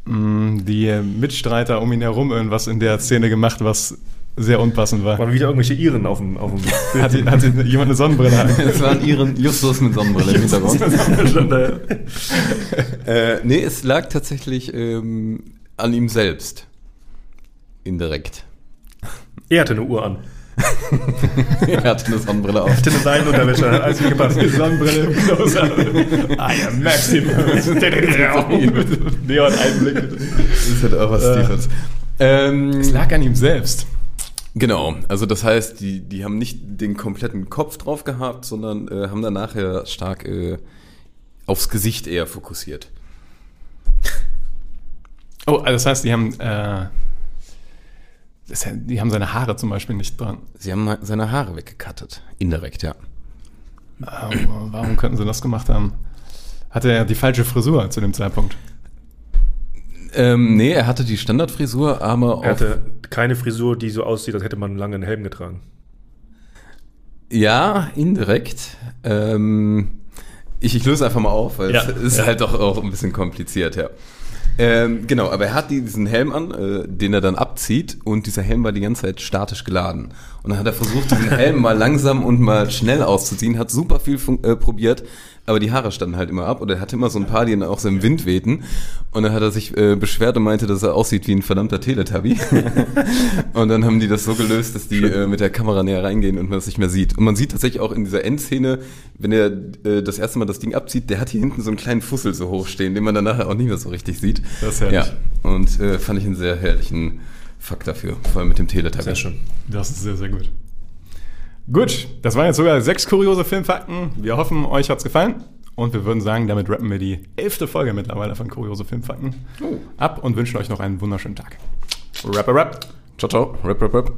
mh, 0.05 0.63
die 0.63 1.01
Mitstreiter 1.03 1.81
um 1.81 1.93
ihn 1.93 2.01
herum 2.01 2.31
irgendwas 2.31 2.67
in 2.67 2.81
der 2.81 2.99
Szene 3.01 3.29
gemacht, 3.29 3.59
was 3.63 3.99
sehr 4.39 4.61
unpassend 4.61 5.05
war? 5.05 5.19
Waren 5.19 5.33
wieder 5.33 5.47
irgendwelche 5.47 5.75
Iren 5.75 6.07
auf 6.07 6.19
dem, 6.19 6.37
auf 6.37 6.53
dem 6.53 6.63
Hat, 7.03 7.13
hat 7.13 7.43
jemand 7.67 7.89
eine 7.89 7.95
Sonnenbrille 7.95 8.39
an? 8.41 8.49
Es 8.59 8.81
waren 8.81 9.05
ihren 9.05 9.37
Justus 9.37 9.81
mit 9.81 9.95
Sonnenbrille 9.95 10.33
im 10.33 10.41
Hintergrund. 10.43 10.81
Äh, 13.07 13.39
nee, 13.43 13.63
es 13.63 13.85
lag 13.85 14.09
tatsächlich 14.11 14.75
ähm, 14.75 15.41
an 15.79 15.95
ihm 15.95 16.11
selbst. 16.11 16.67
Indirekt. 17.85 18.45
Er 19.49 19.63
hatte 19.63 19.73
eine 19.73 19.83
Uhr 19.83 20.05
an. 20.05 20.19
er 21.67 21.85
hatte 21.85 22.07
eine 22.07 22.19
Sonnenbrille 22.19 22.63
auf. 22.63 22.69
Er 22.69 22.77
hatte 22.77 22.91
eine 22.91 22.99
Seidenunterwäsche, 22.99 23.71
hat 23.71 23.81
alles 23.81 23.99
gepasst. 23.99 24.39
Sonnenbrille 24.57 25.01
im 25.05 25.13
Close-Up. 25.15 25.79
I 25.79 26.67
am 26.67 26.83
Maximus. 26.83 27.67
Neon-Einblick. 29.27 30.03
Das 30.11 30.83
hat 30.83 30.99
auch 30.99 31.11
was 31.11 31.23
Tiefes. 31.35 31.69
Ähm, 32.21 32.71
Es 32.81 32.91
lag 32.91 33.11
an 33.13 33.23
ihm 33.23 33.35
selbst. 33.35 33.87
Genau, 34.59 34.97
also 35.09 35.27
das 35.27 35.45
heißt, 35.45 35.81
die, 35.81 36.01
die 36.01 36.25
haben 36.25 36.39
nicht 36.39 36.59
den 36.63 36.97
kompletten 36.97 37.49
Kopf 37.51 37.79
drauf 37.79 38.05
gehabt, 38.05 38.45
sondern 38.45 38.89
äh, 38.89 39.09
haben 39.09 39.23
dann 39.23 39.35
nachher 39.35 39.87
stark 39.87 40.27
äh, 40.27 40.59
aufs 41.47 41.69
Gesicht 41.69 42.07
eher 42.07 42.27
fokussiert. 42.27 42.91
Oh, 45.47 45.57
also 45.57 45.73
das 45.73 45.87
heißt, 45.87 46.05
die 46.05 46.13
haben, 46.13 46.39
äh, 46.41 46.87
das, 48.49 48.69
die 48.71 49.01
haben 49.01 49.11
seine 49.11 49.33
Haare 49.33 49.57
zum 49.57 49.71
Beispiel 49.71 49.97
nicht 49.97 50.21
dran. 50.21 50.39
Sie 50.59 50.71
haben 50.73 50.99
seine 51.01 51.31
Haare 51.31 51.57
weggekattet. 51.57 52.23
Indirekt, 52.39 52.83
ja. 52.83 52.95
Ähm, 54.01 54.47
warum 54.71 54.97
könnten 54.97 55.17
sie 55.17 55.25
das 55.25 55.41
gemacht 55.41 55.71
haben? 55.71 55.95
Hatte 56.71 56.93
er 56.93 57.07
die 57.07 57.15
falsche 57.15 57.47
Frisur 57.47 57.89
zu 57.91 58.01
dem 58.01 58.13
Zeitpunkt? 58.13 58.57
Ähm, 60.15 60.57
nee, 60.57 60.73
er 60.73 60.87
hatte 60.87 61.05
die 61.05 61.17
Standardfrisur, 61.19 62.03
aber 62.03 62.29
Er 62.29 62.37
auf, 62.37 62.47
hatte 62.47 62.81
keine 63.11 63.37
Frisur, 63.37 63.77
die 63.77 63.91
so 63.91 64.05
aussieht, 64.05 64.35
als 64.35 64.45
hätte 64.45 64.57
man 64.57 64.71
einen 64.71 64.79
langen 64.79 65.03
Helm 65.03 65.23
getragen. 65.23 65.61
Ja, 67.31 67.91
indirekt. 67.95 68.77
Ähm, 69.05 70.01
ich, 70.61 70.75
ich 70.75 70.85
löse 70.85 71.05
einfach 71.05 71.21
mal 71.21 71.31
auf, 71.31 71.59
weil 71.59 71.75
Ja, 71.75 71.83
es 71.89 72.03
ist 72.03 72.19
ja. 72.19 72.27
halt 72.27 72.41
doch 72.41 72.59
auch 72.59 72.83
ein 72.83 72.91
bisschen 72.91 73.13
kompliziert, 73.13 73.77
ja. 73.77 73.91
Ähm, 74.61 75.07
genau, 75.07 75.31
aber 75.31 75.47
er 75.47 75.55
hat 75.55 75.71
diesen 75.71 76.07
Helm 76.07 76.33
an, 76.33 76.51
äh, 76.51 76.89
den 76.89 77.15
er 77.15 77.21
dann 77.21 77.37
abzieht 77.37 77.99
und 78.05 78.27
dieser 78.27 78.43
Helm 78.43 78.65
war 78.65 78.73
die 78.73 78.81
ganze 78.81 79.03
Zeit 79.03 79.21
statisch 79.21 79.63
geladen. 79.63 80.09
Und 80.43 80.51
dann 80.51 80.59
hat 80.59 80.67
er 80.67 80.73
versucht, 80.73 81.13
diesen 81.13 81.31
Helm 81.37 81.61
mal 81.61 81.79
langsam 81.79 82.25
und 82.25 82.41
mal 82.41 82.69
schnell 82.71 83.03
auszuziehen, 83.03 83.57
hat 83.57 83.71
super 83.71 84.01
viel 84.01 84.19
äh, 84.43 84.57
probiert, 84.57 85.05
aber 85.49 85.61
die 85.61 85.73
Haare 85.73 85.93
standen 85.93 86.17
halt 86.17 86.31
immer 86.31 86.47
ab 86.47 86.61
und 86.61 86.71
er 86.71 86.81
hatte 86.81 86.97
immer 86.97 87.11
so 87.11 87.19
ein 87.19 87.27
paar, 87.27 87.45
die 87.45 87.53
dann 87.53 87.63
auch 87.63 87.79
so 87.79 87.89
im 87.89 88.03
Wind 88.03 88.27
wehten. 88.27 88.65
Und 89.13 89.23
dann 89.23 89.33
hat 89.33 89.43
er 89.43 89.51
sich 89.51 89.77
äh, 89.77 89.97
beschwert 89.97 90.37
und 90.37 90.43
meinte, 90.43 90.67
dass 90.67 90.83
er 90.83 90.95
aussieht 90.95 91.27
wie 91.27 91.33
ein 91.33 91.43
verdammter 91.43 91.81
Teletubby. 91.81 92.39
und 93.55 93.69
dann 93.69 93.85
haben 93.85 94.01
die 94.01 94.09
das 94.09 94.25
so 94.25 94.35
gelöst, 94.35 94.75
dass 94.75 94.89
die 94.89 95.03
äh, 95.03 95.27
mit 95.27 95.41
der 95.41 95.51
Kamera 95.51 95.83
näher 95.83 96.05
reingehen 96.05 96.39
und 96.39 96.51
man 96.51 96.59
das 96.59 96.67
nicht 96.67 96.79
mehr 96.79 96.89
sieht. 96.89 97.17
Und 97.17 97.25
man 97.25 97.37
sieht 97.37 97.53
tatsächlich 97.53 97.81
auch 97.81 97.93
in 97.93 98.05
dieser 98.05 98.25
Endszene, 98.25 98.81
wenn 99.19 99.33
er 99.33 99.47
äh, 99.85 100.03
das 100.03 100.19
erste 100.19 100.39
Mal 100.39 100.45
das 100.45 100.59
Ding 100.59 100.75
abzieht, 100.75 101.11
der 101.11 101.21
hat 101.21 101.31
hier 101.31 101.41
hinten 101.41 101.63
so 101.63 101.71
einen 101.71 101.77
kleinen 101.77 102.03
Fussel 102.03 102.35
so 102.35 102.49
hoch 102.49 102.67
stehen, 102.67 102.95
den 102.95 103.05
man 103.05 103.15
dann 103.15 103.25
nachher 103.25 103.49
auch 103.49 103.55
nicht 103.55 103.69
mehr 103.69 103.79
so 103.79 103.89
richtig 103.89 104.21
sieht. 104.21 104.43
Das 104.61 104.75
ist 104.75 104.81
herrlich. 104.81 105.07
Ja, 105.07 105.51
und 105.51 105.81
äh, 105.81 105.99
fand 105.99 106.19
ich 106.19 106.27
einen 106.27 106.37
sehr 106.37 106.57
herrlichen 106.57 107.21
Fuck 107.59 107.85
dafür, 107.85 108.17
vor 108.33 108.41
allem 108.41 108.49
mit 108.49 108.59
dem 108.59 108.69
Teletubby. 108.69 109.05
Sehr 109.05 109.15
schön. 109.15 109.35
Das 109.69 109.91
ist 109.91 110.03
sehr, 110.03 110.17
sehr 110.17 110.29
gut. 110.29 110.51
Gut, 111.71 112.09
das 112.23 112.35
waren 112.35 112.47
jetzt 112.47 112.57
sogar 112.57 112.81
sechs 112.81 113.07
kuriose 113.07 113.45
Filmfakten. 113.45 114.11
Wir 114.17 114.37
hoffen, 114.37 114.65
euch 114.65 114.89
hat's 114.89 115.05
gefallen. 115.05 115.45
Und 115.75 115.93
wir 115.93 116.05
würden 116.05 116.21
sagen, 116.21 116.49
damit 116.49 116.69
rappen 116.69 116.91
wir 116.91 116.99
die 116.99 117.21
elfte 117.37 117.69
Folge 117.69 117.93
mittlerweile 117.93 118.35
von 118.35 118.49
Kuriose 118.49 118.85
Filmfakten 118.85 119.47
ab 119.97 120.25
und 120.25 120.35
wünschen 120.35 120.57
euch 120.57 120.69
noch 120.69 120.81
einen 120.81 121.01
wunderschönen 121.01 121.37
Tag. 121.37 121.57
Rapper 122.25 122.53
Rap. 122.53 122.81
Ciao, 123.17 123.29
ciao. 123.29 123.55
Rap, 123.63 123.81
rap, 123.81 123.95
rap. 123.95 124.13